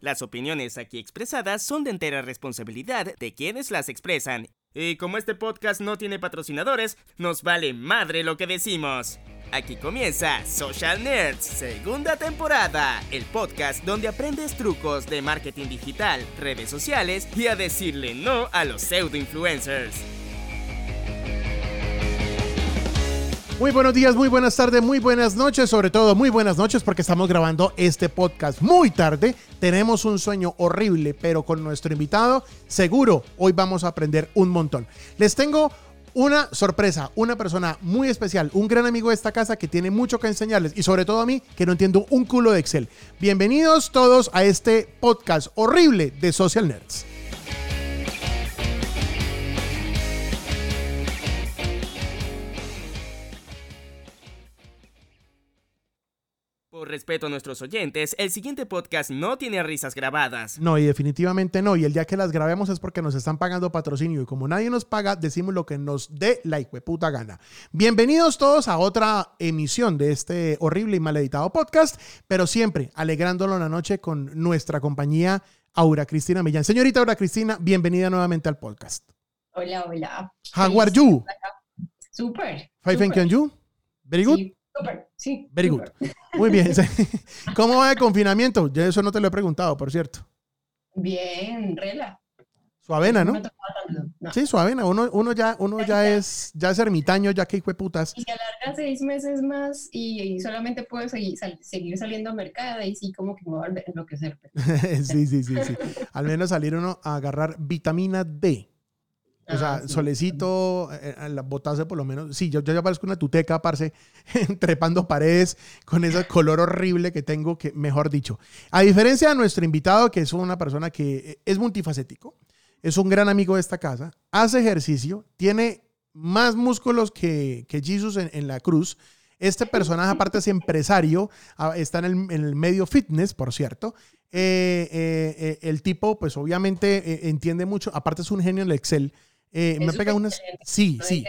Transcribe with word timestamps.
Las 0.00 0.22
opiniones 0.22 0.78
aquí 0.78 0.98
expresadas 0.98 1.62
son 1.62 1.84
de 1.84 1.90
entera 1.90 2.22
responsabilidad 2.22 3.14
de 3.18 3.34
quienes 3.34 3.70
las 3.70 3.90
expresan. 3.90 4.48
Y 4.72 4.96
como 4.96 5.18
este 5.18 5.34
podcast 5.34 5.82
no 5.82 5.98
tiene 5.98 6.18
patrocinadores, 6.18 6.96
nos 7.18 7.42
vale 7.42 7.74
madre 7.74 8.24
lo 8.24 8.38
que 8.38 8.46
decimos. 8.46 9.20
Aquí 9.52 9.76
comienza 9.76 10.44
Social 10.46 11.02
Nerds, 11.04 11.44
segunda 11.44 12.16
temporada, 12.16 13.02
el 13.10 13.24
podcast 13.24 13.84
donde 13.84 14.08
aprendes 14.08 14.56
trucos 14.56 15.06
de 15.06 15.20
marketing 15.20 15.66
digital, 15.66 16.24
redes 16.38 16.70
sociales 16.70 17.28
y 17.36 17.48
a 17.48 17.56
decirle 17.56 18.14
no 18.14 18.48
a 18.52 18.64
los 18.64 18.80
pseudo 18.80 19.16
influencers. 19.16 20.19
Muy 23.60 23.72
buenos 23.72 23.92
días, 23.92 24.16
muy 24.16 24.28
buenas 24.28 24.56
tardes, 24.56 24.80
muy 24.80 25.00
buenas 25.00 25.36
noches, 25.36 25.68
sobre 25.68 25.90
todo 25.90 26.14
muy 26.14 26.30
buenas 26.30 26.56
noches 26.56 26.82
porque 26.82 27.02
estamos 27.02 27.28
grabando 27.28 27.74
este 27.76 28.08
podcast 28.08 28.62
muy 28.62 28.90
tarde. 28.90 29.34
Tenemos 29.58 30.06
un 30.06 30.18
sueño 30.18 30.54
horrible, 30.56 31.12
pero 31.12 31.42
con 31.42 31.62
nuestro 31.62 31.92
invitado 31.92 32.42
seguro 32.68 33.22
hoy 33.36 33.52
vamos 33.52 33.84
a 33.84 33.88
aprender 33.88 34.30
un 34.32 34.48
montón. 34.48 34.86
Les 35.18 35.34
tengo 35.34 35.70
una 36.14 36.48
sorpresa, 36.52 37.10
una 37.16 37.36
persona 37.36 37.76
muy 37.82 38.08
especial, 38.08 38.50
un 38.54 38.66
gran 38.66 38.86
amigo 38.86 39.10
de 39.10 39.14
esta 39.14 39.30
casa 39.30 39.56
que 39.56 39.68
tiene 39.68 39.90
mucho 39.90 40.18
que 40.18 40.28
enseñarles 40.28 40.72
y 40.74 40.82
sobre 40.82 41.04
todo 41.04 41.20
a 41.20 41.26
mí 41.26 41.42
que 41.54 41.66
no 41.66 41.72
entiendo 41.72 42.06
un 42.08 42.24
culo 42.24 42.52
de 42.52 42.60
Excel. 42.60 42.88
Bienvenidos 43.20 43.92
todos 43.92 44.30
a 44.32 44.42
este 44.42 44.88
podcast 45.00 45.48
horrible 45.54 46.12
de 46.12 46.32
Social 46.32 46.66
Nerds. 46.66 47.09
Por 56.80 56.88
respeto 56.88 57.26
a 57.26 57.28
nuestros 57.28 57.60
oyentes, 57.60 58.16
el 58.16 58.30
siguiente 58.30 58.64
podcast 58.64 59.10
no 59.10 59.36
tiene 59.36 59.62
risas 59.62 59.94
grabadas. 59.94 60.58
No, 60.58 60.78
y 60.78 60.86
definitivamente 60.86 61.60
no. 61.60 61.76
Y 61.76 61.84
el 61.84 61.92
día 61.92 62.06
que 62.06 62.16
las 62.16 62.32
grabemos 62.32 62.70
es 62.70 62.80
porque 62.80 63.02
nos 63.02 63.14
están 63.14 63.36
pagando 63.36 63.70
patrocinio. 63.70 64.22
Y 64.22 64.24
como 64.24 64.48
nadie 64.48 64.70
nos 64.70 64.86
paga, 64.86 65.14
decimos 65.14 65.52
lo 65.52 65.66
que 65.66 65.76
nos 65.76 66.08
dé 66.18 66.40
la 66.42 66.58
puta 66.82 67.10
gana. 67.10 67.38
Bienvenidos 67.70 68.38
todos 68.38 68.66
a 68.66 68.78
otra 68.78 69.32
emisión 69.38 69.98
de 69.98 70.10
este 70.10 70.56
horrible 70.58 70.96
y 70.96 71.00
mal 71.00 71.18
editado 71.18 71.52
podcast, 71.52 72.00
pero 72.26 72.46
siempre 72.46 72.90
alegrándolo 72.94 73.58
la 73.58 73.68
noche 73.68 74.00
con 74.00 74.30
nuestra 74.42 74.80
compañía 74.80 75.42
Aura 75.74 76.06
Cristina 76.06 76.42
Millán. 76.42 76.64
Señorita 76.64 77.00
Aura 77.00 77.14
Cristina, 77.14 77.58
bienvenida 77.60 78.08
nuevamente 78.08 78.48
al 78.48 78.56
podcast. 78.56 79.06
Hola, 79.52 79.84
hola. 79.86 80.32
How 80.56 80.80
are 80.80 80.90
you? 80.90 81.26
Super. 82.10 82.70
You. 82.86 83.20
and 83.20 83.30
you? 83.30 83.52
Very 84.02 84.24
good. 84.24 84.38
Sí, 84.38 84.56
sí. 85.16 85.48
Very 85.52 85.68
good. 85.68 85.84
super. 85.86 86.14
Muy 86.34 86.50
bien. 86.50 86.72
¿Cómo 87.54 87.78
va 87.78 87.92
el 87.92 87.98
confinamiento? 87.98 88.68
Yo 88.72 88.84
eso 88.84 89.02
no 89.02 89.12
te 89.12 89.20
lo 89.20 89.28
he 89.28 89.30
preguntado, 89.30 89.76
por 89.76 89.90
cierto. 89.90 90.26
Bien, 90.94 91.76
rela. 91.76 92.20
Suavena, 92.80 93.24
No 93.24 93.34
¿no? 93.34 94.32
Sí, 94.32 94.46
suavena. 94.46 94.84
Uno, 94.84 95.08
uno 95.12 95.32
ya, 95.32 95.56
uno 95.58 95.82
ya 95.82 96.08
es, 96.08 96.50
ya 96.54 96.70
es 96.70 96.78
ermitaño, 96.78 97.30
ya 97.30 97.46
que 97.46 97.56
hijo 97.58 97.70
de 97.70 97.74
putas. 97.74 98.14
Y 98.16 98.22
se 98.22 98.32
alarga 98.32 98.76
seis 98.76 99.00
meses 99.00 99.42
más 99.42 99.88
y, 99.92 100.20
y 100.22 100.40
solamente 100.40 100.82
puedo 100.84 101.08
seguir, 101.08 101.36
sal- 101.38 101.58
seguir 101.62 101.96
saliendo 101.98 102.30
a 102.30 102.34
mercado 102.34 102.82
y 102.82 102.94
sí, 102.94 103.12
como 103.12 103.36
que 103.36 103.42
me 103.44 103.52
voy 103.56 103.68
a 103.68 103.82
enloquecer. 103.86 104.38
sí, 105.04 105.26
sí, 105.26 105.42
sí, 105.44 105.54
sí. 105.62 105.76
Al 106.12 106.26
menos 106.26 106.50
salir 106.50 106.74
uno 106.74 107.00
a 107.02 107.16
agarrar 107.16 107.56
vitamina 107.58 108.24
D. 108.24 108.68
O 109.52 109.58
sea, 109.58 109.74
Ah, 109.74 109.82
sí. 109.82 109.88
solecito, 109.88 110.88
eh, 110.92 111.14
eh, 111.18 111.28
la 111.28 111.42
botarse 111.42 111.86
por 111.86 111.98
lo 111.98 112.04
menos. 112.04 112.36
Sí, 112.36 112.50
yo, 112.50 112.60
yo 112.60 112.72
ya 112.72 112.82
parezco 112.82 113.06
una 113.06 113.16
tuteca, 113.16 113.60
parce, 113.60 113.92
trepando 114.60 115.08
paredes 115.08 115.56
con 115.84 116.04
ese 116.04 116.26
color 116.26 116.60
horrible 116.60 117.12
que 117.12 117.22
tengo, 117.22 117.58
que 117.58 117.72
mejor 117.72 118.10
dicho. 118.10 118.38
A 118.70 118.82
diferencia 118.82 119.28
de 119.30 119.34
nuestro 119.34 119.64
invitado, 119.64 120.10
que 120.10 120.20
es 120.20 120.32
una 120.32 120.56
persona 120.58 120.90
que 120.90 121.16
eh, 121.16 121.40
es 121.44 121.58
multifacético, 121.58 122.36
es 122.82 122.96
un 122.96 123.08
gran 123.08 123.28
amigo 123.28 123.54
de 123.56 123.60
esta 123.60 123.78
casa, 123.78 124.10
hace 124.30 124.60
ejercicio, 124.60 125.24
tiene 125.36 125.82
más 126.12 126.56
músculos 126.56 127.10
que, 127.10 127.66
que 127.68 127.80
Jesus 127.82 128.16
en, 128.16 128.30
en 128.32 128.46
la 128.46 128.60
cruz. 128.60 128.96
Este 129.38 129.64
personaje, 129.64 130.10
aparte, 130.10 130.38
es 130.38 130.48
empresario, 130.48 131.30
está 131.74 132.00
en 132.00 132.04
el, 132.04 132.12
en 132.12 132.44
el 132.44 132.54
medio 132.54 132.86
fitness, 132.86 133.32
por 133.32 133.54
cierto. 133.54 133.94
Eh, 134.32 134.88
eh, 134.92 135.34
eh, 135.38 135.58
el 135.62 135.82
tipo, 135.82 136.18
pues 136.18 136.36
obviamente 136.36 137.28
entiende 137.28 137.66
mucho, 137.66 137.90
aparte 137.94 138.22
es 138.22 138.30
un 138.30 138.40
genio 138.40 138.62
en 138.62 138.70
el 138.70 138.76
Excel. 138.76 139.12
Eh, 139.52 139.76
me 139.80 139.86
súper 139.86 139.98
pega 139.98 140.14
unas. 140.14 140.40
Sí, 140.64 140.96
no 140.98 141.04
sí. 141.04 141.24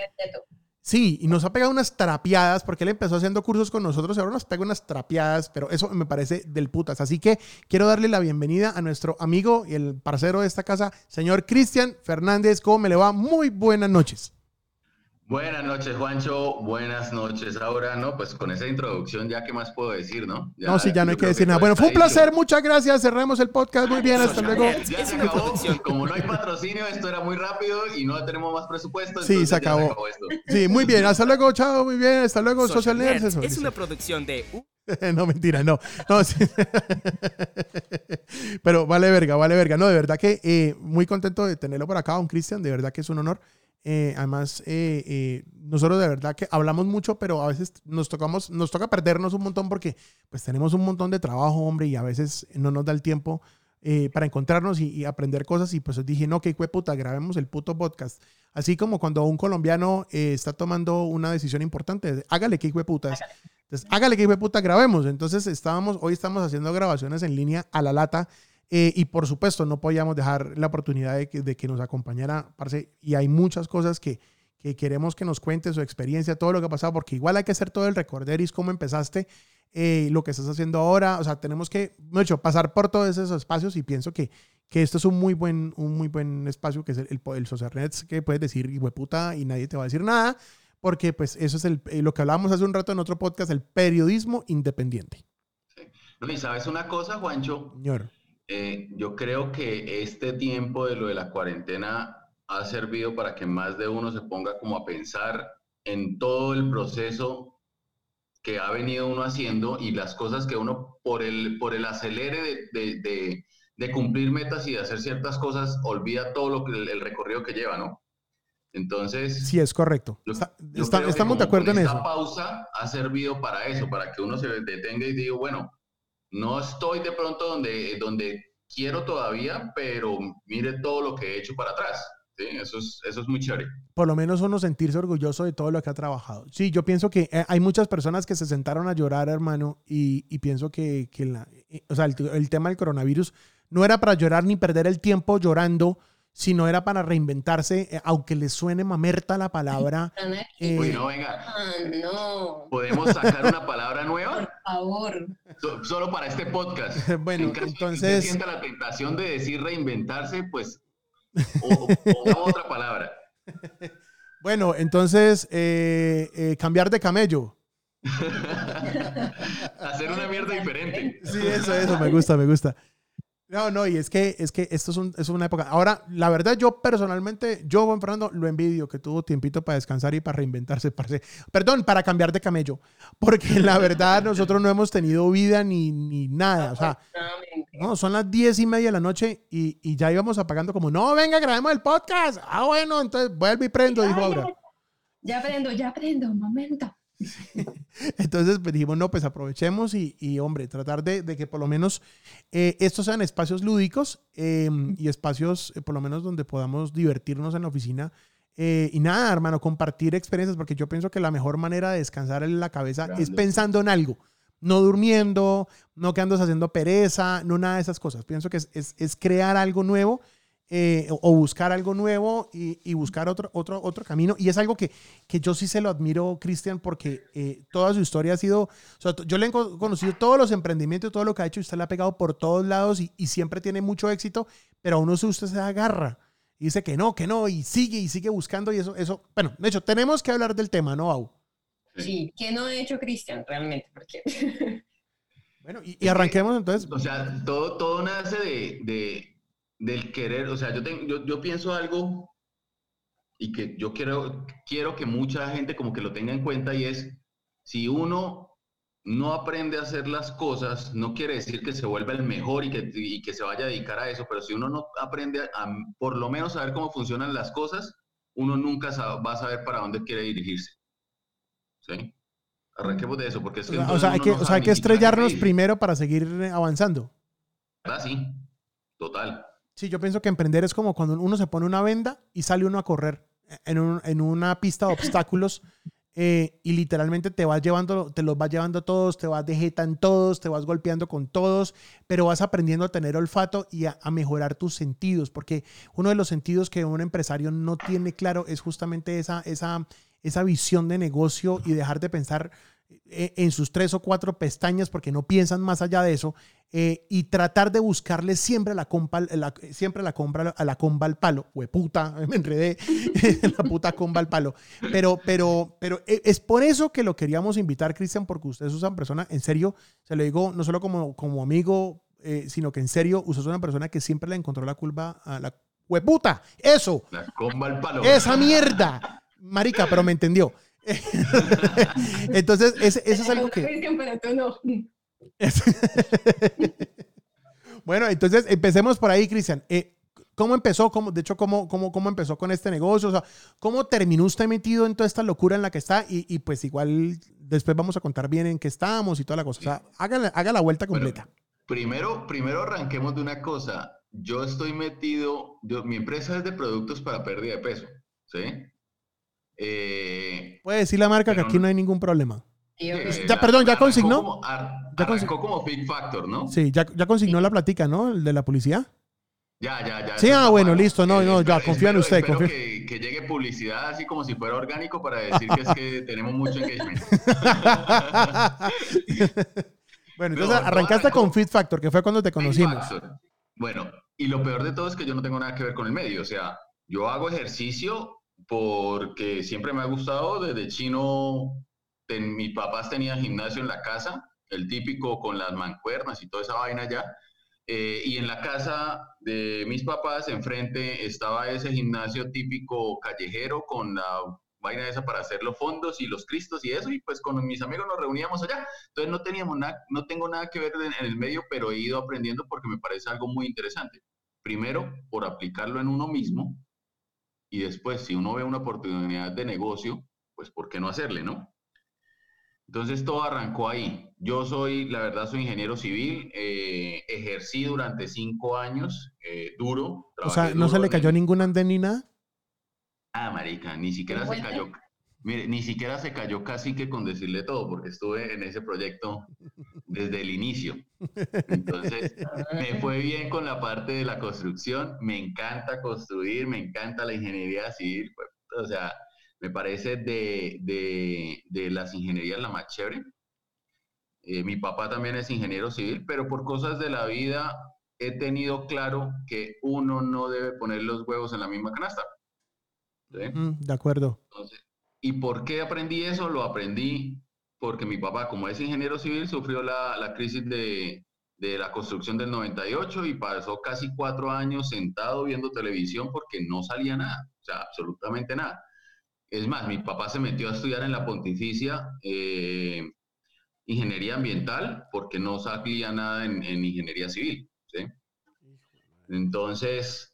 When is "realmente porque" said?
243.46-244.24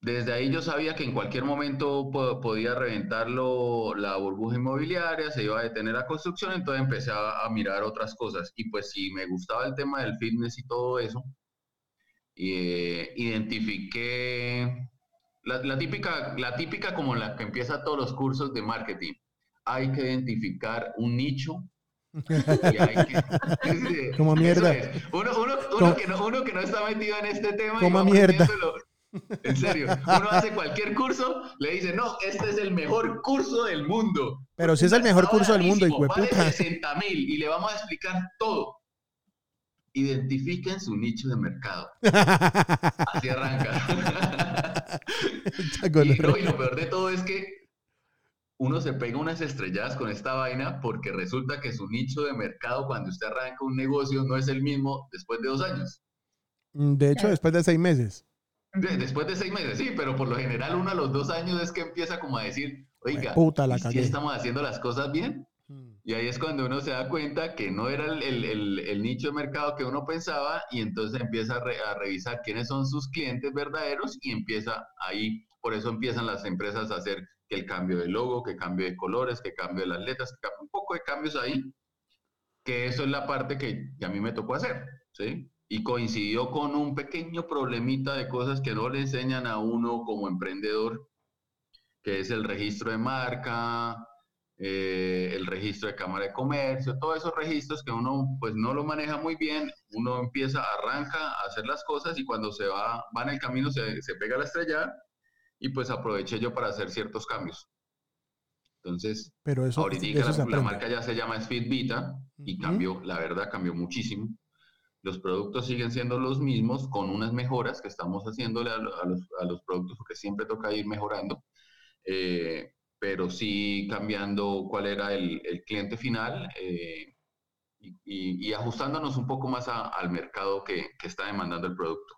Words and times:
desde 0.00 0.32
ahí 0.32 0.50
yo 0.52 0.62
sabía 0.62 0.94
que 0.94 1.04
en 1.04 1.12
cualquier 1.12 1.44
momento 1.44 2.10
po 2.10 2.40
podía 2.40 2.74
reventarlo 2.74 3.94
la 3.94 4.16
burbuja 4.16 4.56
inmobiliaria, 4.56 5.30
se 5.30 5.44
iba 5.44 5.58
a 5.58 5.64
detener 5.64 5.94
la 5.94 6.06
construcción, 6.06 6.52
entonces 6.52 6.82
empecé 6.82 7.10
a, 7.10 7.44
a, 7.44 7.50
mirar 7.50 7.82
otras 7.82 8.14
cosas. 8.14 8.52
Y 8.56 8.70
pues 8.70 8.90
si 8.90 9.10
me 9.12 9.26
gustaba 9.26 9.66
el 9.66 9.74
tema 9.74 10.02
del 10.02 10.16
fitness 10.18 10.58
y 10.58 10.66
todo 10.66 10.98
eso, 10.98 11.24
eh, 12.36 13.14
identifiqué 13.16 14.90
la, 15.44 15.62
la, 15.62 15.78
típica, 15.78 16.34
la 16.36 16.54
típica 16.54 16.94
como 16.94 17.14
la 17.14 17.34
que 17.34 17.44
empieza 17.44 17.82
todos 17.82 17.98
los 17.98 18.12
cursos 18.12 18.52
de 18.52 18.62
marketing. 18.62 19.14
Hay 19.64 19.90
que 19.92 20.02
identificar 20.02 20.92
un 20.98 21.16
nicho 21.16 21.64
que, 22.26 24.12
como 24.16 24.36
mierda. 24.36 24.72
Es. 24.72 25.02
Uno, 25.12 25.30
uno, 25.40 25.54
uno, 25.78 25.96
que 25.96 26.06
no, 26.06 26.26
uno, 26.26 26.44
que 26.44 26.52
no, 26.52 26.60
está 26.60 26.84
metido 26.84 27.18
en 27.18 27.26
este 27.26 27.52
tema. 27.54 27.80
Como 27.80 28.04
mierda. 28.04 28.46
En 29.42 29.56
serio, 29.56 29.86
uno 30.04 30.30
hace 30.30 30.52
cualquier 30.52 30.94
curso, 30.94 31.42
le 31.58 31.72
dice, 31.72 31.92
no, 31.92 32.16
este 32.26 32.50
es 32.50 32.58
el 32.58 32.72
mejor 32.72 33.20
curso 33.22 33.64
del 33.64 33.86
mundo. 33.86 34.46
Pero 34.56 34.76
si 34.76 34.86
es 34.86 34.92
el 34.92 35.02
mejor 35.02 35.28
curso 35.28 35.52
del 35.52 35.62
mundo, 35.62 35.86
hijo 35.86 36.02
de 36.02 36.08
vale 36.08 36.28
puta. 36.28 36.50
60 36.50 36.94
mil 36.96 37.30
y 37.30 37.36
le 37.36 37.48
vamos 37.48 37.72
a 37.72 37.76
explicar 37.76 38.30
todo. 38.38 38.76
Identifiquen 39.92 40.80
su 40.80 40.96
nicho 40.96 41.28
de 41.28 41.36
mercado. 41.36 41.88
Así 42.02 43.28
arranca. 43.28 45.00
y, 45.82 46.20
no, 46.20 46.36
y 46.36 46.42
lo 46.42 46.56
peor 46.56 46.76
de 46.76 46.86
todo 46.86 47.08
es 47.08 47.22
que 47.22 47.66
uno 48.58 48.80
se 48.80 48.94
pega 48.94 49.18
unas 49.18 49.40
estrelladas 49.40 49.96
con 49.96 50.10
esta 50.10 50.34
vaina 50.34 50.80
porque 50.80 51.12
resulta 51.12 51.60
que 51.60 51.72
su 51.72 51.88
nicho 51.88 52.22
de 52.22 52.32
mercado 52.32 52.86
cuando 52.86 53.10
usted 53.10 53.26
arranca 53.26 53.64
un 53.64 53.76
negocio 53.76 54.24
no 54.24 54.36
es 54.36 54.48
el 54.48 54.62
mismo 54.62 55.08
después 55.12 55.40
de 55.40 55.48
dos 55.48 55.62
años. 55.62 56.02
De 56.72 57.10
hecho, 57.10 57.28
después 57.28 57.54
de 57.54 57.64
seis 57.64 57.78
meses. 57.78 58.25
De, 58.76 58.96
después 58.96 59.26
de 59.26 59.36
seis 59.36 59.52
meses, 59.52 59.78
sí, 59.78 59.92
pero 59.96 60.16
por 60.16 60.28
lo 60.28 60.36
general 60.36 60.76
uno 60.76 60.90
a 60.90 60.94
los 60.94 61.12
dos 61.12 61.30
años 61.30 61.60
es 61.62 61.72
que 61.72 61.82
empieza 61.82 62.20
como 62.20 62.38
a 62.38 62.44
decir, 62.44 62.86
oiga, 63.00 63.34
Puta, 63.34 63.66
la 63.66 63.78
si 63.78 63.98
estamos 63.98 64.34
haciendo 64.34 64.62
las 64.62 64.78
cosas 64.78 65.10
bien? 65.12 65.46
Hmm. 65.68 65.94
Y 66.04 66.14
ahí 66.14 66.28
es 66.28 66.38
cuando 66.38 66.66
uno 66.66 66.80
se 66.80 66.90
da 66.90 67.08
cuenta 67.08 67.54
que 67.54 67.70
no 67.70 67.88
era 67.88 68.06
el, 68.06 68.22
el, 68.22 68.44
el, 68.44 68.78
el 68.78 69.02
nicho 69.02 69.28
de 69.28 69.32
mercado 69.34 69.76
que 69.76 69.84
uno 69.84 70.04
pensaba 70.04 70.62
y 70.70 70.80
entonces 70.80 71.20
empieza 71.20 71.56
a, 71.56 71.64
re, 71.64 71.76
a, 71.80 71.94
revisar 71.94 72.42
quiénes 72.44 72.68
son 72.68 72.86
sus 72.86 73.08
clientes 73.08 73.52
verdaderos 73.52 74.18
y 74.20 74.30
empieza 74.30 74.86
ahí, 75.00 75.46
por 75.60 75.74
eso 75.74 75.88
empiezan 75.88 76.26
las 76.26 76.44
empresas 76.44 76.90
a 76.90 76.96
hacer 76.96 77.26
que 77.48 77.56
el 77.56 77.66
cambio 77.66 77.96
de 77.98 78.08
logo, 78.08 78.42
que 78.42 78.56
cambio 78.56 78.86
de 78.86 78.96
colores, 78.96 79.40
que 79.40 79.54
cambio 79.54 79.84
de 79.84 79.90
las 79.90 80.00
letras, 80.00 80.34
que 80.40 80.48
un 80.60 80.68
poco 80.68 80.94
de 80.94 81.00
cambios 81.00 81.36
ahí, 81.36 81.62
que 82.64 82.86
eso 82.86 83.04
es 83.04 83.08
la 83.08 83.26
parte 83.26 83.56
que, 83.56 83.90
que 83.98 84.04
a 84.04 84.08
mí 84.08 84.20
me 84.20 84.32
tocó 84.32 84.54
hacer, 84.54 84.84
¿sí? 85.12 85.50
Y 85.68 85.82
coincidió 85.82 86.50
con 86.50 86.74
un 86.74 86.94
pequeño 86.94 87.46
problemita 87.46 88.14
de 88.14 88.28
cosas 88.28 88.60
que 88.60 88.74
no 88.74 88.88
le 88.88 89.00
enseñan 89.00 89.46
a 89.46 89.58
uno 89.58 90.02
como 90.04 90.28
emprendedor, 90.28 91.08
que 92.02 92.20
es 92.20 92.30
el 92.30 92.44
registro 92.44 92.92
de 92.92 92.98
marca, 92.98 93.96
eh, 94.58 95.32
el 95.34 95.44
registro 95.46 95.88
de 95.88 95.96
Cámara 95.96 96.26
de 96.26 96.32
Comercio, 96.32 96.98
todos 96.98 97.18
esos 97.18 97.34
registros 97.34 97.82
que 97.82 97.90
uno 97.90 98.38
pues 98.40 98.54
no 98.54 98.72
lo 98.72 98.84
maneja 98.84 99.18
muy 99.18 99.36
bien, 99.36 99.70
uno 99.90 100.20
empieza, 100.20 100.62
arranca 100.62 101.18
a 101.18 101.46
hacer 101.46 101.66
las 101.66 101.84
cosas 101.84 102.18
y 102.18 102.24
cuando 102.24 102.52
se 102.52 102.66
va, 102.66 103.04
va 103.16 103.22
en 103.24 103.30
el 103.30 103.38
camino 103.38 103.70
se, 103.70 104.00
se 104.00 104.14
pega 104.14 104.38
la 104.38 104.44
estrella 104.44 104.92
y 105.58 105.70
pues 105.70 105.90
aproveché 105.90 106.38
yo 106.38 106.54
para 106.54 106.68
hacer 106.68 106.90
ciertos 106.90 107.26
cambios. 107.26 107.68
Entonces, 108.84 109.32
Pero 109.42 109.66
eso, 109.66 109.80
ahorita 109.80 110.06
eso 110.06 110.44
la, 110.44 110.56
la, 110.56 110.62
marca 110.62 110.88
ya 110.88 111.02
se 111.02 111.14
llama 111.16 111.36
Speed 111.36 111.68
Vita 111.68 112.14
y 112.38 112.56
cambió, 112.56 113.00
la 113.02 113.18
verdad 113.18 113.50
cambió 113.50 113.74
muchísimo. 113.74 114.28
Los 115.06 115.20
productos 115.20 115.68
siguen 115.68 115.92
siendo 115.92 116.18
los 116.18 116.40
mismos 116.40 116.88
con 116.88 117.10
unas 117.10 117.32
mejoras 117.32 117.80
que 117.80 117.86
estamos 117.86 118.24
haciéndole 118.24 118.70
a, 118.70 118.78
los, 118.78 118.92
a 119.40 119.44
los, 119.44 119.62
productos 119.64 119.96
porque 119.96 120.16
siempre 120.16 120.46
toca 120.46 120.72
ir 120.72 120.84
mejorando, 120.84 121.44
eh, 122.04 122.72
pero 122.98 123.30
sí 123.30 123.86
cambiando 123.88 124.66
cuál 124.68 124.86
era 124.86 125.14
el, 125.14 125.40
cliente 125.64 125.96
final 125.96 126.48
eh, 126.60 127.14
y, 127.78 128.52
ajustándonos 128.52 129.16
un 129.16 129.28
poco 129.28 129.46
más 129.46 129.68
al 129.68 130.10
mercado 130.10 130.64
que, 130.64 130.86
que, 130.98 131.06
está 131.06 131.26
demandando 131.26 131.68
el 131.68 131.76
producto. 131.76 132.14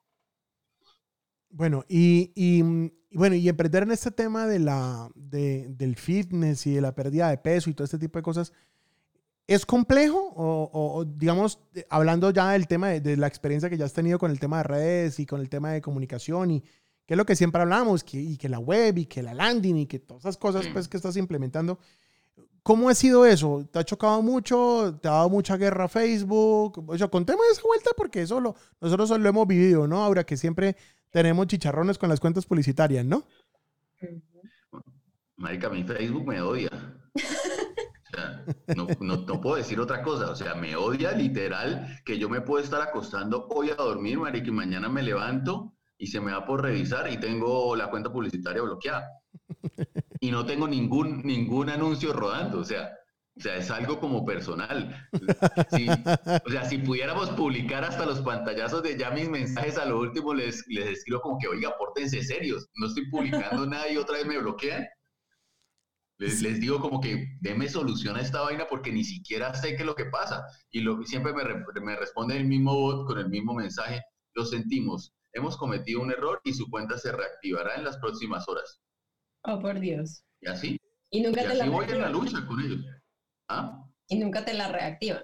Bueno, 1.51 1.85
y, 1.91 2.33
y, 2.35 2.63
bueno, 3.15 3.37
y 3.37 3.51
emprender 3.51 3.83
en 3.83 3.91
este 3.91 4.13
tema 4.13 4.47
de 4.47 4.61
la, 4.61 5.11
de, 5.15 5.69
del 5.69 5.97
fitness 5.97 6.67
y 6.67 6.73
de 6.73 6.81
la 6.81 6.95
pérdida 6.95 7.29
de 7.29 7.37
peso 7.37 7.69
y 7.69 7.75
todo 7.75 7.85
este 7.85 7.99
tipo 7.99 8.19
de 8.19 8.23
cosas, 8.23 8.55
¿Es 9.49 9.65
complejo? 9.65 10.19
O, 10.37 10.71
o, 10.73 11.05
digamos, 11.07 11.59
hablando 11.89 12.31
ya 12.31 12.51
del 12.53 12.69
tema 12.69 12.89
de, 12.91 13.01
de, 13.01 13.17
la 13.17 13.27
experiencia 13.27 13.71
que 13.71 13.79
ya 13.79 13.87
has 13.87 13.95
tenido 13.95 14.19
con 14.19 14.31
el 14.31 14.39
tema 14.39 14.59
de 14.59 14.65
redes 14.65 15.19
y 15.19 15.27
con 15.27 15.41
el 15.41 15.49
tema 15.49 15.73
de 15.73 15.81
comunicación 15.81 16.51
y 16.51 16.61
que 16.61 17.15
es 17.15 17.17
lo 17.19 17.25
que 17.25 17.35
siempre 17.35 17.63
hablamos, 17.63 18.05
que, 18.05 18.21
y 18.21 18.37
que 18.37 18.51
la 18.51 18.59
web 18.59 18.99
y 18.99 19.07
que 19.07 19.23
la 19.23 19.33
landing 19.33 19.79
y 19.79 19.87
que 19.87 19.99
todas 19.99 20.25
esas 20.25 20.37
cosas 20.37 20.67
pues, 20.75 20.87
que 20.87 20.99
estás 20.99 21.17
implementando. 21.17 21.79
¿Cómo 22.63 22.91
ha 22.91 22.95
sido 22.95 23.25
eso? 23.25 23.67
¿Te 23.73 23.79
ha 23.79 23.85
chocado 23.85 24.21
mucho? 24.21 24.99
¿Te 25.01 25.09
ha 25.09 25.13
dado 25.13 25.31
mucha 25.31 25.57
guerra 25.57 25.89
Facebook? 25.89 26.85
O 26.87 26.99
sea, 26.99 27.09
contemos 27.09 27.47
esa 27.51 27.63
vuelta 27.63 27.93
porque 27.97 28.21
eso 28.21 28.43
lo, 28.43 28.55
nosotros 28.83 29.09
lo 29.19 29.27
hemos 29.27 29.47
vivido, 29.47 29.89
¿no? 29.89 30.05
Ahora 30.05 30.25
que 30.25 30.37
siempre 30.37 30.77
tenemos 31.09 31.47
chicharrones 31.47 31.97
con 31.97 32.11
las 32.11 32.21
cuentas 32.21 32.45
publicitarias, 32.45 33.07
¿no? 33.07 33.25
Marica, 35.37 35.71
mi 35.71 35.85
Facebook 35.85 36.27
me 36.27 36.43
odia. 36.43 36.69
No, 38.75 38.87
no, 39.01 39.17
no, 39.17 39.41
puedo 39.41 39.57
decir 39.57 39.81
otra 39.81 40.03
cosa. 40.03 40.31
O 40.31 40.37
sea, 40.37 40.55
me 40.55 40.77
odia 40.77 41.13
literal 41.13 42.01
que 42.05 42.19
yo 42.19 42.29
me 42.29 42.41
puedo 42.41 42.63
estar 42.63 42.81
acostando 42.81 43.47
hoy 43.51 43.71
a 43.71 43.75
dormir, 43.75 44.19
marica, 44.19 44.49
y 44.49 44.53
mañana 44.53 44.89
me 44.89 45.03
levanto 45.03 45.75
y 45.99 46.07
se 46.07 46.21
me 46.21 46.33
va 46.33 46.47
por 46.47 46.63
revisar 46.63 47.11
y 47.13 47.19
tengo 47.19 47.75
la 47.77 47.91
cuenta 47.91 48.13
publicitaria 48.13 48.63
bloqueada. 48.63 49.09
Y 50.21 50.31
no 50.31 50.47
tengo 50.47 50.67
ningún, 50.67 51.23
ningún 51.23 51.71
anuncio 51.71 52.13
rodando. 52.13 52.61
O 52.61 52.65
sea, 52.65 52.91
o 53.39 53.41
sea, 53.41 53.57
es 53.57 53.71
algo 53.71 54.01
como 54.01 54.25
personal. 54.25 55.09
Sí, 55.71 55.87
o 56.45 56.51
sea, 56.51 56.65
si 56.65 56.79
pudiéramos 56.79 57.31
publicar 57.31 57.85
hasta 57.85 58.05
los 58.05 58.21
pantallazos 58.21 58.83
de 58.83 58.99
ya 58.99 59.11
mis 59.11 59.29
mensajes 59.29 59.79
a 59.79 59.85
lo 59.85 60.01
último, 60.01 60.35
les, 60.35 60.65
les 60.67 60.89
escribo 60.89 61.21
como 61.21 61.39
que, 61.39 61.47
oiga, 61.47 61.77
pórtense 61.79 62.23
serios. 62.23 62.69
No 62.75 62.89
estoy 62.89 63.09
publicando 63.11 63.65
nada 63.67 63.89
y 63.89 63.97
otra 63.97 64.17
vez 64.17 64.27
me 64.27 64.39
bloquean. 64.39 64.87
Les, 66.19 66.43
les, 66.43 66.61
digo 66.61 66.81
como 66.81 67.01
que 67.01 67.39
deme 67.41 67.69
solución 67.69 68.17
a 68.17 68.21
esta 68.21 68.41
vaina 68.43 68.67
porque 68.69 68.91
ni 68.91 69.05
siquiera 69.05 69.55
sé 69.55 69.77
qué 69.77 69.83
es 69.83 69.87
lo 69.87 69.95
que 69.95 70.07
pasa. 70.07 70.45
Y 70.71 70.81
lo, 70.81 71.01
siempre 71.05 71.33
me, 71.33 71.45
me 71.81 71.97
responde 71.97 72.37
el 72.37 72.45
mismo 72.45 72.75
bot 72.75 73.07
con 73.07 73.19
el 73.19 73.29
mismo 73.29 73.55
mensaje. 73.55 74.03
Lo 74.35 74.45
sentimos. 74.45 75.15
Hemos 75.33 75.57
cometido 75.57 76.01
un 76.01 76.11
error 76.11 76.41
y 76.43 76.53
su 76.53 76.69
cuenta 76.69 76.99
se 76.99 77.13
reactivará 77.13 77.77
en 77.77 77.85
las 77.85 77.99
próximas 77.99 78.49
horas. 78.49 78.81
Oh, 79.45 79.61
por 79.61 79.79
Dios. 79.79 80.25
Y 80.41 80.49
así. 80.49 80.81
Y 81.11 81.21
nunca 81.21 81.43
y 81.43 81.45
te 81.45 81.51
así 81.51 81.59
la 81.59 81.71
voy 81.71 81.87
en 81.89 82.01
la 82.01 82.11
lucha 82.11 82.45
con 82.47 82.61
ellos. 82.61 82.85
¿Ah? 83.49 83.85
Y 84.09 84.19
nunca 84.19 84.45
te 84.45 84.55
la 84.55 84.73
reactivan. 84.73 85.23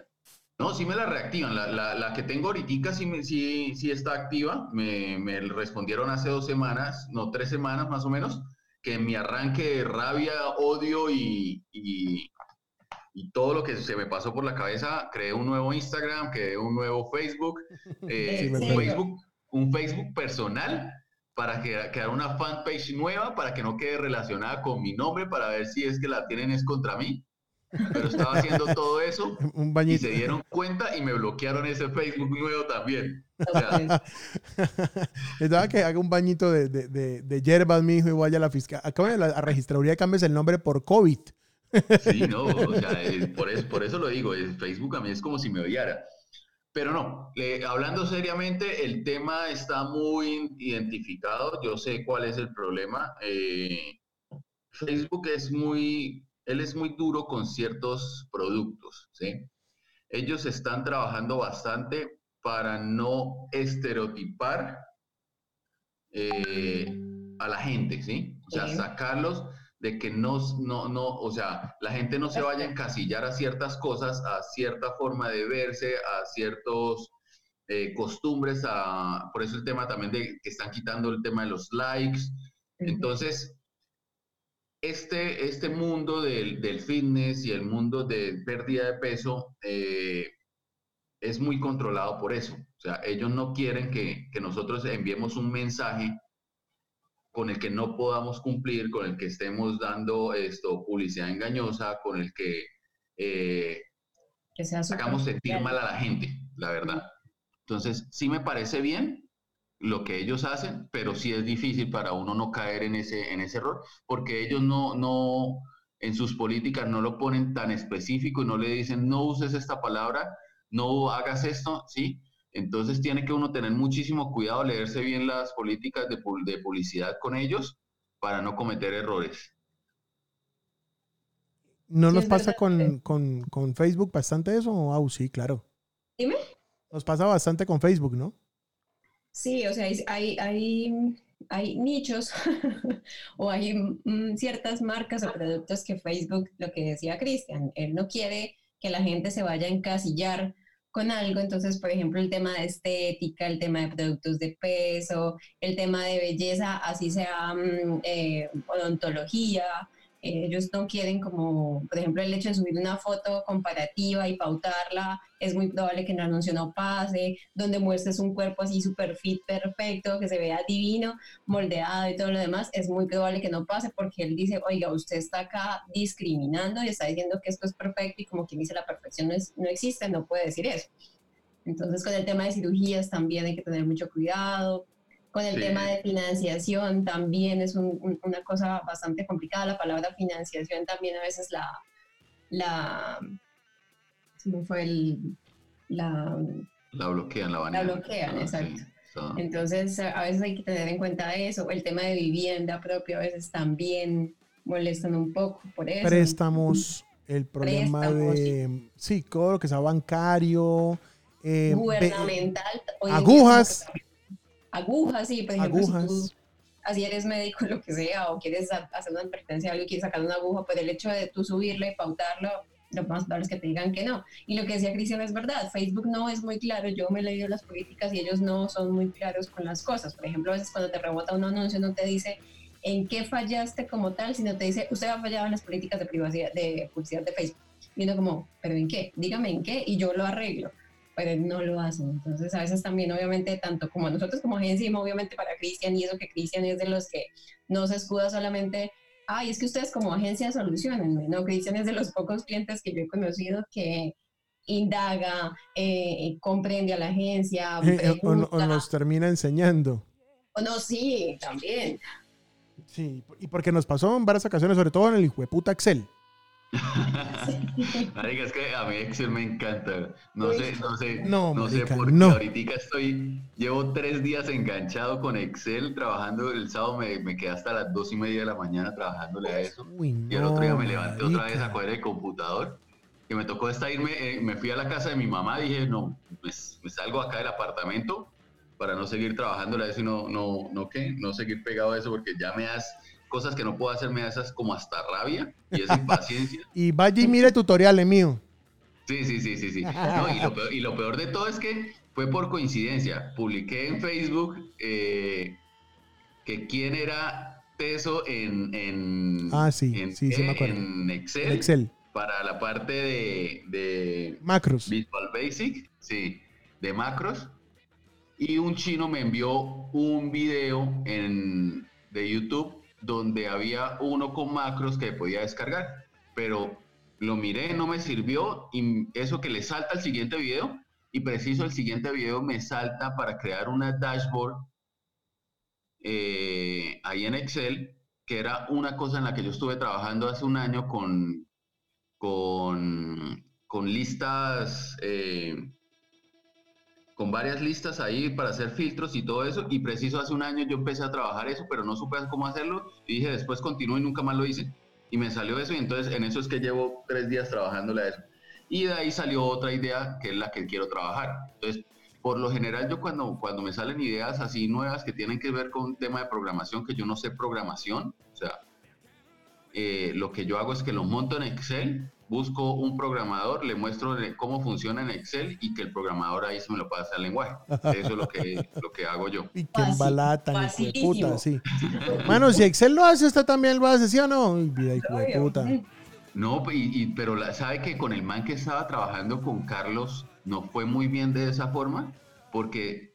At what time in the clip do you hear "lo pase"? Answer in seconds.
376.78-377.14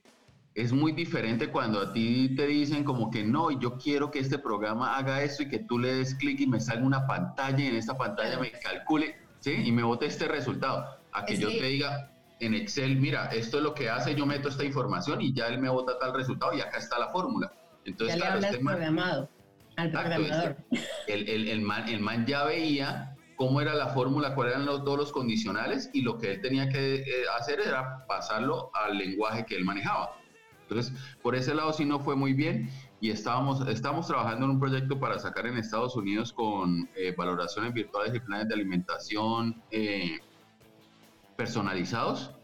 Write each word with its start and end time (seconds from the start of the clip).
es 0.61 0.73
muy 0.73 0.91
diferente 0.91 1.49
cuando 1.49 1.79
a 1.79 1.93
ti 1.93 2.35
te 2.35 2.45
dicen 2.45 2.83
como 2.83 3.09
que 3.09 3.23
no, 3.23 3.49
yo 3.51 3.77
quiero 3.77 4.11
que 4.11 4.19
este 4.19 4.37
programa 4.37 4.97
haga 4.97 5.23
esto 5.23 5.43
y 5.43 5.47
que 5.47 5.59
tú 5.59 5.79
le 5.79 5.93
des 5.93 6.15
clic 6.15 6.39
y 6.41 6.47
me 6.47 6.59
salga 6.59 6.85
una 6.85 7.07
pantalla 7.07 7.63
y 7.63 7.67
en 7.67 7.75
esta 7.75 7.97
pantalla 7.97 8.37
me 8.39 8.51
calcule, 8.51 9.15
¿sí? 9.39 9.53
Y 9.53 9.71
me 9.71 9.83
bote 9.83 10.05
este 10.07 10.27
resultado. 10.27 10.99
A 11.13 11.25
que 11.25 11.37
yo 11.37 11.47
te 11.47 11.63
diga 11.63 12.11
en 12.41 12.53
Excel, 12.53 12.97
mira, 12.97 13.27
esto 13.27 13.57
es 13.57 13.63
lo 13.63 13.73
que 13.73 13.89
hace, 13.89 14.15
yo 14.15 14.25
meto 14.25 14.49
esta 14.49 14.65
información 14.65 15.21
y 15.21 15.33
ya 15.33 15.47
él 15.47 15.59
me 15.59 15.69
bota 15.69 15.97
tal 15.97 16.13
resultado 16.13 16.53
y 16.53 16.61
acá 16.61 16.77
está 16.77 16.99
la 16.99 17.09
fórmula. 17.09 17.53
Entonces, 17.85 18.17
ya 18.17 18.25
claro, 18.25 18.41
le 18.41 18.47
este 18.47 18.59
programado 18.59 19.29
al 19.77 19.91
programador. 19.91 20.57
El, 21.07 21.29
el, 21.29 21.47
el, 21.47 21.61
man, 21.61 21.87
el 21.87 22.01
man 22.01 22.25
ya 22.25 22.43
veía 22.43 23.15
cómo 23.37 23.61
era 23.61 23.73
la 23.73 23.87
fórmula, 23.87 24.35
cuáles 24.35 24.55
eran 24.55 24.65
los, 24.65 24.83
todos 24.83 24.97
los 24.97 25.11
condicionales 25.13 25.89
y 25.93 26.01
lo 26.01 26.17
que 26.17 26.33
él 26.33 26.41
tenía 26.41 26.67
que 26.67 26.95
eh, 26.95 27.05
hacer 27.39 27.61
era 27.61 28.05
pasarlo 28.07 28.69
al 28.73 28.97
lenguaje 28.97 29.45
que 29.45 29.55
él 29.55 29.63
manejaba. 29.63 30.18
Entonces, 30.69 30.93
por 31.21 31.35
ese 31.35 31.55
lado 31.55 31.73
sí 31.73 31.85
no 31.85 31.99
fue 31.99 32.15
muy 32.15 32.33
bien 32.33 32.69
y 33.01 33.09
estábamos, 33.09 33.67
estábamos 33.67 34.07
trabajando 34.07 34.45
en 34.45 34.51
un 34.51 34.59
proyecto 34.59 34.99
para 34.99 35.17
sacar 35.17 35.47
en 35.47 35.57
Estados 35.57 35.95
Unidos 35.95 36.31
con 36.31 36.87
eh, 36.95 37.13
valoraciones 37.17 37.73
virtuales 37.73 38.13
y 38.13 38.19
planes 38.19 38.47
de 38.47 38.53
alimentación 38.53 39.63
eh, 39.71 40.19
personalizados. 41.35 42.35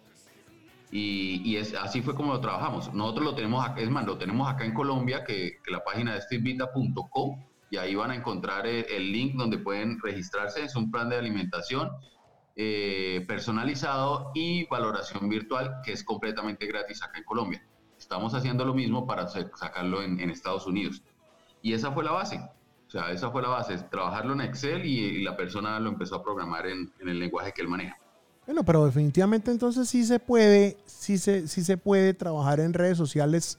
Y, 0.91 1.57
así 1.57 2.01
fue 2.01 2.15
como 2.15 2.33
lo 2.33 2.39
trabajamos. 2.39 2.93
Nosotros 2.93 3.25
lo 3.25 3.35
tenemos, 3.35 3.65
es 3.75 3.89
más, 3.89 4.05
lo 4.05 4.17
tenemos 4.17 4.49
acá 4.49 4.63
en 4.63 4.73
Colombia, 4.73 5.25
que, 5.25 5.57
que 5.63 5.71
la 5.71 5.83
página 5.83 6.15
es 6.15 6.23
stevevita.com 6.23 7.43
y 7.69 7.77
ahí 7.77 7.95
van 7.95 8.11
a 8.11 8.15
encontrar 8.15 8.65
el, 8.67 9.11
link 9.11 9.35
donde 9.35 9.57
pueden 9.57 9.99
registrarse. 9.99 10.63
Es 10.63 10.75
un 10.75 10.91
plan 10.91 11.09
de 11.09 11.17
alimentación 11.17 11.89
eh, 12.55 13.25
personalizado 13.27 14.31
y 14.33 14.65
valoración 14.67 15.27
virtual 15.27 15.81
que 15.83 15.91
es 15.91 16.03
completamente 16.03 16.65
gratis 16.65 17.03
acá 17.03 17.17
en 17.17 17.25
Colombia. 17.25 17.61
Estamos 18.06 18.34
haciendo 18.34 18.65
lo 18.65 18.74
mismo 18.74 19.06
para 19.06 19.28
sacarlo 19.28 20.02
en, 20.04 20.30
Estados 20.30 20.65
Unidos. 20.68 21.02
Y 21.62 21.74
esa 21.74 21.91
fue 21.91 22.04
la 22.04 22.12
base. 22.12 22.38
O 22.88 22.89
sea, 22.89 23.12
esa 23.12 23.32
fue 23.32 23.41
la 23.41 23.50
base, 23.50 23.78
trabajarlo 23.89 24.34
en 24.34 24.41
Excel 24.41 24.86
y, 24.86 25.24
la 25.24 25.36
persona 25.36 25.80
lo 25.80 25.89
empezó 25.89 26.15
a 26.15 26.24
programar 26.24 26.68
en, 26.68 26.91
en, 27.00 27.10
el 27.10 27.20
lenguaje 27.20 27.52
que 27.52 27.62
él 27.62 27.68
maneja. 27.68 27.98
Bueno, 28.46 28.63
pero 28.63 28.86
definitivamente 28.86 29.50
entonces 29.50 29.89
sí 29.89 30.06
se 30.06 30.20
puede, 30.20 30.78
sí 30.86 31.18
se, 31.18 31.48
sí 31.48 31.63
se 31.63 31.78
puede 31.78 32.13
trabajar 32.13 32.60
en 32.60 32.74
redes 32.74 32.98
sociales 32.98 33.58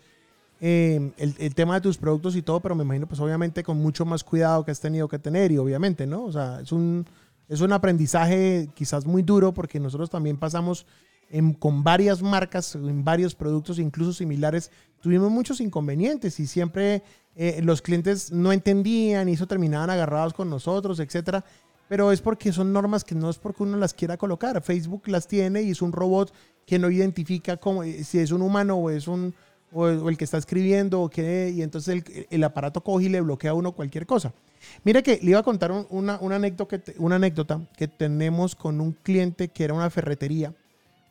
Em, 0.58 1.12
el, 1.18 1.54
tema 1.54 1.74
de 1.74 1.82
tus 1.82 1.98
productos 1.98 2.34
y 2.34 2.40
todo, 2.40 2.60
pero 2.60 2.74
me 2.74 2.82
imagino 2.82 3.06
pues 3.06 3.20
obviamente 3.20 3.62
con 3.62 3.76
mucho 3.76 4.06
más 4.06 4.24
cuidado 4.24 4.64
que 4.64 4.70
has 4.70 4.80
tenido 4.80 5.06
que 5.06 5.18
tener 5.18 5.52
y 5.52 5.58
obviamente, 5.58 6.06
¿no? 6.06 6.24
O 6.24 6.32
sea, 6.32 6.60
es 6.62 6.72
un, 6.72 7.04
es 7.46 7.60
un 7.60 7.74
aprendizaje 7.74 8.70
quizás 8.74 9.04
muy 9.04 9.22
duro 9.22 9.52
porque 9.52 9.78
nosotros 9.78 10.08
también 10.08 10.38
pasamos 10.38 10.86
con 11.58 11.82
varias 11.82 12.22
marcas, 12.22 12.74
en 12.74 13.04
varios 13.04 13.34
productos 13.34 13.78
incluso 13.78 14.12
similares, 14.12 14.70
tuvimos 15.00 15.30
muchos 15.30 15.60
inconvenientes 15.60 16.38
y 16.40 16.46
siempre 16.46 17.02
eh, 17.34 17.60
los 17.62 17.82
clientes 17.82 18.32
no 18.32 18.52
entendían 18.52 19.28
y 19.28 19.32
eso 19.32 19.46
terminaban 19.46 19.90
agarrados 19.90 20.32
con 20.32 20.48
nosotros, 20.48 21.00
etcétera. 21.00 21.44
Pero 21.88 22.10
es 22.10 22.20
porque 22.20 22.52
son 22.52 22.72
normas 22.72 23.04
que 23.04 23.14
no 23.14 23.30
es 23.30 23.38
porque 23.38 23.62
uno 23.62 23.76
las 23.76 23.94
quiera 23.94 24.16
colocar. 24.16 24.60
Facebook 24.62 25.02
las 25.06 25.28
tiene 25.28 25.62
y 25.62 25.70
es 25.70 25.82
un 25.82 25.92
robot 25.92 26.32
que 26.66 26.78
no 26.78 26.90
identifica 26.90 27.56
cómo, 27.56 27.84
si 27.84 28.18
es 28.18 28.32
un 28.32 28.42
humano 28.42 28.76
o 28.76 28.90
es 28.90 29.06
un, 29.06 29.34
o, 29.72 30.08
el 30.08 30.16
que 30.16 30.24
está 30.24 30.38
escribiendo, 30.38 31.02
o 31.02 31.08
que, 31.08 31.52
y 31.54 31.62
entonces 31.62 32.02
el, 32.30 32.44
aparato 32.44 32.82
coge 32.82 33.06
y 33.06 33.08
le 33.08 33.20
bloquea 33.20 33.52
a 33.52 33.54
uno 33.54 33.72
cualquier 33.72 34.06
cosa. 34.06 34.32
Mire 34.82 35.02
que 35.02 35.20
le 35.22 35.30
iba 35.30 35.38
a 35.38 35.44
contar 35.44 35.70
una 35.90 36.18
anécdota 36.18 37.60
que 37.76 37.86
tenemos 37.86 38.56
con 38.56 38.80
un 38.80 38.92
cliente 38.92 39.48
que 39.48 39.62
era 39.64 39.74
una 39.74 39.90
ferretería, 39.90 40.52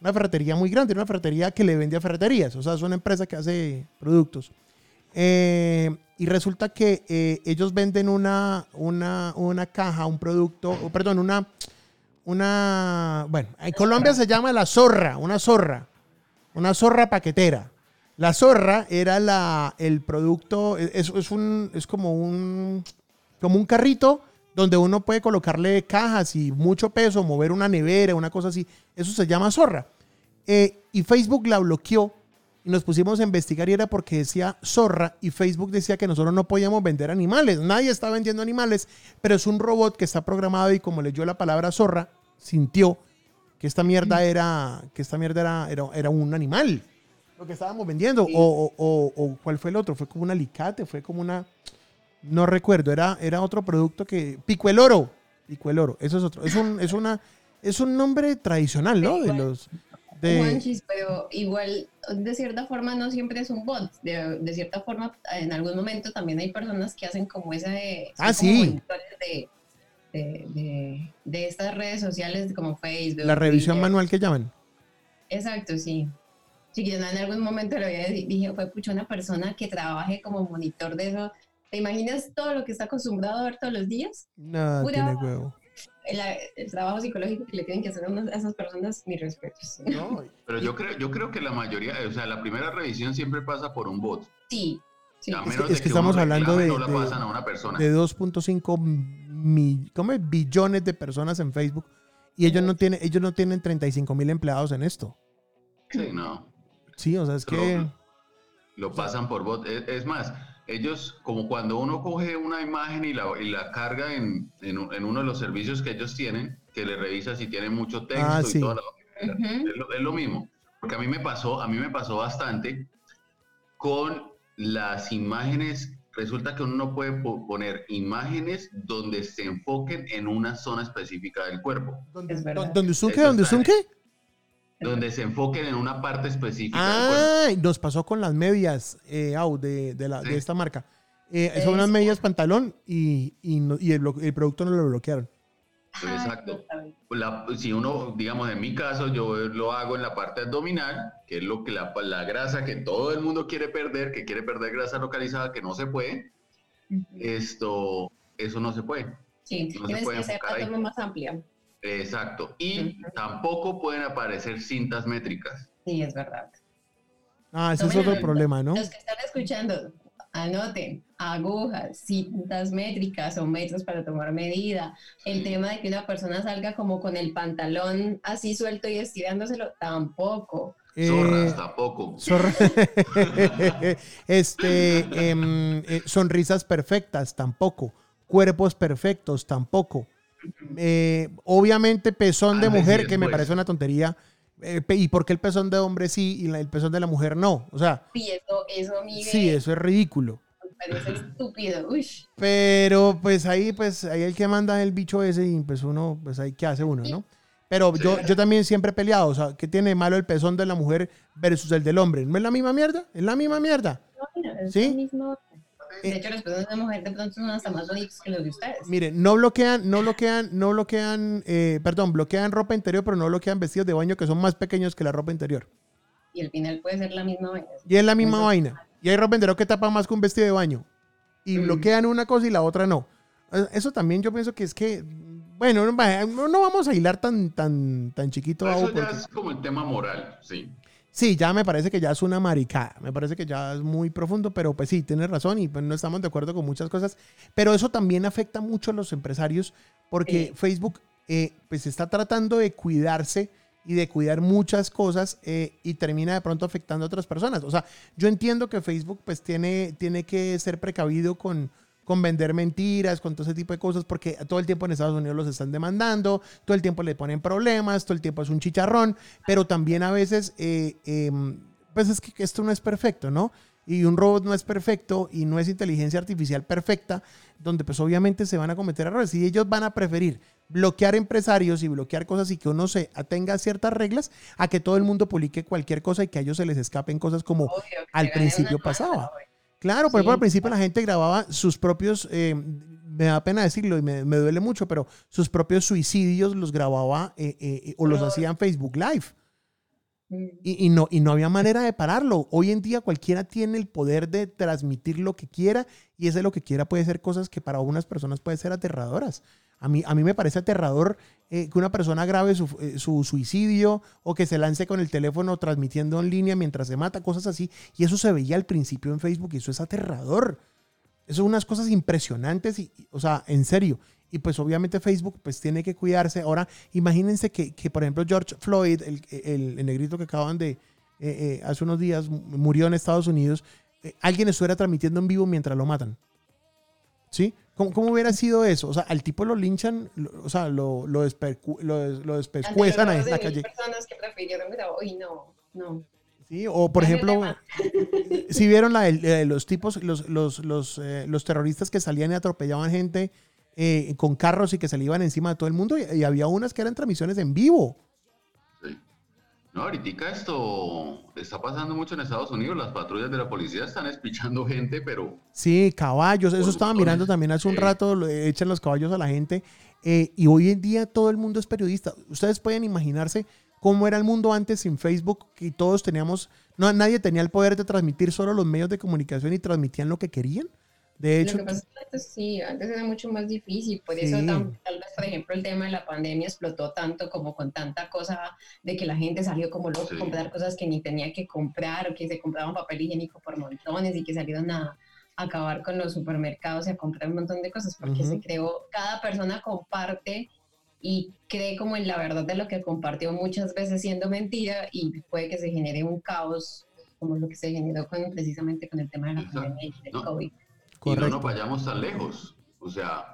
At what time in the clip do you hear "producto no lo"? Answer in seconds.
144.33-144.85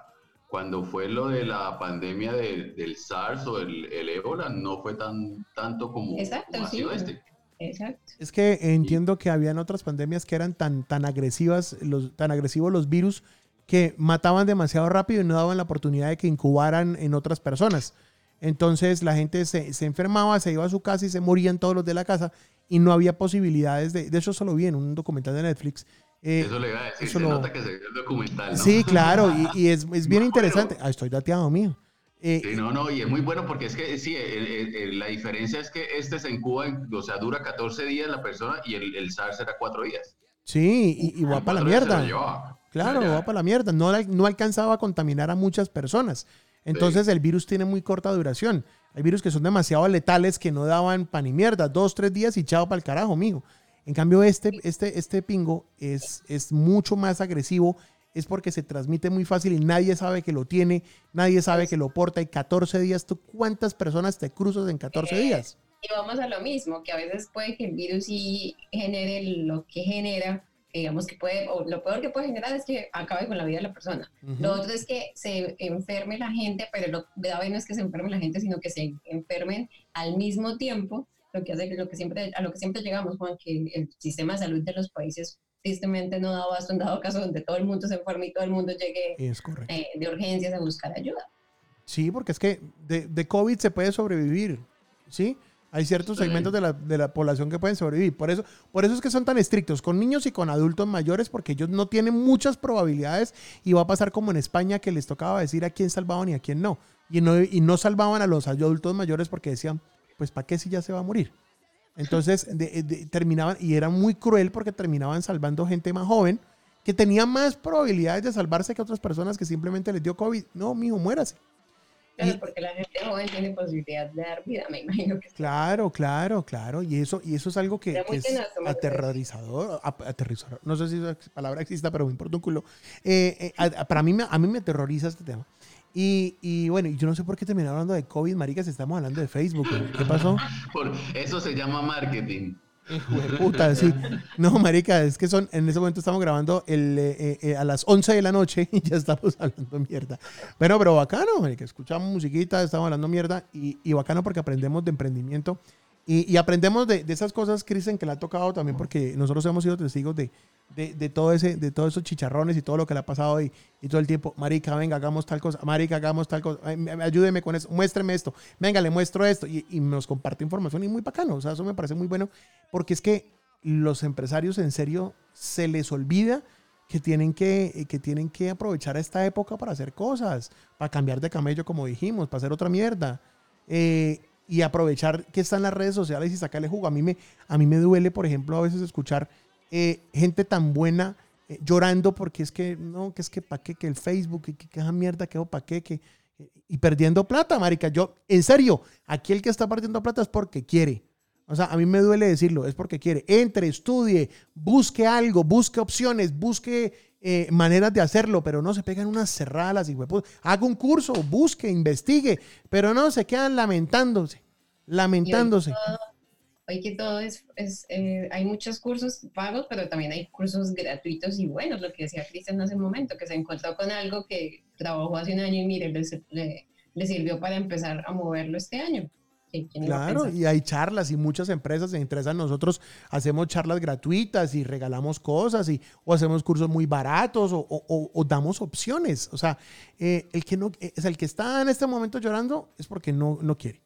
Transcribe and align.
cuando 0.49 0.83
fue 0.83 1.07
lo 1.07 1.29
de 1.29 1.45
la 1.45 1.79
pandemia 1.79 2.33
del 2.33 2.95
SARS 2.97 3.47
o 3.47 3.59
el, 3.59 4.09
ébola, 4.09 4.49
no 4.49 4.81
fue 4.81 4.93
tan 4.95 5.45
tanto 5.55 5.91
como, 5.91 6.17
Exacto, 6.19 6.67
sí. 6.67 6.85
este. 6.93 7.21
Exacto. 7.57 8.13
Es 8.19 8.31
que 8.31 8.57
entiendo 8.73 9.17
que 9.17 9.29
habían 9.29 9.57
otras 9.59 9.83
pandemias 9.83 10.25
que 10.25 10.35
eran 10.35 10.53
tan, 10.53 10.83
tan 10.83 11.05
agresivas, 11.05 11.77
los, 11.81 12.15
tan 12.15 12.31
agresivos 12.31 12.71
los 12.71 12.89
virus 12.89 13.23
que 13.67 13.93
mataban 13.97 14.47
demasiado 14.47 14.89
rápido 14.89 15.21
y 15.21 15.23
no 15.23 15.35
daban 15.35 15.57
la 15.57 15.63
oportunidad 15.63 16.09
de 16.09 16.17
que 16.17 16.27
incubaran 16.27 16.97
en 16.99 17.13
otras 17.13 17.39
personas. 17.39 17.93
Entonces 18.41 19.03
la 19.03 19.15
gente 19.15 19.45
se, 19.45 19.73
se, 19.73 19.85
enfermaba, 19.85 20.39
se 20.39 20.51
iba 20.51 20.65
a 20.65 20.69
su 20.69 20.81
casa 20.81 21.05
y 21.05 21.09
se 21.09 21.21
morían 21.21 21.59
todos 21.59 21.75
los 21.75 21.85
de 21.85 21.93
la 21.93 22.03
casa 22.03 22.33
y 22.67 22.79
no 22.79 22.91
había 22.91 23.17
posibilidades 23.17 23.93
de... 23.93 24.09
De 24.09 24.17
eso 24.17 24.33
solo 24.33 24.55
vi 24.55 24.65
en 24.65 24.75
un 24.75 24.95
documental 24.95 25.35
de 25.35 25.43
Netflix. 25.43 25.85
Eh, 26.21 26.41
eso 26.45 26.59
le 26.59 26.69
iba 26.69 26.79
a 26.79 26.91
decir, 26.91 27.09
se 27.09 27.19
nota 27.19 27.51
que 27.51 27.61
se 27.61 27.69
ve 27.69 27.81
el 27.87 27.93
documental, 27.93 28.51
¿no? 28.51 28.57
Sí, 28.57 28.83
claro, 28.83 29.31
y, 29.31 29.59
y 29.59 29.67
es, 29.69 29.87
es, 29.91 30.07
bien 30.07 30.23
interesante. 30.23 30.77
Ah, 30.79 30.89
estoy 30.89 31.09
dateado 31.09 31.49
mío. 31.49 31.75
Eh, 32.23 32.41
sí, 32.43 32.55
no, 32.55 32.71
no, 32.71 32.91
y 32.91 33.01
es 33.01 33.07
muy 33.07 33.21
bueno 33.21 33.47
porque 33.47 33.65
es 33.65 33.75
que 33.75 33.97
sí, 33.97 34.15
la 34.93 35.07
diferencia 35.07 35.59
es 35.59 35.71
que 35.71 35.97
este 35.97 36.19
se 36.19 36.29
incuba, 36.29 36.65
o 36.93 37.01
sea, 37.01 37.17
dura 37.17 37.41
14 37.41 37.85
días 37.85 38.07
la 38.07 38.21
persona 38.21 38.61
y 38.63 38.75
el, 38.75 38.95
el 38.95 39.11
SARS 39.11 39.39
era 39.39 39.53
4 39.57 39.83
días. 39.83 40.15
Sí, 40.43 40.95
y, 41.15 41.19
y 41.19 41.23
va 41.23 41.41
para 41.41 41.59
la 41.59 41.65
mierda. 41.65 42.05
Claro, 42.71 43.01
va 43.01 43.25
para 43.25 43.37
la 43.37 43.43
mierda. 43.43 43.71
No, 43.71 43.91
no 44.03 44.25
alcanzaba 44.25 44.75
a 44.75 44.77
contaminar 44.77 45.31
a 45.31 45.35
muchas 45.35 45.69
personas. 45.69 46.27
Entonces 46.63 47.07
el 47.07 47.19
virus 47.19 47.45
tiene 47.45 47.65
muy 47.65 47.81
corta 47.81 48.11
duración. 48.11 48.65
Hay 48.93 49.01
virus 49.01 49.21
que 49.21 49.31
son 49.31 49.43
demasiado 49.43 49.87
letales 49.87 50.37
que 50.37 50.51
no 50.51 50.65
daban 50.65 51.05
pan 51.05 51.23
ni 51.23 51.33
mierda. 51.33 51.67
Dos, 51.67 51.95
tres 51.95 52.13
días 52.13 52.37
y 52.37 52.43
chao 52.43 52.67
para 52.67 52.77
el 52.77 52.83
carajo, 52.83 53.13
amigo. 53.13 53.43
En 53.85 53.93
cambio, 53.93 54.23
este, 54.23 54.51
este, 54.63 54.99
este 54.99 55.21
pingo 55.21 55.65
es, 55.79 56.23
es 56.27 56.51
mucho 56.51 56.95
más 56.95 57.21
agresivo. 57.21 57.77
Es 58.13 58.25
porque 58.25 58.51
se 58.51 58.61
transmite 58.61 59.09
muy 59.09 59.23
fácil 59.23 59.53
y 59.53 59.59
nadie 59.59 59.95
sabe 59.95 60.21
que 60.21 60.33
lo 60.33 60.43
tiene, 60.43 60.83
nadie 61.13 61.41
sabe 61.41 61.67
que 61.67 61.77
lo 61.77 61.89
porta. 61.89 62.21
Y 62.21 62.25
14 62.25 62.79
días, 62.79 63.05
¿tú 63.05 63.17
cuántas 63.21 63.73
personas 63.73 64.17
te 64.17 64.29
cruzas 64.29 64.69
en 64.69 64.77
14 64.77 65.15
eh, 65.15 65.21
días? 65.21 65.57
Y 65.81 65.87
vamos 65.93 66.19
a 66.19 66.27
lo 66.27 66.41
mismo, 66.41 66.83
que 66.83 66.91
a 66.91 66.97
veces 66.97 67.29
puede 67.33 67.55
que 67.55 67.65
el 67.65 67.71
virus 67.71 68.05
sí 68.05 68.55
genere 68.71 69.23
lo 69.23 69.65
que 69.65 69.81
genera, 69.81 70.45
digamos 70.73 71.07
que 71.07 71.15
puede, 71.15 71.47
o 71.47 71.67
lo 71.67 71.83
peor 71.83 72.01
que 72.01 72.09
puede 72.09 72.27
generar 72.27 72.53
es 72.55 72.65
que 72.65 72.89
acabe 72.93 73.27
con 73.27 73.37
la 73.37 73.45
vida 73.45 73.57
de 73.57 73.63
la 73.63 73.73
persona. 73.73 74.11
Lo 74.21 74.53
otro 74.53 74.71
es 74.71 74.85
que 74.85 75.11
se 75.15 75.55
enferme 75.59 76.17
la 76.17 76.31
gente, 76.31 76.67
pero 76.71 76.91
lo 76.91 77.05
grave 77.15 77.49
no 77.49 77.57
es 77.57 77.65
que 77.65 77.73
se 77.73 77.81
enferme 77.81 78.09
la 78.09 78.19
gente, 78.19 78.39
sino 78.39 78.59
que 78.59 78.69
se 78.69 78.93
enfermen 79.05 79.69
al 79.93 80.17
mismo 80.17 80.57
tiempo, 80.57 81.07
lo 81.33 81.43
que 81.43 81.53
hace 81.53 81.69
que 81.69 81.75
lo 81.75 81.87
que 81.87 81.95
siempre, 81.95 82.31
a 82.35 82.41
lo 82.41 82.51
que 82.51 82.57
siempre 82.57 82.81
llegamos, 82.81 83.17
Juan, 83.17 83.37
que 83.43 83.71
el 83.73 83.89
sistema 83.97 84.33
de 84.33 84.39
salud 84.39 84.61
de 84.61 84.73
los 84.73 84.89
países 84.89 85.39
tristemente 85.63 86.19
no 86.19 86.31
da 86.31 86.43
abasto 86.43 86.73
en 86.73 86.79
dado 86.79 86.99
caso 86.99 87.19
donde 87.19 87.41
todo 87.41 87.57
el 87.57 87.65
mundo 87.65 87.87
se 87.87 87.95
enferme 87.95 88.27
y 88.27 88.33
todo 88.33 88.43
el 88.43 88.51
mundo 88.51 88.73
llegue 88.73 89.15
eh, 89.17 89.85
de 89.95 90.09
urgencias 90.09 90.53
a 90.53 90.59
buscar 90.59 90.91
ayuda. 90.97 91.27
Sí, 91.85 92.11
porque 92.11 92.31
es 92.31 92.39
que 92.39 92.59
de, 92.87 93.07
de 93.07 93.27
COVID 93.27 93.57
se 93.59 93.71
puede 93.71 93.91
sobrevivir, 93.91 94.59
¿sí? 95.09 95.37
Hay 95.73 95.85
ciertos 95.85 96.17
segmentos 96.17 96.51
de 96.51 96.59
la, 96.59 96.73
de 96.73 96.97
la, 96.97 97.13
población 97.13 97.49
que 97.49 97.57
pueden 97.57 97.77
sobrevivir. 97.77 98.15
Por 98.17 98.29
eso, 98.29 98.43
por 98.73 98.83
eso 98.83 98.93
es 98.93 98.99
que 98.99 99.09
son 99.09 99.23
tan 99.23 99.37
estrictos 99.37 99.81
con 99.81 99.97
niños 99.97 100.25
y 100.25 100.31
con 100.31 100.49
adultos 100.49 100.85
mayores, 100.85 101.29
porque 101.29 101.53
ellos 101.53 101.69
no 101.69 101.87
tienen 101.87 102.13
muchas 102.13 102.57
probabilidades 102.57 103.33
y 103.63 103.71
va 103.71 103.81
a 103.81 103.87
pasar 103.87 104.11
como 104.11 104.31
en 104.31 104.37
España 104.37 104.79
que 104.79 104.91
les 104.91 105.07
tocaba 105.07 105.39
decir 105.39 105.63
a 105.63 105.69
quién 105.69 105.89
salvaban 105.89 106.27
y 106.27 106.33
a 106.33 106.39
quién 106.39 106.61
no. 106.61 106.77
Y 107.09 107.21
no, 107.21 107.41
y 107.41 107.61
no 107.61 107.77
salvaban 107.77 108.21
a 108.21 108.27
los 108.27 108.49
adultos 108.49 108.93
mayores 108.93 109.29
porque 109.29 109.51
decían, 109.51 109.79
pues 110.21 110.29
¿para 110.29 110.45
qué 110.45 110.59
si 110.59 110.69
ya 110.69 110.83
se 110.83 110.93
va 110.93 110.99
a 110.99 111.01
morir? 111.01 111.31
Entonces 111.97 112.47
terminaban, 113.09 113.57
y 113.59 113.73
era 113.73 113.89
muy 113.89 114.13
cruel 114.13 114.51
porque 114.51 114.71
terminaban 114.71 115.23
salvando 115.23 115.65
gente 115.65 115.91
más 115.93 116.05
joven 116.05 116.39
que 116.83 116.93
tenía 116.93 117.25
más 117.25 117.55
probabilidades 117.55 118.21
de 118.21 118.31
salvarse 118.31 118.75
que 118.75 118.83
otras 118.83 118.99
personas 118.99 119.35
que 119.35 119.45
simplemente 119.45 119.91
les 119.91 120.03
dio 120.03 120.15
COVID. 120.15 120.43
No, 120.53 120.75
mijo, 120.75 120.99
muérase. 120.99 121.37
Claro, 122.15 122.39
porque 122.39 122.61
la 122.61 122.69
gente 122.69 122.99
joven 123.03 123.27
tiene 123.29 123.49
posibilidad 123.49 124.11
de 124.11 124.21
dar 124.21 124.43
vida, 124.45 124.65
me 124.69 124.81
imagino 124.81 125.19
que 125.19 125.29
Claro, 125.29 125.89
claro, 125.89 126.45
claro. 126.45 126.83
Y 126.83 126.97
eso, 126.97 127.19
y 127.25 127.33
eso 127.33 127.49
es 127.49 127.57
algo 127.57 127.79
que, 127.79 128.03
es 128.11 128.25
aterrorizador, 128.63 129.81
aterrorizador. 129.83 130.59
No 130.63 130.75
sé 130.75 130.87
si 130.87 130.97
esa 130.97 131.17
palabra 131.33 131.63
exista, 131.63 131.89
pero 131.89 132.05
me 132.05 132.11
importa 132.11 132.37
un 132.37 132.41
culo. 132.41 132.63
Eh, 133.03 133.53
eh, 133.57 133.71
para 133.87 134.03
mí, 134.03 134.15
a 134.29 134.37
mí 134.37 134.47
me 134.47 134.59
aterroriza 134.59 135.07
este 135.07 135.23
tema. 135.23 135.47
Y, 135.93 136.37
y, 136.41 136.69
bueno, 136.69 136.89
yo 136.89 137.07
no 137.07 137.15
sé 137.15 137.23
por 137.23 137.35
qué 137.35 137.45
terminé 137.45 137.67
hablando 137.67 137.93
de 137.93 138.03
COVID, 138.03 138.35
marica, 138.35 138.63
si 138.63 138.69
estamos 138.69 138.97
hablando 138.97 139.19
de 139.19 139.27
Facebook. 139.27 139.67
¿Qué 139.97 140.05
pasó? 140.05 140.37
Por 140.73 140.91
eso 141.13 141.41
se 141.41 141.53
llama 141.53 141.81
marketing. 141.81 142.53
puta, 143.37 143.75
sí. 143.75 143.93
No, 144.37 144.51
marica, 144.51 145.03
es 145.03 145.17
que 145.17 145.27
son, 145.27 145.49
en 145.51 145.67
ese 145.67 145.79
momento 145.79 145.99
estamos 145.99 146.21
grabando 146.21 146.63
el, 146.67 146.97
eh, 146.97 147.15
eh, 147.19 147.37
eh, 147.41 147.55
a 147.55 147.63
las 147.63 147.83
11 147.85 148.13
de 148.13 148.21
la 148.21 148.31
noche 148.31 148.69
y 148.71 148.81
ya 148.81 148.95
estamos 148.95 149.35
hablando 149.39 149.79
mierda. 149.79 150.17
Bueno, 150.57 150.77
pero 150.79 150.95
bacano, 150.95 151.39
marica, 151.39 151.65
escuchamos 151.65 152.09
musiquita, 152.09 152.63
estamos 152.63 152.85
hablando 152.85 153.07
mierda 153.07 153.45
y, 153.51 153.77
y 153.83 153.93
bacano 153.93 154.23
porque 154.23 154.39
aprendemos 154.39 154.83
de 154.85 154.91
emprendimiento 154.91 155.59
y, 156.07 156.35
aprendemos 156.37 156.87
de, 156.87 157.05
esas 157.07 157.31
cosas, 157.31 157.63
Cristian, 157.63 157.97
que 157.97 158.05
le 158.05 158.13
ha 158.13 158.19
tocado 158.19 158.51
también 158.53 158.75
porque 158.75 159.13
nosotros 159.15 159.45
hemos 159.45 159.63
sido 159.63 159.77
testigos 159.77 160.15
de, 160.15 160.31
de, 160.75 161.09
todo 161.09 161.31
ese, 161.31 161.57
de 161.57 161.71
todos 161.71 161.93
esos 161.93 162.03
chicharrones 162.03 162.57
y 162.57 162.61
todo 162.63 162.75
lo 162.77 162.87
que 162.87 162.93
le 162.95 163.01
ha 163.01 163.05
pasado 163.05 163.39
y, 163.39 163.51
todo 163.87 163.99
el 163.99 164.07
tiempo, 164.07 164.33
marica, 164.35 164.75
venga, 164.75 164.95
hagamos 164.95 165.25
tal 165.25 165.39
cosa, 165.39 165.59
marica, 165.63 165.97
hagamos 165.97 166.27
tal 166.27 166.41
cosa, 166.41 166.59
ayúdeme 167.01 167.41
con 167.41 167.55
eso, 167.55 167.69
muéstreme 167.69 168.13
esto, 168.15 168.33
venga, 168.59 168.81
le 168.81 168.89
muestro 168.89 169.25
esto 169.25 169.45
y, 169.45 169.63
nos 169.79 170.07
comparte 170.07 170.43
información 170.43 170.83
y 170.83 170.87
muy 170.87 171.01
bacano, 171.01 171.35
o 171.35 171.41
sea, 171.41 171.51
eso 171.51 171.63
me 171.63 171.73
parece 171.73 171.93
muy 171.93 172.07
bueno 172.07 172.29
porque 172.71 172.93
es 172.93 173.01
que 173.01 173.31
los 173.61 174.01
empresarios 174.03 174.57
en 174.57 174.71
serio 174.71 175.13
se 175.33 175.67
les 175.67 175.91
olvida 175.91 176.43
que 176.87 176.99
tienen 176.99 177.33
que, 177.33 177.85
que 177.87 177.99
tienen 177.99 178.29
que 178.29 178.49
aprovechar 178.49 178.97
esta 178.97 179.25
época 179.25 179.55
para 179.57 179.71
hacer 179.71 179.93
cosas, 179.93 180.51
para 180.77 180.89
cambiar 180.89 181.21
de 181.21 181.29
camello 181.29 181.63
como 181.63 181.85
dijimos, 181.85 182.27
para 182.27 182.39
hacer 182.39 182.51
otra 182.51 182.67
mierda. 182.69 183.21
Eh, 183.67 184.19
y 184.47 184.61
aprovechar 184.61 185.25
que 185.27 185.41
están 185.41 185.61
las 185.61 185.73
redes 185.73 185.95
sociales 185.95 186.31
y 186.31 186.37
sacarle 186.37 186.67
jugo. 186.67 186.87
A 186.87 186.91
mí 186.91 187.01
me, 187.01 187.17
a 187.47 187.57
mí 187.57 187.65
me 187.65 187.77
duele, 187.77 188.11
por 188.11 188.25
ejemplo, 188.25 188.57
a 188.57 188.61
veces 188.61 188.81
escuchar 188.81 189.29
eh, 189.71 190.01
gente 190.13 190.43
tan 190.43 190.73
buena 190.73 191.15
eh, 191.47 191.59
llorando 191.63 192.13
porque 192.13 192.43
es 192.43 192.51
que, 192.51 192.75
no, 192.75 193.13
que 193.13 193.21
es 193.21 193.29
que 193.29 193.41
para 193.41 193.61
qué, 193.61 193.75
que 193.75 193.87
el 193.87 193.95
Facebook, 193.95 194.41
que, 194.43 194.55
que 194.55 194.83
mierda, 194.91 195.27
que 195.27 195.39
para 195.45 195.65
qué, 195.65 195.81
que... 195.81 196.01
Y 196.67 196.77
perdiendo 196.77 197.27
plata, 197.27 197.59
marica. 197.59 197.89
Yo, 197.89 198.15
en 198.27 198.43
serio, 198.43 198.81
aquí 199.05 199.33
el 199.33 199.41
que 199.41 199.49
está 199.49 199.67
perdiendo 199.67 200.01
plata 200.01 200.21
es 200.21 200.27
porque 200.27 200.65
quiere. 200.65 201.03
O 201.45 201.55
sea, 201.55 201.65
a 201.65 201.75
mí 201.75 201.85
me 201.85 201.99
duele 201.99 202.27
decirlo, 202.27 202.65
es 202.65 202.73
porque 202.73 202.97
quiere. 202.97 203.25
Entre, 203.27 203.67
estudie, 203.67 204.29
busque 204.55 205.05
algo, 205.05 205.43
busque 205.43 205.81
opciones, 205.81 206.37
busque 206.39 207.10
eh, 207.21 207.47
maneras 207.51 207.93
de 207.93 208.01
hacerlo, 208.01 208.43
pero 208.43 208.63
no 208.63 208.73
se 208.73 208.81
pegan 208.81 209.05
unas 209.05 209.29
cerradas 209.29 209.89
y 209.89 209.97
haga 210.41 210.65
un 210.65 210.75
curso, 210.75 211.13
busque, 211.13 211.69
investigue, 211.69 212.39
pero 212.69 212.95
no 212.95 213.11
se 213.11 213.25
quedan 213.25 213.55
lamentándose, 213.55 214.41
lamentándose. 214.87 215.71
Hoy 216.67 216.81
que 216.81 216.91
todo 216.91 217.19
es, 217.19 217.45
es 217.55 217.85
eh, 217.89 218.27
hay 218.31 218.43
muchos 218.43 218.79
cursos 218.79 219.27
pagos, 219.35 219.67
pero 219.69 219.87
también 219.87 220.11
hay 220.11 220.27
cursos 220.27 220.73
gratuitos 220.73 221.39
y 221.39 221.45
buenos, 221.45 221.79
lo 221.79 221.93
que 221.93 222.03
decía 222.03 222.25
Cristian 222.27 222.59
hace 222.59 222.75
un 222.75 222.81
momento, 222.81 223.17
que 223.17 223.27
se 223.27 223.35
encontró 223.35 223.75
con 223.75 223.91
algo 223.91 224.25
que 224.25 224.63
trabajó 224.75 225.15
hace 225.15 225.33
un 225.33 225.41
año 225.41 225.61
y 225.61 225.65
mire, 225.65 225.93
le, 226.29 226.67
le 226.93 227.05
sirvió 227.05 227.39
para 227.39 227.55
empezar 227.55 228.03
a 228.07 228.13
moverlo 228.13 228.57
este 228.57 228.79
año. 228.79 229.09
Claro, 229.85 230.29
y 230.29 230.45
hay 230.45 230.61
charlas 230.61 231.11
y 231.11 231.17
muchas 231.17 231.49
empresas 231.49 231.91
se 231.91 231.99
interesan. 231.99 232.37
Nosotros 232.37 232.79
hacemos 233.09 233.47
charlas 233.47 233.79
gratuitas 233.79 234.55
y 234.55 234.63
regalamos 234.63 235.19
cosas 235.19 235.67
y, 235.69 235.81
o 236.05 236.13
hacemos 236.13 236.43
cursos 236.43 236.69
muy 236.69 236.85
baratos 236.85 237.51
o, 237.53 237.65
o, 237.69 238.23
damos 238.23 238.61
opciones. 238.61 239.29
O 239.31 239.37
sea, 239.37 239.57
eh, 239.99 240.29
el, 240.31 240.45
que 240.45 240.57
no, 240.57 240.71
es 240.79 241.05
el 241.05 241.17
que 241.17 241.25
está 241.25 241.61
en 241.61 241.69
este 241.69 241.85
momento 241.85 242.19
llorando 242.19 242.73
es 242.77 242.87
porque 242.87 243.11
no, 243.11 243.39
no 243.41 243.57
quiere. 243.57 243.81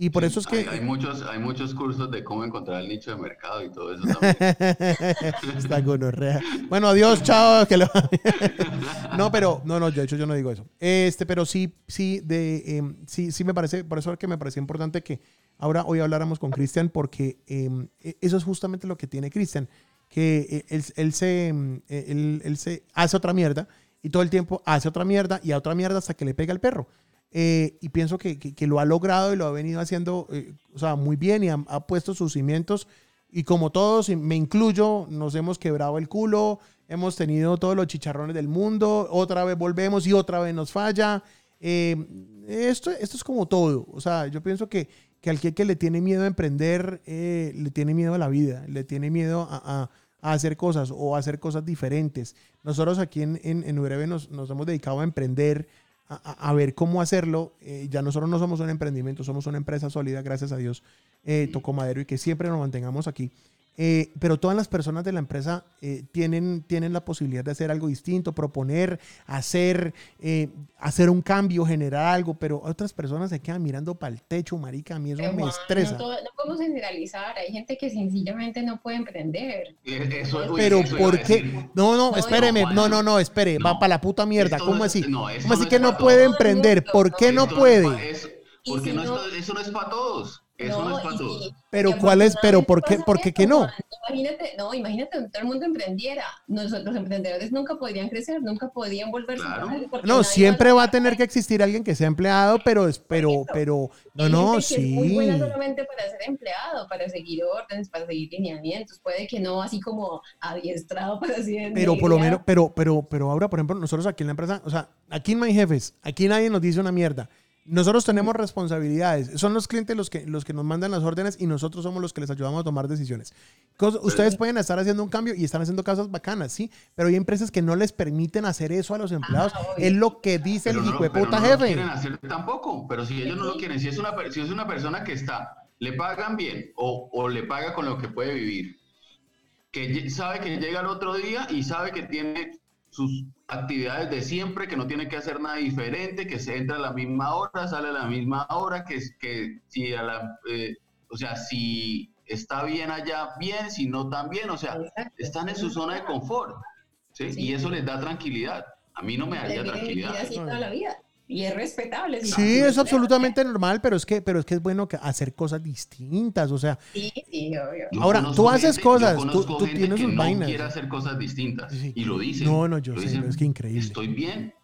Y 0.00 0.10
por 0.10 0.24
eso 0.24 0.38
es 0.38 0.46
que... 0.46 0.68
Hay, 0.68 0.80
muchos, 0.80 1.22
hay 1.22 1.40
muchos 1.40 1.74
cursos 1.74 2.08
de 2.10 2.22
cómo 2.22 2.44
encontrar 2.44 2.80
el 2.80 2.88
nicho 2.88 3.10
de 3.10 3.16
mercado 3.16 3.64
y 3.64 3.70
todo 3.70 3.92
eso 3.92 4.04
también. 4.20 4.36
Está 5.56 5.80
gonorrea. 5.80 6.40
Bueno, 6.68 6.86
adiós, 6.86 7.22
chao. 7.24 7.66
Que 7.66 7.76
lo... 7.76 7.90
no, 9.18 9.32
pero, 9.32 9.60
no, 9.64 9.80
no, 9.80 9.90
de 9.90 10.04
hecho 10.04 10.14
yo 10.14 10.26
no 10.26 10.34
digo 10.34 10.52
eso. 10.52 10.64
Este, 10.78 11.26
pero 11.26 11.44
sí, 11.44 11.74
sí, 11.88 12.20
de, 12.24 12.76
em, 12.78 12.96
sí, 13.06 13.32
sí 13.32 13.42
me 13.42 13.52
parece, 13.52 13.82
por 13.82 13.98
eso 13.98 14.12
es 14.12 14.18
que 14.18 14.28
me 14.28 14.38
parecía 14.38 14.60
importante 14.60 15.02
que 15.02 15.20
ahora 15.58 15.84
hoy 15.84 15.98
habláramos 15.98 16.38
con 16.38 16.52
Cristian, 16.52 16.90
porque 16.90 17.38
em, 17.48 17.88
e, 18.00 18.16
eso 18.20 18.36
es 18.36 18.44
justamente 18.44 18.86
lo 18.86 18.96
que 18.96 19.08
tiene 19.08 19.30
Cristian, 19.30 19.68
que 20.08 20.46
eh, 20.48 20.64
él, 20.68 20.84
él, 20.94 21.12
se, 21.12 21.48
em, 21.48 21.80
él, 21.88 22.40
él 22.44 22.56
se 22.56 22.84
hace 22.94 23.16
otra 23.16 23.32
mierda 23.32 23.66
y 24.00 24.10
todo 24.10 24.22
el 24.22 24.30
tiempo 24.30 24.62
hace 24.64 24.88
otra 24.88 25.04
mierda 25.04 25.40
y 25.42 25.50
a 25.50 25.58
otra 25.58 25.74
mierda 25.74 25.98
hasta 25.98 26.14
que 26.14 26.24
le 26.24 26.34
pega 26.34 26.52
el 26.52 26.60
perro. 26.60 26.86
Eh, 27.30 27.76
y 27.82 27.90
pienso 27.90 28.16
que, 28.16 28.38
que, 28.38 28.66
lo 28.66 28.80
ha 28.80 28.86
logrado 28.86 29.34
y 29.34 29.36
lo 29.36 29.46
ha 29.46 29.50
venido 29.50 29.80
haciendo 29.80 30.26
eh, 30.32 30.54
o 30.74 30.78
sea, 30.78 30.96
muy 30.96 31.16
bien 31.16 31.44
y 31.44 31.50
ha, 31.50 31.80
puesto 31.80 32.14
sus 32.14 32.32
cimientos. 32.32 32.88
Y 33.30 33.44
como 33.44 33.70
todos, 33.70 34.08
me 34.08 34.36
incluyo, 34.36 35.06
nos 35.10 35.34
hemos 35.34 35.58
quebrado 35.58 35.98
el 35.98 36.08
culo, 36.08 36.60
hemos 36.88 37.16
tenido 37.16 37.58
todos 37.58 37.76
los 37.76 37.86
chicharrones 37.86 38.34
del 38.34 38.48
mundo, 38.48 39.06
otra 39.10 39.44
vez 39.44 39.58
volvemos 39.58 40.06
y 40.06 40.14
otra 40.14 40.40
vez 40.40 40.54
nos 40.54 40.72
falla. 40.72 41.22
Eh, 41.60 41.96
esto, 42.46 42.90
esto 42.90 43.16
es 43.16 43.24
como 43.24 43.46
todo. 43.46 43.86
O 43.92 44.00
sea, 44.00 44.28
yo 44.28 44.42
pienso 44.42 44.70
que, 44.70 44.88
que 45.20 45.28
al 45.28 45.38
que 45.38 45.64
le 45.66 45.76
tiene 45.76 46.00
miedo 46.00 46.22
a 46.22 46.26
emprender, 46.26 47.02
le 47.04 47.70
tiene 47.70 47.92
miedo 47.92 48.14
a 48.14 48.18
la 48.18 48.28
vida, 48.28 48.64
le 48.68 48.84
tiene 48.84 49.10
miedo 49.10 49.46
a, 49.50 49.90
hacer 50.22 50.56
cosas 50.56 50.90
o 50.90 51.14
a 51.14 51.18
hacer 51.18 51.38
cosas 51.38 51.66
diferentes. 51.66 52.34
Nosotros 52.64 52.98
aquí 52.98 53.22
en, 53.22 53.38
en, 53.44 53.62
en 53.64 53.78
Urebe 53.78 54.06
nos, 54.06 54.30
nos, 54.30 54.48
hemos 54.48 54.66
dedicado 54.66 55.00
a 55.00 55.04
emprender, 55.04 55.68
a, 56.08 56.52
ver 56.54 56.74
cómo 56.74 57.02
hacerlo. 57.02 57.52
Eh, 57.60 57.88
ya 57.90 58.02
nosotros 58.02 58.30
no 58.30 58.38
somos 58.38 58.60
un 58.60 58.70
emprendimiento, 58.70 59.24
somos 59.24 59.46
una 59.46 59.58
empresa 59.58 59.90
sólida, 59.90 60.22
gracias 60.22 60.52
a 60.52 60.56
Dios, 60.56 60.82
eh, 61.24 61.48
Tocó 61.52 61.72
Madero, 61.72 62.00
y 62.00 62.06
que 62.06 62.18
siempre 62.18 62.48
nos 62.48 62.58
mantengamos 62.58 63.06
aquí. 63.06 63.30
Eh, 63.80 64.12
pero 64.18 64.40
todas 64.40 64.56
las 64.56 64.66
personas 64.66 65.04
de 65.04 65.12
la 65.12 65.20
empresa 65.20 65.64
eh, 65.80 66.02
tienen, 66.10 66.64
tienen 66.64 66.92
la 66.92 67.04
posibilidad 67.04 67.44
de 67.44 67.52
hacer 67.52 67.70
algo 67.70 67.86
distinto, 67.86 68.34
proponer, 68.34 68.98
hacer, 69.24 69.94
eh, 70.18 70.48
hacer 70.78 71.08
un 71.08 71.22
cambio, 71.22 71.64
generar 71.64 72.06
algo, 72.06 72.34
pero 72.34 72.60
otras 72.64 72.92
personas 72.92 73.30
se 73.30 73.38
quedan 73.38 73.62
mirando 73.62 73.94
para 73.94 74.12
el 74.12 74.20
techo, 74.20 74.58
marica, 74.58 74.96
a 74.96 74.98
mí 74.98 75.12
eso 75.12 75.32
me 75.32 75.48
estresa. 75.48 75.96
No, 75.96 76.08
podemos 76.36 76.60
generalizar, 76.60 77.38
hay 77.38 77.52
gente 77.52 77.78
que 77.78 77.88
sencillamente 77.88 78.64
no 78.64 78.82
puede 78.82 78.96
emprender. 78.96 79.76
pero 80.56 80.82
¿por 80.98 81.22
qué? 81.22 81.68
No, 81.74 81.96
no, 81.96 82.16
espéreme, 82.16 82.64
no, 82.74 82.88
no, 82.88 83.04
no, 83.04 83.20
espere, 83.20 83.58
va 83.58 83.78
para 83.78 83.90
la 83.90 84.00
puta 84.00 84.26
mierda, 84.26 84.58
¿cómo 84.58 84.82
así? 84.82 85.04
¿Cómo 85.04 85.28
así 85.28 85.68
que 85.68 85.78
no 85.78 85.96
puede 85.96 86.24
emprender? 86.24 86.82
¿Por 86.82 87.14
qué 87.14 87.30
no 87.30 87.46
puede? 87.46 87.86
porque 88.66 88.90
eso 89.38 89.54
no 89.54 89.60
es 89.60 89.70
para 89.70 89.88
todos. 89.88 90.42
Eso 90.58 90.82
no, 90.82 90.98
es 90.98 91.04
para 91.04 91.16
todos. 91.16 91.54
Pero 91.70 91.96
¿cuál 92.00 92.20
es? 92.20 92.36
Pero 92.42 92.62
¿por 92.62 92.82
qué, 92.82 92.98
¿por 92.98 93.20
qué 93.20 93.32
que 93.32 93.46
no? 93.46 93.68
Imagínate, 94.08 94.54
no, 94.58 94.74
imagínate 94.74 95.28
todo 95.28 95.42
el 95.42 95.44
mundo 95.44 95.66
emprendiera. 95.66 96.24
Nosotros 96.48 96.84
los 96.84 96.96
emprendedores 96.96 97.52
nunca 97.52 97.76
podrían 97.76 98.08
crecer, 98.08 98.42
nunca 98.42 98.68
podrían 98.68 99.12
volverse 99.12 99.44
No, 100.02 100.24
siempre 100.24 100.72
va 100.72 100.84
a 100.84 100.90
tener 100.90 101.16
que 101.16 101.22
existir 101.22 101.62
alguien 101.62 101.84
que 101.84 101.94
sea 101.94 102.08
empleado, 102.08 102.58
pero 102.64 102.88
pero 103.06 103.44
pero 103.52 103.90
no, 104.14 104.28
no, 104.28 104.60
sí. 104.60 104.74
Es 104.74 104.94
muy 104.94 105.14
buena 105.14 105.38
solamente 105.38 105.84
para 105.84 106.10
ser 106.10 106.22
empleado, 106.26 106.88
para 106.88 107.08
seguir 107.08 107.44
órdenes, 107.44 107.88
para 107.88 108.06
seguir 108.06 108.28
lineamientos, 108.32 108.98
puede 108.98 109.28
que 109.28 109.38
no 109.38 109.62
así 109.62 109.80
como 109.80 110.22
adiestrado 110.40 111.20
para 111.20 111.40
ser 111.42 111.72
Pero 111.72 111.96
por 111.96 112.10
lo 112.10 112.18
menos, 112.18 112.40
pero 112.44 112.72
pero 112.74 113.06
pero 113.08 113.30
ahora, 113.30 113.48
por 113.48 113.60
ejemplo, 113.60 113.76
nosotros 113.76 114.06
aquí 114.06 114.24
en 114.24 114.28
la 114.28 114.32
empresa, 114.32 114.60
o 114.64 114.70
sea, 114.70 114.88
aquí 115.08 115.32
en 115.32 115.40
My 115.40 115.54
Jefes, 115.54 115.94
aquí 116.02 116.26
nadie 116.26 116.50
nos 116.50 116.60
dice 116.60 116.80
una 116.80 116.90
mierda. 116.90 117.28
Nosotros 117.68 118.04
tenemos 118.04 118.34
responsabilidades. 118.34 119.38
Son 119.38 119.52
los 119.52 119.68
clientes 119.68 119.94
los 119.94 120.08
que, 120.08 120.26
los 120.26 120.44
que 120.46 120.54
nos 120.54 120.64
mandan 120.64 120.90
las 120.90 121.02
órdenes 121.02 121.36
y 121.38 121.46
nosotros 121.46 121.84
somos 121.84 122.00
los 122.00 122.14
que 122.14 122.22
les 122.22 122.30
ayudamos 122.30 122.62
a 122.62 122.64
tomar 122.64 122.88
decisiones. 122.88 123.34
ustedes 123.78 124.36
pueden 124.36 124.56
estar 124.56 124.78
haciendo 124.78 125.02
un 125.02 125.10
cambio 125.10 125.34
y 125.34 125.44
están 125.44 125.60
haciendo 125.60 125.84
cosas 125.84 126.10
bacanas, 126.10 126.50
sí, 126.50 126.70
pero 126.94 127.08
hay 127.08 127.16
empresas 127.16 127.50
que 127.50 127.60
no 127.60 127.76
les 127.76 127.92
permiten 127.92 128.46
hacer 128.46 128.72
eso 128.72 128.94
a 128.94 128.98
los 128.98 129.12
empleados. 129.12 129.52
Ah, 129.54 129.74
es 129.76 129.92
lo 129.92 130.20
que 130.22 130.38
dice 130.38 130.70
el 130.70 130.78
hijo 130.78 131.02
de 131.02 131.10
puta 131.10 131.40
jefe. 131.40 131.58
No 131.58 131.58
quieren 131.58 131.88
hacer 131.90 132.18
tampoco, 132.18 132.86
pero 132.88 133.04
si 133.04 133.22
ellos 133.22 133.36
no 133.36 133.44
lo 133.44 133.56
quieren, 133.56 133.78
si 133.78 133.88
es 133.88 133.98
una, 133.98 134.14
si 134.30 134.40
es 134.40 134.50
una 134.50 134.66
persona 134.66 135.04
que 135.04 135.12
está, 135.12 135.66
le 135.78 135.92
pagan 135.92 136.36
bien 136.36 136.72
o, 136.76 137.10
o 137.12 137.28
le 137.28 137.42
paga 137.42 137.74
con 137.74 137.84
lo 137.84 137.98
que 137.98 138.08
puede 138.08 138.32
vivir, 138.32 138.78
que 139.70 140.08
sabe 140.08 140.40
que 140.40 140.56
llega 140.56 140.80
el 140.80 140.86
otro 140.86 141.14
día 141.14 141.46
y 141.50 141.62
sabe 141.62 141.92
que 141.92 142.02
tiene 142.04 142.58
sus 142.88 143.24
actividades 143.48 144.10
de 144.10 144.22
siempre, 144.22 144.68
que 144.68 144.76
no 144.76 144.86
tiene 144.86 145.08
que 145.08 145.16
hacer 145.16 145.40
nada 145.40 145.56
diferente, 145.56 146.26
que 146.26 146.38
se 146.38 146.56
entra 146.56 146.76
a 146.76 146.80
la 146.80 146.92
misma 146.92 147.34
hora, 147.34 147.66
sale 147.66 147.88
a 147.88 147.92
la 147.92 148.04
misma 148.04 148.46
hora, 148.50 148.84
que, 148.84 149.00
que 149.18 149.60
si 149.66 149.94
a 149.94 150.02
la, 150.02 150.38
eh, 150.50 150.76
o 151.10 151.16
sea, 151.16 151.34
si 151.34 152.12
está 152.26 152.62
bien 152.64 152.90
allá, 152.90 153.30
bien, 153.38 153.70
si 153.70 153.86
no 153.86 154.08
también, 154.08 154.50
o 154.50 154.58
sea, 154.58 154.78
están 155.16 155.48
en 155.48 155.56
su 155.56 155.70
zona 155.70 155.94
de 155.94 156.04
confort, 156.04 156.56
¿sí? 157.12 157.30
Y 157.36 157.54
eso 157.54 157.70
les 157.70 157.84
da 157.84 157.98
tranquilidad. 157.98 158.66
A 158.94 159.02
mí 159.02 159.16
no 159.16 159.26
me 159.26 159.38
daría 159.38 159.64
tranquilidad. 159.64 160.14
Así 160.16 160.36
toda 160.36 160.58
la 160.58 160.70
vida 160.70 160.98
y 161.28 161.44
es 161.44 161.54
respetable. 161.54 162.24
Sí, 162.24 162.58
es 162.58 162.78
absolutamente 162.78 163.44
normal, 163.44 163.80
pero 163.82 163.96
es 163.96 164.06
que, 164.06 164.22
pero 164.22 164.40
es 164.40 164.46
que 164.46 164.54
es 164.54 164.62
bueno 164.62 164.88
que 164.88 164.96
hacer 164.96 165.34
cosas 165.34 165.62
distintas, 165.62 166.50
o 166.50 166.58
sea. 166.58 166.78
Sí, 166.94 167.12
sí, 167.30 167.52
obvio. 167.56 167.86
Ahora, 168.00 168.32
tú 168.34 168.48
haces 168.48 168.78
cosas, 168.78 169.18
tú, 169.30 169.44
tú 169.44 169.66
tienes 169.66 170.00
sus 170.00 170.10
no 170.10 170.18
vainas. 170.18 170.48
quiere 170.48 170.64
hacer 170.64 170.88
cosas 170.88 171.18
distintas 171.18 171.72
y 171.72 172.04
lo 172.04 172.18
dice. 172.18 172.46
No, 172.46 172.66
no, 172.66 172.78
yo 172.78 172.96
sé, 172.96 173.22
es 173.28 173.36
que 173.36 173.44
increíble. 173.44 173.80
Estoy 173.80 174.08
bien, 174.08 174.54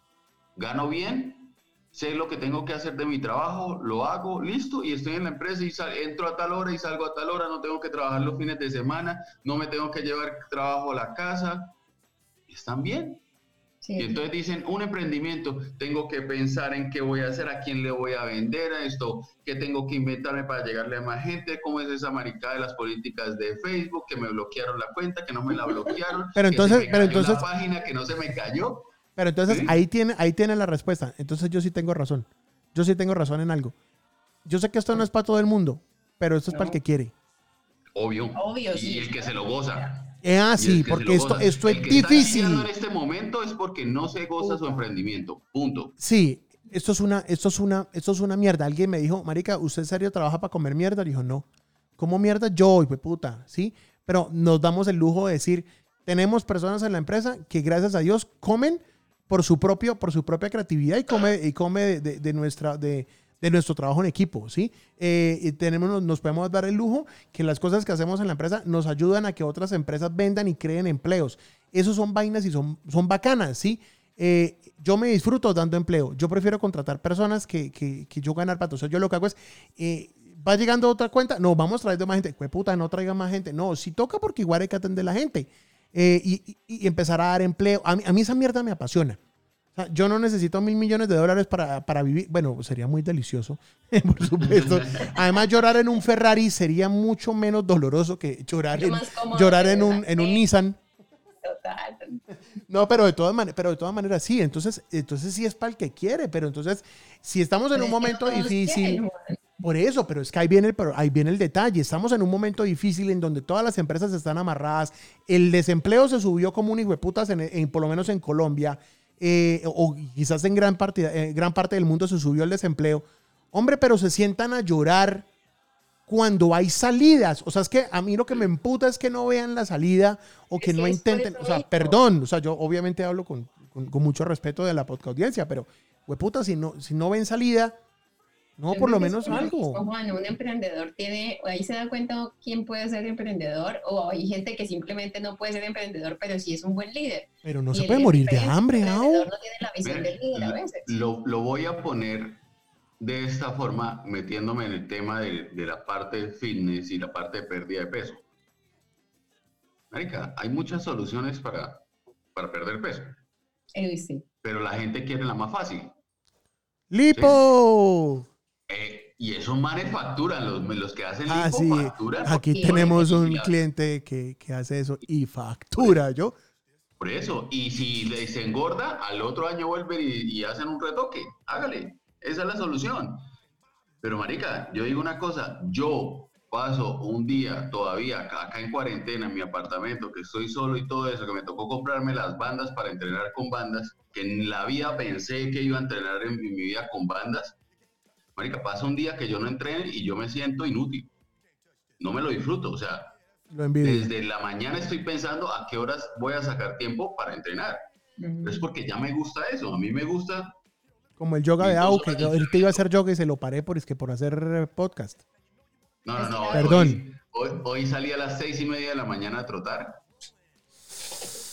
gano 0.55 0.89
bien, 0.89 1.53
sé 1.91 2.15
lo 2.15 2.27
que 2.27 2.37
tengo 2.37 2.65
que 2.65 2.73
hacer 2.73 2.97
de 2.97 3.05
mi 3.05 3.19
trabajo, 3.21 3.79
lo 3.83 4.03
hago, 4.03 4.41
listo, 4.41 4.83
y 4.83 4.93
estoy 4.93 5.15
en 5.15 5.25
la 5.25 5.29
empresa 5.29 5.63
y 5.63 5.71
entro 6.03 6.27
a 6.27 6.35
tal 6.35 6.51
hora 6.51 6.73
y 6.73 6.79
salgo 6.79 7.05
a 7.05 7.13
tal 7.13 7.29
hora, 7.29 7.47
no 7.47 7.61
tengo 7.61 7.79
que 7.79 7.89
trabajar 7.89 8.21
los 8.21 8.39
fines 8.39 8.57
de 8.57 8.71
semana, 8.71 9.23
no 9.43 9.55
me 9.55 9.67
tengo 9.67 9.91
que 9.91 10.01
llevar 10.01 10.35
trabajo 10.49 10.91
a 10.93 10.95
la 10.95 11.13
casa. 11.13 11.73
Están 12.47 12.81
bien, 12.81 13.19
y 13.87 14.01
entonces 14.01 14.31
dicen, 14.31 14.63
un 14.67 14.81
emprendimiento, 14.81 15.57
tengo 15.77 16.07
que 16.07 16.21
pensar 16.21 16.73
en 16.73 16.89
qué 16.89 17.01
voy 17.01 17.21
a 17.21 17.27
hacer, 17.27 17.47
a 17.47 17.59
quién 17.59 17.83
le 17.83 17.91
voy 17.91 18.13
a 18.13 18.23
vender 18.23 18.73
a 18.73 18.83
esto, 18.83 19.21
qué 19.45 19.55
tengo 19.55 19.87
que 19.87 19.95
inventarme 19.95 20.43
para 20.43 20.65
llegarle 20.65 20.97
a 20.97 21.01
más 21.01 21.23
gente, 21.23 21.59
cómo 21.63 21.79
es 21.79 21.89
esa 21.89 22.11
maricada 22.11 22.55
de 22.55 22.61
las 22.61 22.73
políticas 22.73 23.37
de 23.37 23.57
Facebook, 23.57 24.03
que 24.07 24.17
me 24.17 24.29
bloquearon 24.29 24.79
la 24.79 24.87
cuenta, 24.93 25.25
que 25.25 25.33
no 25.33 25.43
me 25.43 25.55
la 25.55 25.65
bloquearon, 25.65 26.25
pero 26.33 26.47
entonces, 26.47 26.85
que 26.85 26.89
pero 26.89 27.03
entonces, 27.03 27.35
la 27.35 27.41
página 27.41 27.83
que 27.83 27.93
no 27.93 28.05
se 28.05 28.15
me 28.15 28.33
cayó. 28.33 28.83
Pero 29.13 29.29
entonces 29.29 29.63
ahí 29.67 29.87
tiene, 29.87 30.15
ahí 30.17 30.33
tiene 30.33 30.55
la 30.55 30.65
respuesta. 30.65 31.13
Entonces 31.17 31.49
yo 31.49 31.61
sí 31.61 31.71
tengo 31.71 31.93
razón. 31.93 32.25
Yo 32.73 32.83
sí 32.83 32.95
tengo 32.95 33.13
razón 33.13 33.39
en 33.39 33.49
algo. 33.49 33.73
Yo 34.43 34.59
sé 34.59 34.69
que 34.69 34.79
esto 34.79 34.95
no 34.95 35.03
es 35.03 35.09
para 35.09 35.23
todo 35.23 35.39
el 35.39 35.45
mundo, 35.45 35.79
pero 36.17 36.35
esto 36.35 36.51
es 36.51 36.55
para 36.55 36.65
el 36.65 36.71
que 36.71 36.81
quiere. 36.81 37.13
Obvio. 37.93 38.29
Obvio, 38.35 38.73
y 38.75 38.97
el 38.97 39.09
que 39.09 39.21
se 39.21 39.33
lo 39.33 39.45
goza. 39.45 40.04
Es 40.25 40.41
así, 40.41 40.83
porque 40.83 41.13
esto, 41.13 41.37
esto 41.37 41.69
es 41.69 41.83
difícil. 41.83 42.45
en 42.45 42.65
este 42.65 42.89
momento 42.89 43.43
es 43.43 43.53
porque 43.53 43.85
no 43.85 44.07
se 44.07 44.25
goza 44.25 44.57
su 44.57 44.65
emprendimiento. 44.65 45.43
Punto. 45.53 45.93
Sí, 45.97 46.41
esto 46.71 46.93
es 46.93 46.99
una, 46.99 47.19
esto 47.27 47.49
es 47.49 47.59
una, 47.59 47.87
esto 47.93 48.11
es 48.11 48.19
una 48.21 48.35
mierda. 48.35 48.65
Alguien 48.65 48.89
me 48.89 48.97
dijo, 48.97 49.23
Marica, 49.23 49.59
¿usted 49.59 49.83
en 49.83 49.85
serio 49.85 50.11
trabaja 50.11 50.41
para 50.41 50.49
comer 50.49 50.73
mierda? 50.73 51.03
Dijo, 51.03 51.21
no. 51.21 51.45
¿Cómo 51.95 52.17
mierda? 52.17 52.47
Yo, 52.47 52.81
hijo 52.81 52.97
puta, 52.97 53.43
¿sí? 53.45 53.75
Pero 54.03 54.27
nos 54.31 54.59
damos 54.59 54.87
el 54.87 54.95
lujo 54.95 55.27
de 55.27 55.33
decir, 55.33 55.63
tenemos 56.05 56.43
personas 56.43 56.81
en 56.81 56.93
la 56.93 56.97
empresa 56.97 57.37
que 57.47 57.61
gracias 57.61 57.93
a 57.93 57.99
Dios 57.99 58.27
comen 58.39 58.81
por 59.27 59.43
su 59.43 59.59
propio, 59.59 59.99
por 59.99 60.11
su 60.11 60.25
propia 60.25 60.49
creatividad 60.49 60.97
y 60.97 61.03
come, 61.03 61.35
y 61.35 61.53
come 61.53 62.01
de 62.01 62.33
nuestra, 62.33 62.77
de, 62.77 63.07
de 63.41 63.51
nuestro 63.51 63.75
trabajo 63.75 64.01
en 64.01 64.07
equipo, 64.07 64.49
¿sí? 64.49 64.71
Eh, 64.97 65.39
y 65.41 65.51
tenemos, 65.53 66.01
nos 66.01 66.21
podemos 66.21 66.49
dar 66.51 66.65
el 66.65 66.75
lujo 66.75 67.05
que 67.31 67.43
las 67.43 67.59
cosas 67.59 67.85
que 67.85 67.91
hacemos 67.91 68.19
en 68.19 68.27
la 68.27 68.33
empresa 68.33 68.63
nos 68.65 68.87
ayudan 68.87 69.25
a 69.25 69.33
que 69.33 69.43
otras 69.43 69.71
empresas 69.71 70.15
vendan 70.15 70.47
y 70.47 70.55
creen 70.55 70.87
empleos. 70.87 71.37
Esos 71.71 71.95
son 71.95 72.13
vainas 72.13 72.45
y 72.45 72.51
son, 72.51 72.79
son 72.87 73.07
bacanas, 73.07 73.57
¿sí? 73.57 73.79
Eh, 74.17 74.57
yo 74.81 74.97
me 74.97 75.07
disfruto 75.07 75.53
dando 75.53 75.75
empleo. 75.77 76.13
Yo 76.15 76.29
prefiero 76.29 76.59
contratar 76.59 77.01
personas 77.01 77.45
que, 77.45 77.71
que, 77.71 78.07
que 78.07 78.21
yo 78.21 78.33
ganar 78.33 78.57
patos. 78.57 78.77
O 78.77 78.79
sea, 78.81 78.89
yo 78.89 78.99
lo 78.99 79.09
que 79.09 79.15
hago 79.17 79.27
es, 79.27 79.35
eh, 79.77 80.11
¿va 80.47 80.55
llegando 80.55 80.89
otra 80.89 81.09
cuenta? 81.09 81.37
No, 81.39 81.55
vamos 81.55 81.81
trayendo 81.81 82.07
más 82.07 82.15
gente. 82.15 82.33
Pues 82.33 82.49
puta, 82.49 82.75
no 82.75 82.87
traiga 82.89 83.13
más 83.13 83.31
gente. 83.31 83.51
No, 83.51 83.75
si 83.75 83.91
toca 83.91 84.19
porque 84.19 84.43
igual 84.43 84.61
hay 84.61 84.67
que 84.67 84.75
atender 84.77 85.03
la 85.03 85.13
gente. 85.13 85.47
y, 85.93 86.57
y, 86.67 86.87
empezar 86.87 87.21
a 87.21 87.25
dar 87.25 87.41
empleo. 87.41 87.81
A 87.85 87.95
mí, 87.95 88.03
a 88.05 88.13
mí 88.13 88.21
esa 88.21 88.35
mierda 88.35 88.63
me 88.63 88.71
apasiona 88.71 89.19
yo 89.91 90.07
no 90.07 90.19
necesito 90.19 90.61
mil 90.61 90.75
millones 90.75 91.07
de 91.07 91.15
dólares 91.15 91.47
para, 91.47 91.85
para, 91.85 92.03
vivir. 92.03 92.27
Bueno, 92.29 92.61
sería 92.63 92.87
muy 92.87 93.01
delicioso, 93.01 93.57
por 94.05 94.25
supuesto. 94.25 94.79
Además, 95.15 95.47
llorar 95.47 95.77
en 95.77 95.89
un 95.89 96.01
Ferrari 96.01 96.49
sería 96.49 96.89
mucho 96.89 97.33
menos 97.33 97.65
doloroso 97.65 98.17
que 98.17 98.43
llorar 98.47 98.83
en, 98.83 98.93
llorar 99.37 99.67
en 99.67 99.83
un, 99.83 100.05
en 100.07 100.19
un 100.19 100.33
Nissan. 100.33 100.75
Total. 101.43 101.97
No, 102.67 102.87
pero 102.87 103.05
de 103.05 103.13
todas 103.13 103.33
maneras, 103.33 103.55
pero 103.55 103.69
de 103.69 103.77
todas 103.77 103.93
maneras 103.93 104.23
sí. 104.23 104.41
Entonces, 104.41 104.83
entonces 104.91 105.33
sí 105.33 105.45
es 105.45 105.53
para 105.53 105.71
el 105.71 105.77
que 105.77 105.91
quiere. 105.91 106.27
Pero 106.27 106.47
entonces, 106.47 106.83
si 107.21 107.41
estamos 107.41 107.71
en 107.71 107.81
un 107.81 107.89
momento 107.89 108.29
difícil, 108.29 109.09
por 109.61 109.77
eso, 109.77 110.05
pero 110.05 110.21
es 110.21 110.31
que 110.31 110.39
ahí 110.39 110.47
viene, 110.47 110.69
el, 110.69 110.75
ahí 110.95 111.09
viene 111.09 111.29
el 111.29 111.37
detalle. 111.37 111.81
Estamos 111.81 112.11
en 112.11 112.21
un 112.21 112.29
momento 112.29 112.63
difícil 112.63 113.09
en 113.09 113.19
donde 113.19 113.41
todas 113.41 113.63
las 113.63 113.77
empresas 113.77 114.11
están 114.13 114.37
amarradas. 114.37 114.93
El 115.27 115.51
desempleo 115.51 116.07
se 116.07 116.19
subió 116.19 116.51
como 116.51 116.73
un 116.73 116.79
hijo 116.79 116.91
de 116.91 116.97
putas, 116.97 117.29
en, 117.29 117.69
por 117.69 117.81
lo 117.81 117.87
menos 117.87 118.09
en 118.09 118.19
Colombia. 118.19 118.77
Eh, 119.19 119.61
o 119.65 119.95
quizás 120.13 120.43
en 120.43 120.55
gran 120.55 120.77
parte, 120.77 121.33
gran 121.33 121.53
parte 121.53 121.75
del 121.75 121.85
mundo 121.85 122.07
se 122.07 122.19
subió 122.19 122.43
el 122.43 122.49
desempleo. 122.49 123.03
Hombre, 123.51 123.77
pero 123.77 123.97
se 123.97 124.09
sientan 124.09 124.53
a 124.53 124.61
llorar 124.61 125.25
cuando 126.05 126.53
hay 126.53 126.69
salidas. 126.69 127.41
O 127.45 127.51
sea, 127.51 127.61
es 127.61 127.69
que 127.69 127.87
a 127.91 128.01
mí 128.01 128.15
lo 128.15 128.25
que 128.25 128.35
me 128.35 128.45
emputa 128.45 128.87
es 128.87 128.97
que 128.97 129.09
no 129.09 129.25
vean 129.25 129.55
la 129.55 129.65
salida 129.65 130.19
o 130.49 130.59
que 130.59 130.73
no 130.73 130.87
intenten. 130.87 131.35
O 131.39 131.45
sea, 131.45 131.59
perdón. 131.67 132.23
O 132.23 132.27
sea, 132.27 132.39
yo 132.39 132.53
obviamente 132.53 133.03
hablo 133.03 133.25
con, 133.25 133.49
mucho 133.73 134.23
respeto 134.23 134.63
de 134.63 134.73
la 134.73 134.85
podcast 134.85 135.07
audiencia, 135.09 135.47
pero, 135.47 135.65
puta, 136.17 136.43
si 136.43 136.55
no, 136.55 136.79
si 136.79 136.93
no 136.93 137.09
ven 137.09 137.25
salida, 137.25 137.75
no, 138.57 138.73
por 138.75 138.89
lo 138.89 138.99
menos 138.99 139.27
algo. 139.27 139.73
Juan, 139.73 140.11
un 140.11 140.25
emprendedor 140.25 140.93
tiene, 140.95 141.39
ahí 141.43 141.63
se 141.63 141.73
da 141.73 141.89
cuenta 141.89 142.31
quién 142.41 142.63
puede 142.63 142.87
ser 142.87 143.05
emprendedor, 143.05 143.81
o 143.85 144.09
hay 144.09 144.27
gente 144.27 144.55
que 144.55 144.65
simplemente 144.65 145.19
no 145.19 145.35
puede 145.35 145.53
ser 145.53 145.63
emprendedor, 145.65 146.17
pero 146.19 146.39
sí 146.39 146.53
es 146.53 146.63
un 146.63 146.73
buen 146.73 146.93
líder. 146.93 147.27
Pero 147.43 147.61
no 147.61 147.73
se 147.73 147.83
puede 147.83 147.99
morir 147.99 148.27
de 148.27 148.39
hambre, 148.39 148.79
¿no? 148.79 149.03
No 149.03 149.09
tiene 149.09 149.57
la 149.59 149.71
visión 149.75 150.03
del 150.03 150.19
líder 150.19 150.43
a 150.43 150.53
veces. 150.53 150.83
Lo, 150.87 151.21
lo, 151.25 151.41
voy 151.41 151.65
a 151.65 151.81
poner 151.81 152.37
de 152.99 153.25
esta 153.25 153.51
forma, 153.51 154.01
metiéndome 154.05 154.65
en 154.65 154.71
el 154.71 154.87
tema 154.87 155.19
de, 155.19 155.49
de 155.49 155.65
la 155.65 155.85
parte 155.85 156.27
de 156.27 156.31
fitness 156.31 156.91
y 156.91 156.97
la 156.97 157.11
parte 157.11 157.41
de 157.41 157.47
pérdida 157.47 157.81
de 157.81 157.87
peso. 157.87 158.13
Marica, 159.91 160.33
hay 160.37 160.47
muchas 160.47 160.83
soluciones 160.83 161.39
para, 161.39 161.81
para 162.33 162.51
perder 162.51 162.81
peso. 162.81 163.01
sí. 163.73 164.23
Pero 164.41 164.61
la 164.61 164.71
gente 164.71 165.03
quiere 165.03 165.25
la 165.25 165.33
más 165.33 165.51
fácil. 165.51 165.89
¡Lipo! 166.89 168.25
Eh, 168.67 169.13
y 169.17 169.35
esos 169.35 169.57
manes 169.59 169.91
facturan, 169.91 170.45
los, 170.45 170.75
los 170.77 170.93
que 170.93 171.05
hacen 171.05 171.27
Ah, 171.29 171.45
lipo 171.45 171.57
sí. 171.59 171.69
facturan. 171.69 172.23
Aquí 172.27 172.61
tenemos 172.61 173.11
un 173.11 173.31
cliente 173.37 174.03
que, 174.03 174.35
que 174.39 174.53
hace 174.53 174.79
eso 174.79 174.97
y 175.01 175.25
factura. 175.25 176.11
Yo, 176.11 176.33
Por 176.97 177.09
eso, 177.09 177.47
y 177.51 177.69
si 177.69 178.05
le- 178.05 178.25
se 178.27 178.43
engorda, 178.43 178.99
al 179.07 179.21
otro 179.21 179.47
año 179.47 179.67
vuelven 179.67 179.99
y, 180.01 180.39
y 180.39 180.43
hacen 180.43 180.67
un 180.67 180.81
retoque. 180.81 181.21
Hágale, 181.45 181.99
esa 182.21 182.41
es 182.41 182.47
la 182.47 182.55
solución. 182.57 183.15
Pero 184.01 184.17
marica, 184.17 184.69
yo 184.73 184.83
digo 184.83 184.99
una 185.01 185.19
cosa, 185.19 185.59
yo 185.69 186.29
paso 186.49 187.01
un 187.01 187.25
día 187.27 187.69
todavía 187.69 188.21
acá, 188.21 188.43
acá 188.47 188.59
en 188.61 188.71
cuarentena 188.71 189.25
en 189.27 189.33
mi 189.35 189.41
apartamento, 189.41 190.11
que 190.11 190.21
estoy 190.21 190.47
solo 190.47 190.77
y 190.77 190.87
todo 190.87 191.07
eso, 191.09 191.25
que 191.25 191.33
me 191.33 191.43
tocó 191.43 191.67
comprarme 191.67 192.15
las 192.15 192.37
bandas 192.37 192.71
para 192.71 192.89
entrenar 192.91 193.31
con 193.33 193.49
bandas, 193.49 193.95
que 194.13 194.21
en 194.21 194.49
la 194.49 194.65
vida 194.65 194.95
pensé 194.97 195.51
que 195.51 195.61
iba 195.61 195.77
a 195.77 195.81
entrenar 195.81 196.23
en 196.23 196.37
mi, 196.37 196.49
mi 196.49 196.61
vida 196.61 196.87
con 196.91 197.05
bandas. 197.07 197.55
Marica, 198.35 198.61
pasa 198.61 198.85
un 198.85 198.95
día 198.95 199.15
que 199.15 199.27
yo 199.27 199.39
no 199.39 199.47
entrene 199.47 199.87
y 199.87 200.03
yo 200.03 200.15
me 200.15 200.27
siento 200.27 200.65
inútil. 200.65 201.09
No 201.99 202.11
me 202.11 202.21
lo 202.21 202.29
disfruto, 202.29 202.71
o 202.71 202.77
sea, 202.77 203.13
lo 203.51 203.69
desde 203.69 204.23
la 204.23 204.39
mañana 204.39 204.77
estoy 204.77 205.03
pensando 205.03 205.47
a 205.47 205.65
qué 205.69 205.77
horas 205.77 206.09
voy 206.19 206.33
a 206.33 206.41
sacar 206.41 206.77
tiempo 206.77 207.15
para 207.15 207.33
entrenar. 207.33 207.77
Es 208.47 208.59
porque 208.59 208.85
ya 208.87 208.97
me 208.97 209.13
gusta 209.13 209.41
eso. 209.51 209.73
A 209.73 209.77
mí 209.77 209.91
me 209.91 210.03
gusta. 210.03 210.53
Como 211.17 211.37
el 211.37 211.43
yoga 211.43 211.67
de 211.67 211.77
Au, 211.77 211.99
que 212.01 212.15
yo 212.17 212.27
ahorita 212.27 212.57
iba 212.57 212.67
a 212.67 212.71
hacer 212.71 212.89
yoga 212.89 213.11
y 213.11 213.15
se 213.15 213.25
lo 213.25 213.37
paré 213.37 213.63
por, 213.63 213.77
es 213.77 213.85
que 213.85 213.95
por 213.95 214.11
hacer 214.11 214.33
eh, 214.53 214.67
podcast. 214.67 215.21
No, 216.03 216.19
no, 216.19 216.29
no. 216.29 216.51
Perdón. 216.51 217.13
Hoy, 217.31 217.49
hoy, 217.49 217.61
hoy 217.63 217.85
salí 217.87 218.11
a 218.11 218.17
las 218.17 218.37
seis 218.37 218.59
y 218.59 218.65
media 218.65 218.89
de 218.89 218.95
la 218.95 219.05
mañana 219.05 219.39
a 219.39 219.45
trotar. 219.45 219.95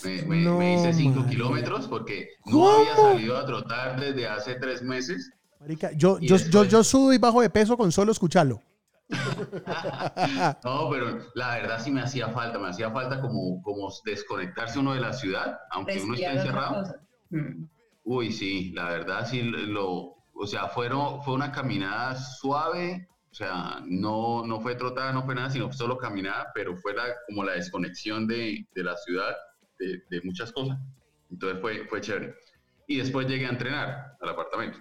Me, 0.05 0.23
me- 0.23 0.43
No, 0.43 0.59
me 0.59 0.75
hice 0.75 0.93
cinco 0.93 1.25
kilómetros 1.27 1.87
porque 1.87 2.31
no 2.47 2.53
¿Cómo? 2.53 2.71
había 2.71 2.97
salido 2.97 3.37
a 3.39 3.47
trotar 3.47 4.01
desde 4.01 4.27
hace 4.27 4.57
tres 4.57 4.83
meses. 4.83 5.31
Marica, 5.63 5.93
yo, 5.93 6.19
yo, 6.19 6.27
yo, 6.27 6.37
después- 6.39 6.69
yo 6.69 6.83
subo 6.85 7.13
y 7.13 7.19
bajo 7.19 7.41
de 7.41 7.49
peso 7.49 7.77
con 7.77 7.91
solo 7.93 8.11
escucharlo. 8.13 8.61
No, 10.65 10.89
pero 10.91 11.19
la 11.35 11.55
verdad 11.57 11.81
sí 11.83 11.91
me 11.91 12.01
hacía 12.03 12.29
falta. 12.29 12.59
Me 12.59 12.69
hacía 12.69 12.91
falta 12.91 13.21
como, 13.21 13.63
como 13.63 13.89
desconectarse 14.05 14.79
uno 14.79 14.95
de 14.95 15.01
la 15.01 15.13
ciudad, 15.13 15.59
aunque 15.71 16.01
uno 16.03 16.15
esté 16.15 16.29
Respirar 16.33 16.47
encerrado. 16.47 16.95
Mm. 17.31 17.65
Uy, 18.05 18.33
sí, 18.33 18.73
la 18.73 18.89
verdad 18.89 19.27
sí 19.29 19.43
lo, 19.43 20.17
o 20.35 20.47
sea, 20.47 20.67
fueron, 20.69 21.23
fue 21.23 21.35
una 21.35 21.53
caminada 21.53 22.17
suave, 22.17 23.07
o 23.31 23.35
sea, 23.35 23.81
no, 23.87 24.45
no 24.45 24.61
fue 24.61 24.75
trotada, 24.75 25.13
no 25.13 25.23
fue 25.25 25.35
nada, 25.37 25.51
sino 25.51 25.73
solo 25.73 25.97
caminada, 25.97 26.49
pero 26.55 26.77
fue 26.77 26.95
la, 26.95 27.05
como 27.29 27.45
la 27.45 27.53
desconexión 27.53 28.27
de, 28.27 28.67
de 28.75 28.83
la 28.85 28.97
ciudad, 28.97 29.33
de, 29.79 30.03
de 30.11 30.21
muchas 30.25 30.51
cosas. 30.53 30.79
Entonces 31.31 31.61
fue, 31.61 31.87
fue 31.87 32.01
chévere. 32.01 32.35
Y 32.89 32.97
después 32.99 33.27
llegué 33.29 33.47
a 33.47 33.51
entrenar 33.51 34.17
al 34.21 34.29
apartamento. 34.29 34.79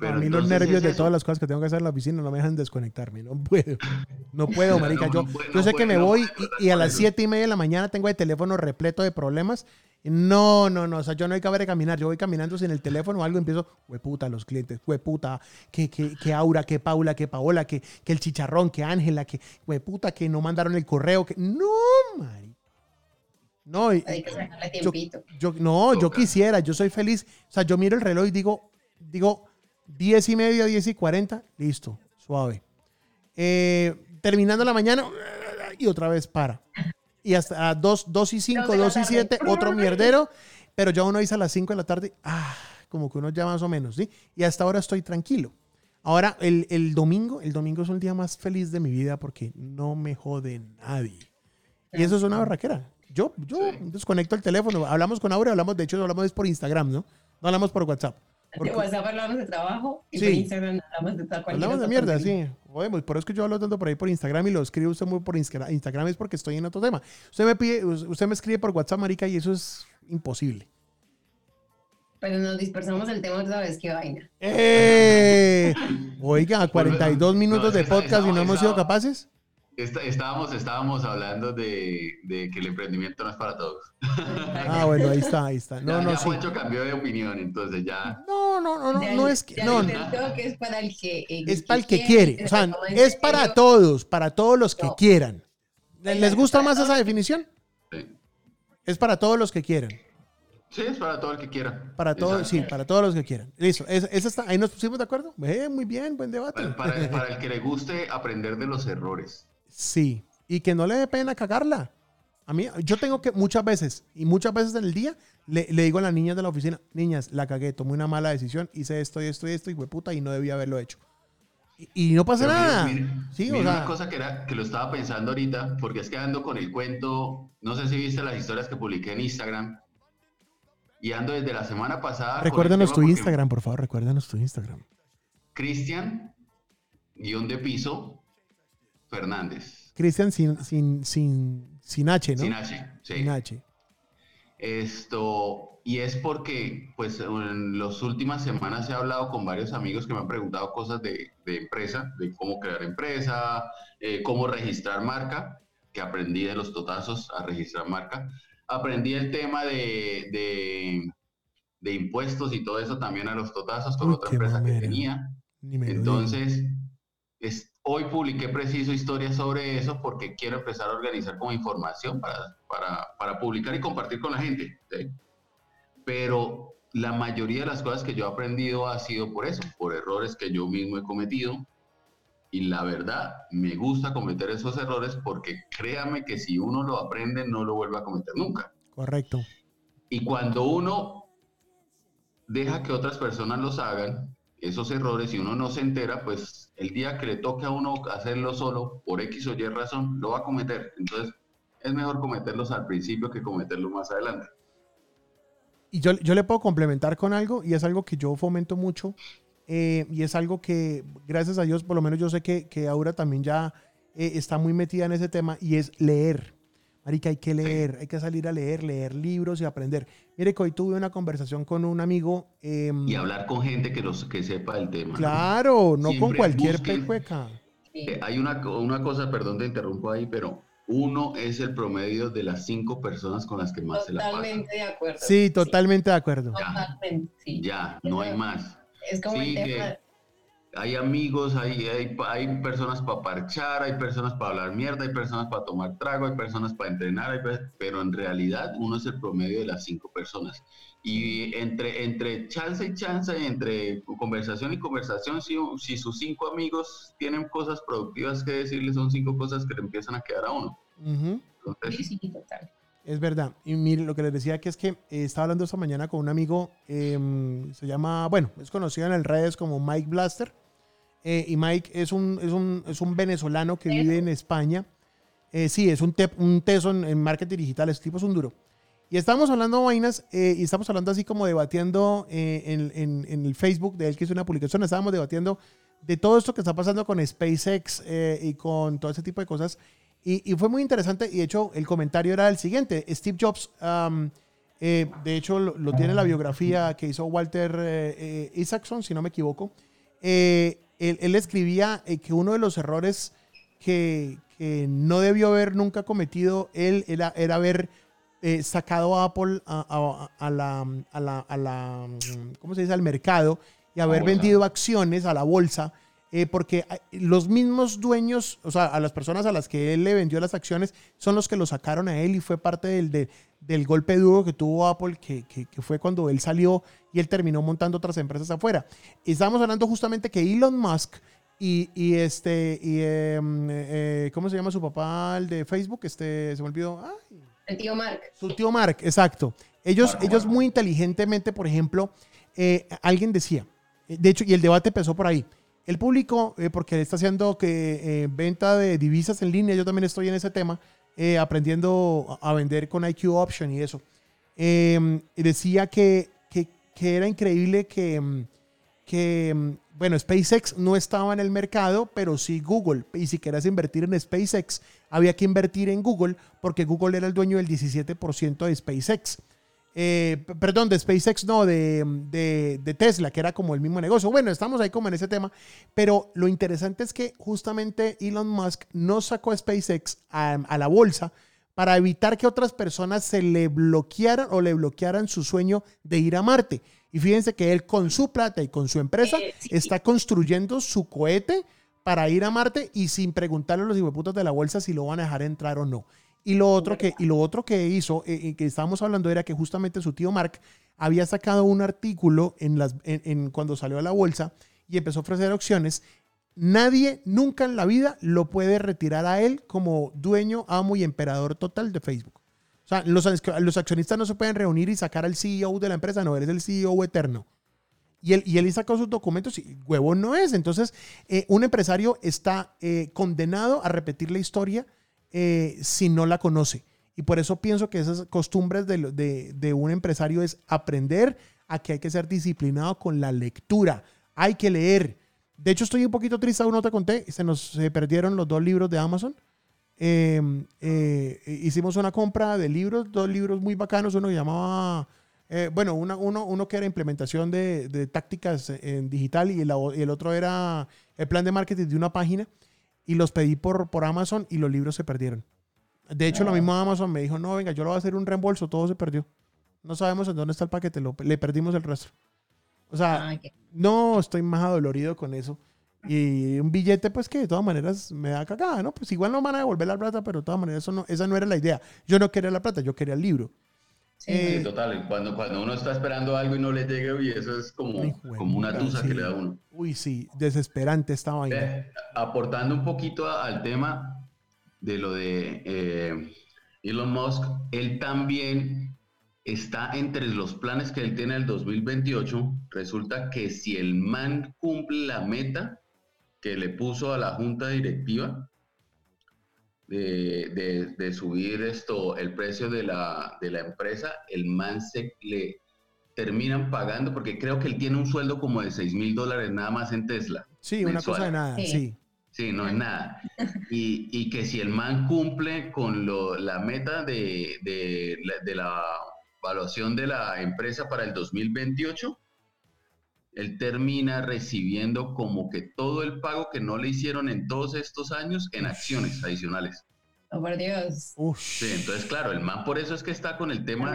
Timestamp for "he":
148.88-148.94, 178.26-178.28, 180.98-181.02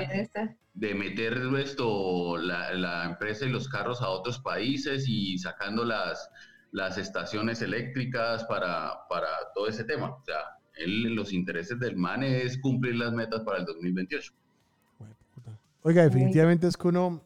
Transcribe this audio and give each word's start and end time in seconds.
de 0.73 0.95
meter 0.95 1.41
esto, 1.57 2.37
la, 2.37 2.73
la, 2.73 3.05
empresa 3.05 3.45
y 3.45 3.49
los 3.49 3.67
carros 3.67 4.01
a 4.01 4.09
otros 4.09 4.39
países 4.39 5.05
y 5.07 5.37
sacando 5.37 5.83
las, 5.83 6.29
las 6.71 6.97
estaciones 6.97 7.61
eléctricas 7.61 8.45
para, 8.45 9.07
para 9.09 9.27
todo 9.53 9.67
ese 9.67 9.83
tema. 9.83 10.11
O 10.11 10.23
sea, 10.25 10.37
él, 10.75 11.13
los 11.13 11.33
intereses 11.33 11.77
del 11.79 11.97
man 11.97 12.23
es 12.23 12.57
cumplir 12.59 12.95
las 12.95 13.11
metas 13.11 13.41
para 13.41 13.59
el 13.59 13.65
2028. 13.65 14.33
Oiga, 15.81 16.03
definitivamente 16.03 16.67
es 16.67 16.77
que 16.77 16.87
uno, 16.87 17.21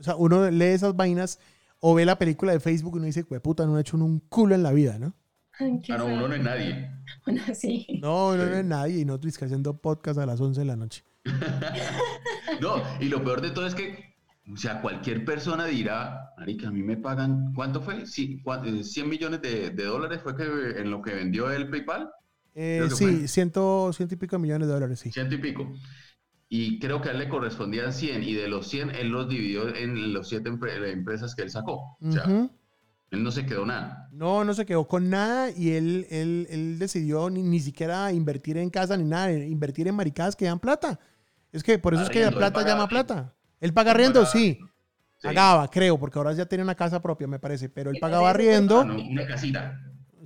o 0.00 0.02
sea, 0.02 0.16
uno 0.16 0.50
lee 0.50 0.64
esas 0.64 0.96
vainas 0.96 1.38
o 1.78 1.94
ve 1.94 2.04
la 2.04 2.18
película 2.18 2.52
de 2.52 2.60
Facebook 2.60 2.94
y 2.94 2.98
uno 2.98 3.06
dice, 3.06 3.24
puta, 3.24 3.66
no 3.66 3.78
he 3.78 3.80
hecho 3.80 3.96
un 3.96 4.20
culo 4.20 4.54
en 4.54 4.62
la 4.62 4.72
vida, 4.72 4.98
¿no? 4.98 5.14
Ah, 5.58 5.98
no, 5.98 6.06
uno 6.06 6.28
no 6.28 6.34
es 6.34 6.42
nadie. 6.42 6.90
sí. 7.54 7.86
No, 8.00 8.28
uno 8.28 8.46
no 8.46 8.56
es 8.56 8.64
nadie 8.64 9.00
y 9.00 9.04
nosotros 9.04 9.42
haciendo 9.42 9.76
podcast 9.76 10.18
a 10.18 10.26
las 10.26 10.40
11 10.40 10.60
de 10.60 10.66
la 10.66 10.76
noche. 10.76 11.04
no, 12.60 12.82
y 12.98 13.08
lo 13.08 13.22
peor 13.22 13.42
de 13.42 13.50
todo 13.50 13.66
es 13.66 13.74
que, 13.74 14.14
o 14.50 14.56
sea, 14.56 14.80
cualquier 14.80 15.24
persona 15.24 15.66
dirá, 15.66 16.32
Marica, 16.38 16.68
a 16.68 16.70
mí 16.70 16.82
me 16.82 16.96
pagan, 16.96 17.52
¿cuánto 17.54 17.82
fue? 17.82 18.06
Sí, 18.06 18.42
100 18.82 19.06
eh, 19.06 19.08
millones 19.08 19.42
de, 19.42 19.70
dólares 19.70 20.20
fue 20.22 20.34
que 20.34 20.44
en 20.80 20.90
lo 20.90 21.02
que 21.02 21.14
vendió 21.14 21.50
el 21.50 21.68
PayPal. 21.68 22.10
Eh, 22.54 22.88
sí, 22.94 23.28
ciento, 23.28 23.92
ciento 23.92 24.14
y 24.14 24.18
pico 24.18 24.38
millones 24.38 24.66
de 24.66 24.74
dólares, 24.74 24.98
sí. 24.98 25.12
Ciento 25.12 25.34
y 25.34 25.38
pico. 25.38 25.70
Y 26.52 26.80
creo 26.80 27.00
que 27.00 27.10
a 27.10 27.12
él 27.12 27.18
le 27.20 27.28
correspondían 27.28 27.92
100 27.92 28.24
y 28.24 28.34
de 28.34 28.48
los 28.48 28.66
100 28.66 28.90
él 28.96 29.08
los 29.08 29.28
dividió 29.28 29.72
en 29.72 30.12
los 30.12 30.28
siete 30.28 30.48
empresas 30.48 31.36
que 31.36 31.42
él 31.42 31.50
sacó. 31.50 31.96
O 32.02 32.10
sea, 32.10 32.24
él 32.24 33.22
no 33.22 33.30
se 33.30 33.46
quedó 33.46 33.64
nada. 33.64 34.08
No, 34.10 34.44
no 34.44 34.52
se 34.52 34.66
quedó 34.66 34.88
con 34.88 35.08
nada 35.10 35.52
y 35.52 35.70
él, 35.70 36.08
él, 36.10 36.48
él 36.50 36.78
decidió 36.80 37.30
ni, 37.30 37.44
ni, 37.44 37.60
siquiera 37.60 38.10
invertir 38.12 38.56
en 38.56 38.68
casa 38.68 38.96
ni 38.96 39.04
nada, 39.04 39.32
invertir 39.32 39.86
en 39.86 39.94
maricadas 39.94 40.34
que 40.34 40.46
dan 40.46 40.58
plata. 40.58 40.98
Es 41.52 41.62
que 41.62 41.78
por 41.78 41.94
eso 41.94 42.02
es 42.02 42.10
que 42.10 42.24
la 42.24 42.32
plata 42.32 42.66
llama 42.66 42.88
plata. 42.88 43.32
Él 43.60 43.72
paga 43.72 43.94
riendo, 43.94 44.26
sí. 44.26 44.58
Pagaba, 45.22 45.68
creo, 45.68 46.00
porque 46.00 46.18
ahora 46.18 46.32
ya 46.32 46.46
tiene 46.46 46.64
una 46.64 46.74
casa 46.74 47.00
propia, 47.00 47.28
me 47.28 47.38
parece, 47.38 47.68
pero 47.68 47.90
él 47.90 47.98
pagaba 48.00 48.32
riendo. 48.32 48.80
Una 48.80 49.24
casita. 49.24 49.78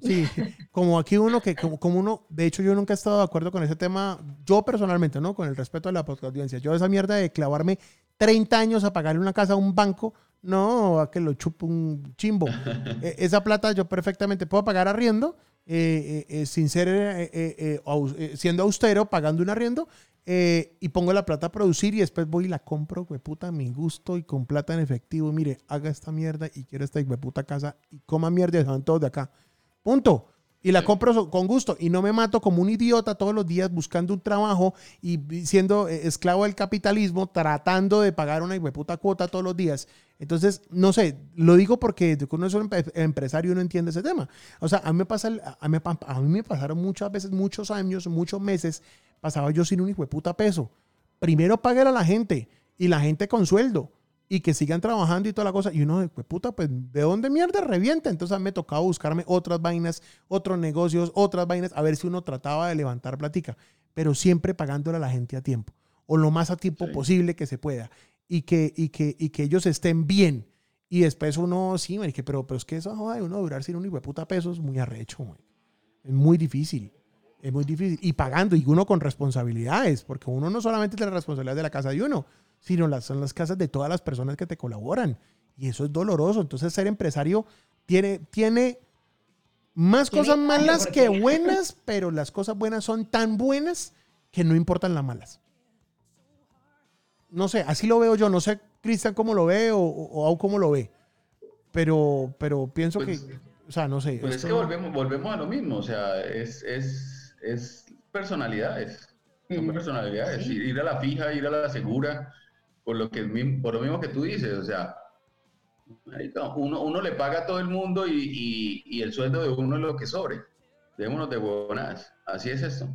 Sí, 0.04 0.26
como 0.70 0.98
aquí 0.98 1.16
uno 1.16 1.40
que, 1.40 1.56
como, 1.56 1.80
como, 1.80 1.98
uno, 1.98 2.26
de 2.28 2.46
hecho 2.46 2.62
yo 2.62 2.74
nunca 2.74 2.92
he 2.92 2.96
estado 2.96 3.18
de 3.18 3.24
acuerdo 3.24 3.50
con 3.50 3.62
ese 3.62 3.74
tema, 3.74 4.20
yo 4.44 4.62
personalmente, 4.62 5.20
¿no? 5.20 5.34
Con 5.34 5.48
el 5.48 5.56
respeto 5.56 5.88
a 5.88 5.92
la 5.92 6.00
audiencia. 6.00 6.58
Yo 6.58 6.74
esa 6.74 6.88
mierda 6.88 7.14
de 7.14 7.32
clavarme 7.32 7.78
30 8.18 8.58
años 8.58 8.84
a 8.84 8.92
pagarle 8.92 9.20
una 9.20 9.32
casa 9.32 9.54
a 9.54 9.56
un 9.56 9.74
banco, 9.74 10.14
no, 10.42 11.00
a 11.00 11.10
que 11.10 11.20
lo 11.20 11.34
chupo 11.34 11.66
un 11.66 12.14
chimbo. 12.16 12.46
E, 13.02 13.16
esa 13.18 13.42
plata 13.42 13.72
yo 13.72 13.88
perfectamente 13.88 14.46
puedo 14.46 14.64
pagar 14.64 14.88
arriendo, 14.88 15.36
eh, 15.66 16.26
eh, 16.28 16.42
eh 16.42 16.46
sin 16.46 16.68
ser, 16.68 16.88
eh, 16.90 17.80
siendo 18.36 18.62
austero, 18.62 19.06
pagando 19.06 19.42
un 19.42 19.50
arriendo, 19.50 19.88
y 20.26 20.88
pongo 20.88 21.12
la 21.12 21.26
plata 21.26 21.48
a 21.48 21.52
producir 21.52 21.94
y 21.94 22.00
después 22.00 22.26
voy 22.26 22.46
y 22.46 22.48
la 22.48 22.58
compro, 22.58 23.04
puta, 23.04 23.48
a 23.48 23.52
mi 23.52 23.70
gusto 23.70 24.16
y 24.16 24.22
con 24.22 24.46
plata 24.46 24.72
en 24.74 24.80
efectivo. 24.80 25.32
mire, 25.32 25.58
haga 25.68 25.90
esta 25.90 26.12
mierda 26.12 26.48
y 26.54 26.64
quiero 26.64 26.84
esta 26.84 27.02
puta 27.04 27.44
casa 27.44 27.76
y 27.90 28.00
coma 28.00 28.30
mierda 28.30 28.58
y 28.58 28.62
se 28.62 28.68
van 28.68 28.84
todos 28.84 29.00
de 29.00 29.08
acá. 29.08 29.30
Punto. 29.84 30.26
Y 30.62 30.72
la 30.72 30.82
compro 30.82 31.28
con 31.28 31.46
gusto 31.46 31.76
y 31.78 31.90
no 31.90 32.00
me 32.00 32.10
mato 32.10 32.40
como 32.40 32.62
un 32.62 32.70
idiota 32.70 33.16
todos 33.16 33.34
los 33.34 33.46
días 33.46 33.70
buscando 33.70 34.14
un 34.14 34.20
trabajo 34.20 34.72
y 35.02 35.20
siendo 35.44 35.88
eh, 35.88 36.06
esclavo 36.06 36.44
del 36.44 36.54
capitalismo, 36.54 37.26
tratando 37.26 38.00
de 38.00 38.12
pagar 38.12 38.42
una 38.42 38.58
puta 38.72 38.96
cuota 38.96 39.28
todos 39.28 39.44
los 39.44 39.54
días. 39.54 39.88
Entonces, 40.18 40.62
no 40.70 40.94
sé, 40.94 41.18
lo 41.34 41.56
digo 41.56 41.78
porque 41.78 42.16
uno 42.30 42.46
es 42.46 42.54
un 42.54 42.70
empresario 42.94 43.52
y 43.52 43.54
no 43.54 43.60
entiende 43.60 43.90
ese 43.90 44.02
tema. 44.02 44.26
O 44.58 44.66
sea, 44.66 44.80
a 44.82 44.90
mí 44.94 45.00
me, 45.00 45.04
pasa, 45.04 45.28
a 45.60 45.68
mí, 45.68 45.76
a 45.84 46.20
mí 46.22 46.28
me 46.28 46.42
pasaron 46.42 46.78
muchas 46.78 47.12
veces, 47.12 47.30
muchos 47.30 47.70
años, 47.70 48.06
muchos 48.06 48.40
meses, 48.40 48.82
pasaba 49.20 49.50
yo 49.50 49.66
sin 49.66 49.82
un 49.82 49.90
hijo 49.90 50.00
de 50.00 50.08
puta 50.08 50.34
peso. 50.34 50.70
Primero 51.18 51.60
pagué 51.60 51.82
a 51.82 51.92
la 51.92 52.04
gente 52.06 52.48
y 52.78 52.88
la 52.88 53.00
gente 53.00 53.28
con 53.28 53.44
sueldo 53.44 53.92
y 54.28 54.40
que 54.40 54.54
sigan 54.54 54.80
trabajando 54.80 55.28
y 55.28 55.32
toda 55.32 55.44
la 55.44 55.52
cosa. 55.52 55.72
Y 55.72 55.82
uno, 55.82 56.08
pues 56.12 56.26
puta, 56.26 56.52
pues 56.52 56.68
¿de 56.70 57.00
dónde 57.02 57.30
mierda 57.30 57.60
revienta? 57.60 58.10
Entonces 58.10 58.38
me 58.40 58.52
tocaba 58.52 58.80
buscarme 58.80 59.24
otras 59.26 59.60
vainas, 59.60 60.02
otros 60.28 60.58
negocios, 60.58 61.12
otras 61.14 61.46
vainas, 61.46 61.72
a 61.74 61.82
ver 61.82 61.96
si 61.96 62.06
uno 62.06 62.22
trataba 62.22 62.68
de 62.68 62.74
levantar 62.74 63.18
platica, 63.18 63.56
pero 63.92 64.14
siempre 64.14 64.54
pagándole 64.54 64.96
a 64.96 65.00
la 65.00 65.10
gente 65.10 65.36
a 65.36 65.42
tiempo, 65.42 65.72
o 66.06 66.16
lo 66.16 66.30
más 66.30 66.50
a 66.50 66.56
tiempo 66.56 66.90
posible 66.92 67.36
que 67.36 67.46
se 67.46 67.58
pueda, 67.58 67.90
y 68.28 68.42
que, 68.42 68.72
y 68.76 68.88
que, 68.88 69.16
y 69.18 69.30
que 69.30 69.44
ellos 69.44 69.66
estén 69.66 70.06
bien. 70.06 70.46
Y 70.88 71.00
después 71.00 71.36
uno, 71.36 71.76
sí, 71.78 71.98
pero, 72.24 72.46
pero 72.46 72.56
es 72.56 72.64
que 72.64 72.76
eso 72.76 72.94
joder, 72.94 73.22
uno 73.22 73.38
durar 73.38 73.64
sin 73.64 73.76
un 73.76 73.84
hijo 73.84 73.96
de 73.96 74.00
puta 74.00 74.28
peso 74.28 74.52
es 74.52 74.60
muy 74.60 74.78
arrecho, 74.78 75.36
es 76.02 76.12
muy 76.12 76.38
difícil. 76.38 76.92
Es 77.44 77.52
muy 77.52 77.64
difícil. 77.64 77.98
Y 78.00 78.14
pagando, 78.14 78.56
y 78.56 78.64
uno 78.66 78.86
con 78.86 79.00
responsabilidades, 79.00 80.02
porque 80.02 80.30
uno 80.30 80.48
no 80.48 80.62
solamente 80.62 80.96
tiene 80.96 81.10
la 81.10 81.16
responsabilidad 81.16 81.54
de 81.54 81.62
la 81.62 81.68
casa 81.68 81.90
de 81.90 82.02
uno, 82.02 82.24
sino 82.64 82.88
las, 82.88 83.04
son 83.04 83.20
las 83.20 83.34
casas 83.34 83.58
de 83.58 83.68
todas 83.68 83.90
las 83.90 84.00
personas 84.00 84.36
que 84.36 84.46
te 84.46 84.56
colaboran. 84.56 85.18
Y 85.56 85.68
eso 85.68 85.84
es 85.84 85.92
doloroso. 85.92 86.40
Entonces, 86.40 86.72
ser 86.72 86.86
empresario 86.86 87.44
tiene, 87.84 88.20
tiene 88.30 88.80
más 89.74 90.08
cosas 90.08 90.38
malas 90.38 90.86
que 90.86 91.08
buenas, 91.08 91.76
pero 91.84 92.10
las 92.10 92.32
cosas 92.32 92.56
buenas 92.56 92.82
son 92.82 93.04
tan 93.04 93.36
buenas 93.36 93.92
que 94.30 94.44
no 94.44 94.56
importan 94.56 94.94
las 94.94 95.04
malas. 95.04 95.40
No 97.28 97.48
sé, 97.48 97.64
así 97.66 97.86
lo 97.86 97.98
veo 97.98 98.16
yo. 98.16 98.30
No 98.30 98.40
sé, 98.40 98.58
Cristian, 98.80 99.12
cómo 99.12 99.34
lo 99.34 99.44
ve 99.44 99.70
o, 99.70 99.80
o, 99.80 100.38
cómo 100.38 100.58
lo 100.58 100.70
ve. 100.70 100.90
Pero, 101.70 102.34
pero 102.38 102.68
pienso 102.68 103.00
que, 103.00 103.18
pues, 103.18 103.26
o 103.68 103.72
sea, 103.72 103.88
no 103.88 104.00
sé. 104.00 104.18
Pues 104.22 104.36
es 104.36 104.44
que 104.44 104.52
volvemos, 104.52 104.90
volvemos 104.90 105.34
a 105.34 105.36
lo 105.36 105.46
mismo. 105.46 105.76
O 105.76 105.82
sea, 105.82 106.18
es, 106.22 106.62
es, 106.62 107.36
es 107.42 107.84
personalidades. 108.10 109.06
Son 109.50 109.66
personalidades. 109.70 110.46
Ir 110.46 110.80
a 110.80 110.84
la 110.84 110.98
fija, 110.98 111.34
ir 111.34 111.46
a 111.46 111.50
la 111.50 111.68
segura 111.68 112.32
por 112.84 112.96
lo, 112.96 113.10
que, 113.10 113.24
por 113.62 113.74
lo 113.74 113.80
mismo 113.80 114.00
que 114.00 114.08
tú 114.08 114.22
dices, 114.22 114.58
o 114.58 114.64
sea, 114.64 114.96
uno, 116.56 116.82
uno 116.82 117.00
le 117.00 117.12
paga 117.12 117.40
a 117.40 117.46
todo 117.46 117.58
el 117.58 117.66
mundo 117.66 118.06
y, 118.06 118.82
y, 118.86 119.02
el 119.02 119.12
sueldo 119.12 119.42
de 119.42 119.48
uno 119.48 119.76
es 119.76 119.82
lo 119.82 119.96
que 119.96 120.06
sobre. 120.06 120.42
Démonos 120.98 121.30
de 121.30 121.38
buenas. 121.38 122.12
Así 122.26 122.50
es 122.50 122.62
esto. 122.62 122.88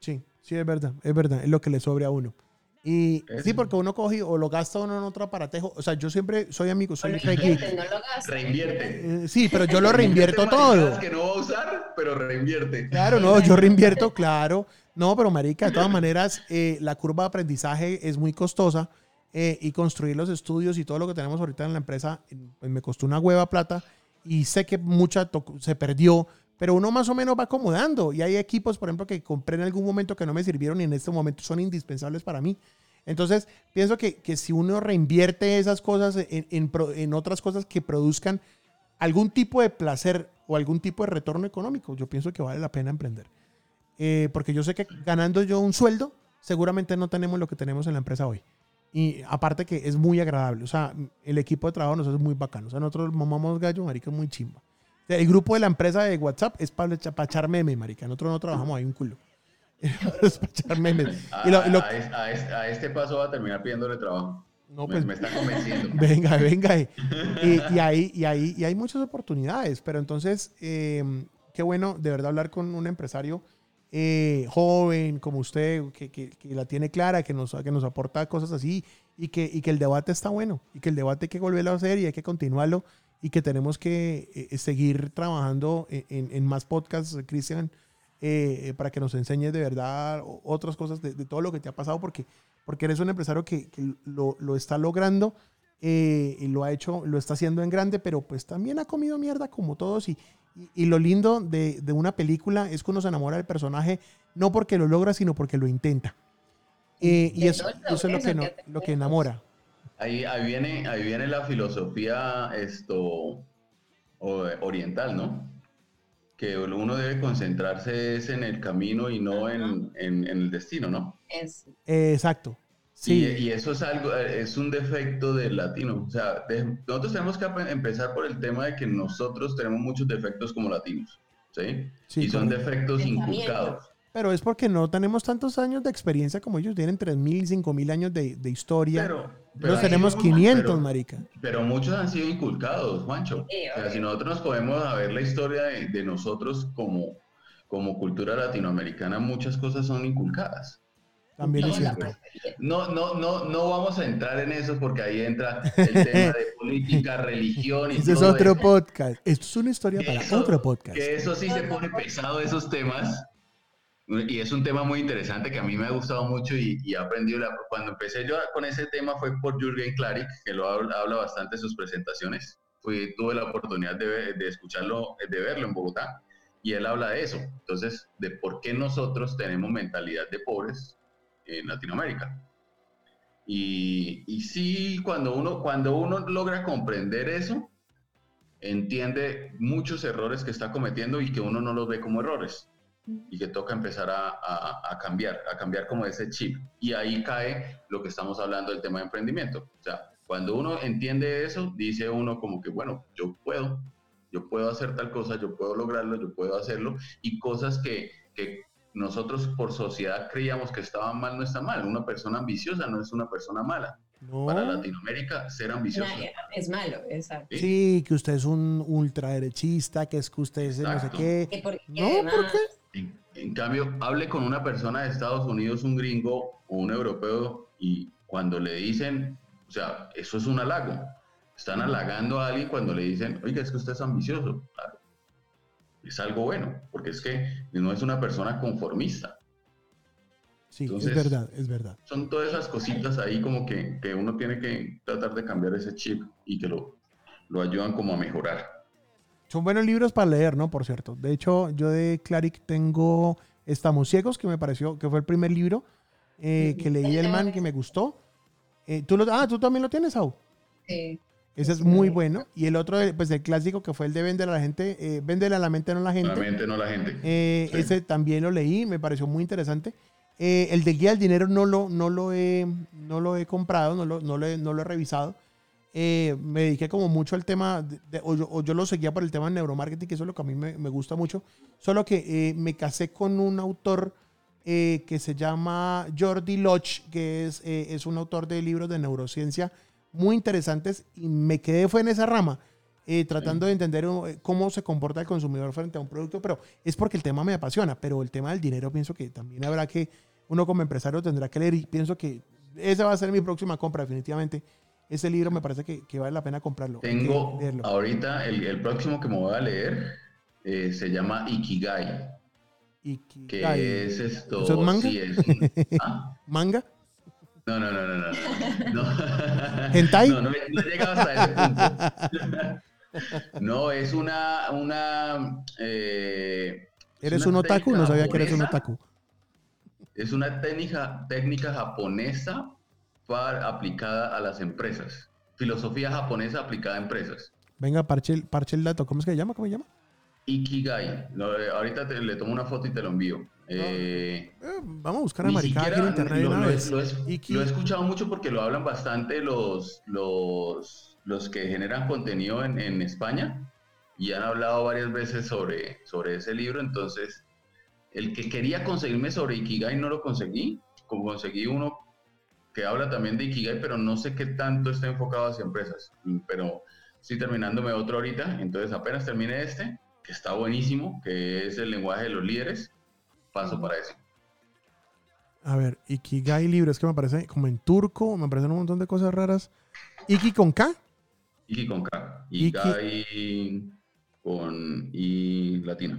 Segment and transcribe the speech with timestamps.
[0.00, 2.34] Sí, sí, es verdad, es verdad, es lo que le sobre a uno.
[2.84, 5.72] Y sí, porque uno coge o lo gasta uno en otro aparatejo.
[5.74, 9.24] O sea, yo siempre soy amigo, soy reinvierte, no lo Reinvierte.
[9.24, 10.96] Eh, sí, pero yo lo reinvierto todo.
[11.00, 12.88] que no va a usar, pero reinvierte.
[12.88, 14.68] Claro, no, yo reinvierto, claro.
[14.94, 18.88] No, pero marica, de todas maneras, eh, la curva de aprendizaje es muy costosa.
[19.32, 22.20] Eh, y construir los estudios y todo lo que tenemos ahorita en la empresa,
[22.58, 23.84] pues me costó una hueva plata
[24.24, 26.26] y sé que mucha se perdió,
[26.58, 29.62] pero uno más o menos va acomodando y hay equipos, por ejemplo, que compré en
[29.62, 32.56] algún momento que no me sirvieron y en este momento son indispensables para mí.
[33.04, 37.82] Entonces, pienso que, que si uno reinvierte esas cosas en, en, en, otras cosas que
[37.82, 38.40] produzcan
[38.98, 42.72] algún tipo de placer o algún tipo de retorno económico, yo pienso que vale la
[42.72, 43.26] pena emprender.
[43.98, 47.86] Eh, porque yo sé que ganando yo un sueldo, seguramente no tenemos lo que tenemos
[47.86, 48.42] en la empresa hoy.
[48.92, 50.64] Y aparte que es muy agradable.
[50.64, 52.68] O sea, el equipo de trabajo nosotros es muy bacano.
[52.68, 54.62] O sea, nosotros mamamos gallo, marica, muy chimba.
[55.08, 58.06] El grupo de la empresa de WhatsApp es para, echar meme, marica.
[58.06, 59.16] Nosotros no trabajamos ahí un culo.
[60.22, 61.32] es para echar memes.
[61.32, 64.44] A, y lo, a, este, paso va a terminar pidiéndole trabajo.
[64.68, 65.90] No, pues, me, está convenciendo.
[65.94, 66.76] Venga, venga.
[66.76, 66.88] Y,
[67.70, 69.80] y, ahí, y, ahí, y hay muchas oportunidades.
[69.80, 73.42] Pero entonces, em, qué bueno de verdad hablar con un empresario
[73.92, 78.28] eh, joven como usted, que, que, que, la tiene clara, que nos, que nos aporta
[78.28, 78.84] cosas así
[79.16, 81.70] y que, y que el debate está bueno y que el debate hay que volverlo
[81.70, 82.84] a hacer y hay que continuarlo
[83.22, 87.70] y que tenemos que eh, seguir trabajando en, en, más podcasts, Cristian,
[88.20, 91.68] eh, para que nos enseñes de verdad otras cosas de, de, todo lo que te
[91.68, 92.26] ha pasado, porque,
[92.64, 95.34] porque eres un empresario que, que lo, lo, está logrando
[95.80, 99.18] eh, y lo ha hecho, lo está haciendo en grande, pero pues también ha comido
[99.18, 100.16] mierda como todos y,
[100.56, 104.00] y, y lo lindo de, de, una película es que uno se enamora del personaje
[104.34, 106.14] no porque lo logra, sino porque lo intenta.
[107.00, 109.42] Eh, y eso, eso, es lo que, no, lo que enamora.
[109.98, 113.44] Ahí, ahí, viene, ahí viene la filosofía esto,
[114.18, 115.50] oriental, ¿no?
[116.36, 120.90] Que uno debe concentrarse es en el camino y no en, en, en el destino,
[120.90, 121.18] ¿no?
[121.28, 121.66] Es.
[121.86, 122.58] Eh, exacto.
[123.06, 123.24] Sí.
[123.24, 126.04] Y, y, eso es algo, es un defecto del latino.
[126.08, 130.08] O sea, de, nosotros tenemos que empezar por el tema de que nosotros tenemos muchos
[130.08, 131.20] defectos como latinos,
[131.52, 131.88] ¿sí?
[132.08, 133.84] sí y son defectos inculcados.
[134.12, 136.74] Pero es porque no tenemos tantos años de experiencia como ellos.
[136.74, 139.02] Tienen 3.000, 5.000 años de, de historia.
[139.02, 141.18] Pero, pero Nosotros tenemos 500, pero, marica.
[141.40, 143.46] Pero muchos han sido inculcados, Juancho.
[143.48, 147.18] Sí, o sea, si nosotros nos podemos ver la historia de, de, nosotros como,
[147.68, 150.82] como cultura latinoamericana, muchas cosas son inculcadas.
[151.36, 152.06] También no, es cierto.
[152.58, 156.46] No, no, no, no vamos a entrar en eso porque ahí entra el tema de
[156.58, 158.60] política, religión y Ese es otro eso.
[158.60, 159.20] podcast.
[159.26, 160.96] Esto es una historia para eso, otro podcast.
[160.96, 163.22] Que eso sí se pone pesado esos temas.
[164.08, 166.94] Y es un tema muy interesante que a mí me ha gustado mucho y, y
[166.94, 167.40] he aprendido.
[167.40, 171.16] La, cuando empecé yo con ese tema fue por Jürgen Klarik, que lo habla, habla
[171.16, 172.58] bastante en sus presentaciones.
[172.80, 176.22] Fui, tuve la oportunidad de, de, escucharlo, de verlo en Bogotá,
[176.62, 177.36] y él habla de eso.
[177.36, 180.96] Entonces, de por qué nosotros tenemos mentalidad de pobres
[181.46, 182.42] en Latinoamérica.
[183.46, 187.70] Y, y sí, cuando uno, cuando uno logra comprender eso,
[188.60, 192.68] entiende muchos errores que está cometiendo y que uno no los ve como errores
[193.30, 196.56] y que toca empezar a, a, a, cambiar, a cambiar como ese chip.
[196.80, 199.70] Y ahí cae lo que estamos hablando del tema de emprendimiento.
[199.78, 203.80] O sea, cuando uno entiende eso, dice uno como que, bueno, yo puedo,
[204.32, 208.62] yo puedo hacer tal cosa, yo puedo lograrlo, yo puedo hacerlo, y cosas que, que
[208.96, 211.84] nosotros por sociedad creíamos que estaban mal, no está mal.
[211.84, 213.98] Una persona ambiciosa no es una persona mala.
[214.22, 214.46] No.
[214.46, 216.10] Para Latinoamérica, ser ambicioso.
[216.54, 217.48] es malo, exacto.
[217.50, 217.58] ¿Sí?
[217.58, 221.60] sí, que usted es un ultraderechista, que es que usted es no sé qué.
[221.62, 222.98] ¿Por qué no, además, ¿por qué?
[222.98, 227.68] En, en, cambio, hable con una persona de Estados Unidos, un gringo o un europeo,
[227.78, 229.38] y cuando le dicen,
[229.68, 231.04] o sea, eso es un halago.
[231.54, 234.66] Están halagando a alguien cuando le dicen, oiga, es que usted es ambicioso.
[234.74, 234.95] Claro.
[236.06, 239.38] Es algo bueno, porque es que no es una persona conformista.
[240.68, 241.98] Sí, Entonces, es verdad, es verdad.
[242.04, 245.94] Son todas esas cositas ahí como que, que uno tiene que tratar de cambiar ese
[245.94, 246.98] chip y que lo,
[247.48, 248.84] lo ayudan como a mejorar.
[249.48, 250.70] Son buenos libros para leer, ¿no?
[250.70, 251.16] Por cierto.
[251.16, 255.50] De hecho, yo de Claric tengo Estamos ciegos, que me pareció que fue el primer
[255.50, 255.82] libro
[256.38, 258.22] eh, que leí del man que me gustó.
[258.86, 260.36] Eh, ¿tú lo, ah, ¿tú también lo tienes, Sau?
[260.86, 261.20] Sí.
[261.56, 262.46] Ese es muy bueno.
[262.54, 265.22] Y el otro, pues el clásico que fue el de Vender a la gente, eh,
[265.24, 266.28] Véndele a la mente, no a la gente.
[266.28, 267.16] La mente, no a la gente.
[267.22, 267.78] Eh, sí.
[267.78, 269.94] Ese también lo leí, me pareció muy interesante.
[270.38, 273.94] Eh, el de Guía del Dinero no lo, no lo, he, no lo he comprado,
[273.94, 275.34] no lo, no lo, he, no lo he revisado.
[275.94, 279.14] Eh, me dediqué como mucho al tema, de, de, o, yo, o, yo, lo seguía
[279.14, 281.16] por el tema de neuromarketing, que eso es lo que a mí me, me gusta
[281.16, 281.42] mucho.
[281.78, 284.12] Solo que eh, me casé con un autor
[284.68, 288.98] eh, que se llama Jordi Lodge, que es, eh, es un autor de libros de
[288.98, 289.70] neurociencia
[290.16, 292.58] muy interesantes y me quedé fue en esa rama.
[293.08, 296.58] Eh, tratando de entender uh, cómo se comporta el consumidor frente a un producto, pero
[296.84, 299.86] es porque el tema me apasiona, pero el tema del dinero pienso que también habrá
[299.86, 300.08] que,
[300.48, 302.42] uno como empresario tendrá que leer y pienso que
[302.74, 304.62] esa va a ser mi próxima compra definitivamente
[305.08, 307.00] ese libro me parece que, que vale la pena comprarlo.
[307.00, 310.14] Tengo ahorita el, el, próximo que me voy a leer
[310.64, 312.28] eh, se llama Ikigai.
[313.04, 313.78] Ikigai.
[313.78, 314.62] Que es esto.
[314.64, 315.02] ¿Eso es manga?
[315.02, 315.38] Sí, es,
[316.00, 316.36] ¿ah?
[316.46, 316.84] ¿Manga?
[317.66, 318.32] No, no, no, no, no.
[318.92, 319.92] no.
[319.92, 320.28] ¿Hentai?
[320.28, 322.80] No, no, no he llegado hasta ese punto.
[323.60, 324.70] no, es una.
[324.70, 326.88] una eh,
[327.20, 327.90] ¿Eres una un otaku?
[327.90, 328.96] No sabía que eres un otaku.
[330.14, 332.70] Es una técnica, técnica japonesa
[333.26, 335.28] para, aplicada a las empresas.
[335.56, 337.52] Filosofía japonesa aplicada a empresas.
[337.78, 339.06] Venga, parche, parche el dato.
[339.06, 339.54] ¿Cómo es que se llama?
[339.54, 339.86] ¿Cómo se llama?
[340.46, 341.28] Ikigai.
[341.34, 343.38] Lo, ahorita te, le tomo una foto y te lo envío.
[343.38, 343.48] No.
[343.68, 346.42] Eh, eh, vamos a buscar a Maricá en internet.
[346.42, 351.66] Lo, lo, lo, lo, he escuchado mucho porque lo hablan bastante los, los, los que
[351.66, 353.72] generan contenido en, en, España
[354.16, 356.80] y han hablado varias veces sobre, sobre ese libro.
[356.80, 357.44] Entonces,
[358.12, 360.80] el que quería conseguirme sobre Ikigai no lo conseguí.
[361.08, 361.98] Como conseguí uno
[362.72, 366.12] que habla también de Ikigai, pero no sé qué tanto está enfocado hacia empresas.
[366.46, 366.82] Pero
[367.20, 372.24] estoy terminándome otro ahorita, entonces apenas termine este, que está buenísimo, que es el lenguaje
[372.24, 372.90] de los líderes,
[373.52, 374.14] paso para eso.
[375.62, 378.98] A ver, Ikigai libro, es que me aparece como en turco, me aparecen un montón
[378.98, 379.70] de cosas raras.
[380.28, 380.94] Iki con K.
[381.66, 382.46] Iki con K.
[382.50, 383.92] Iki- Ikai
[384.42, 386.18] con I latina.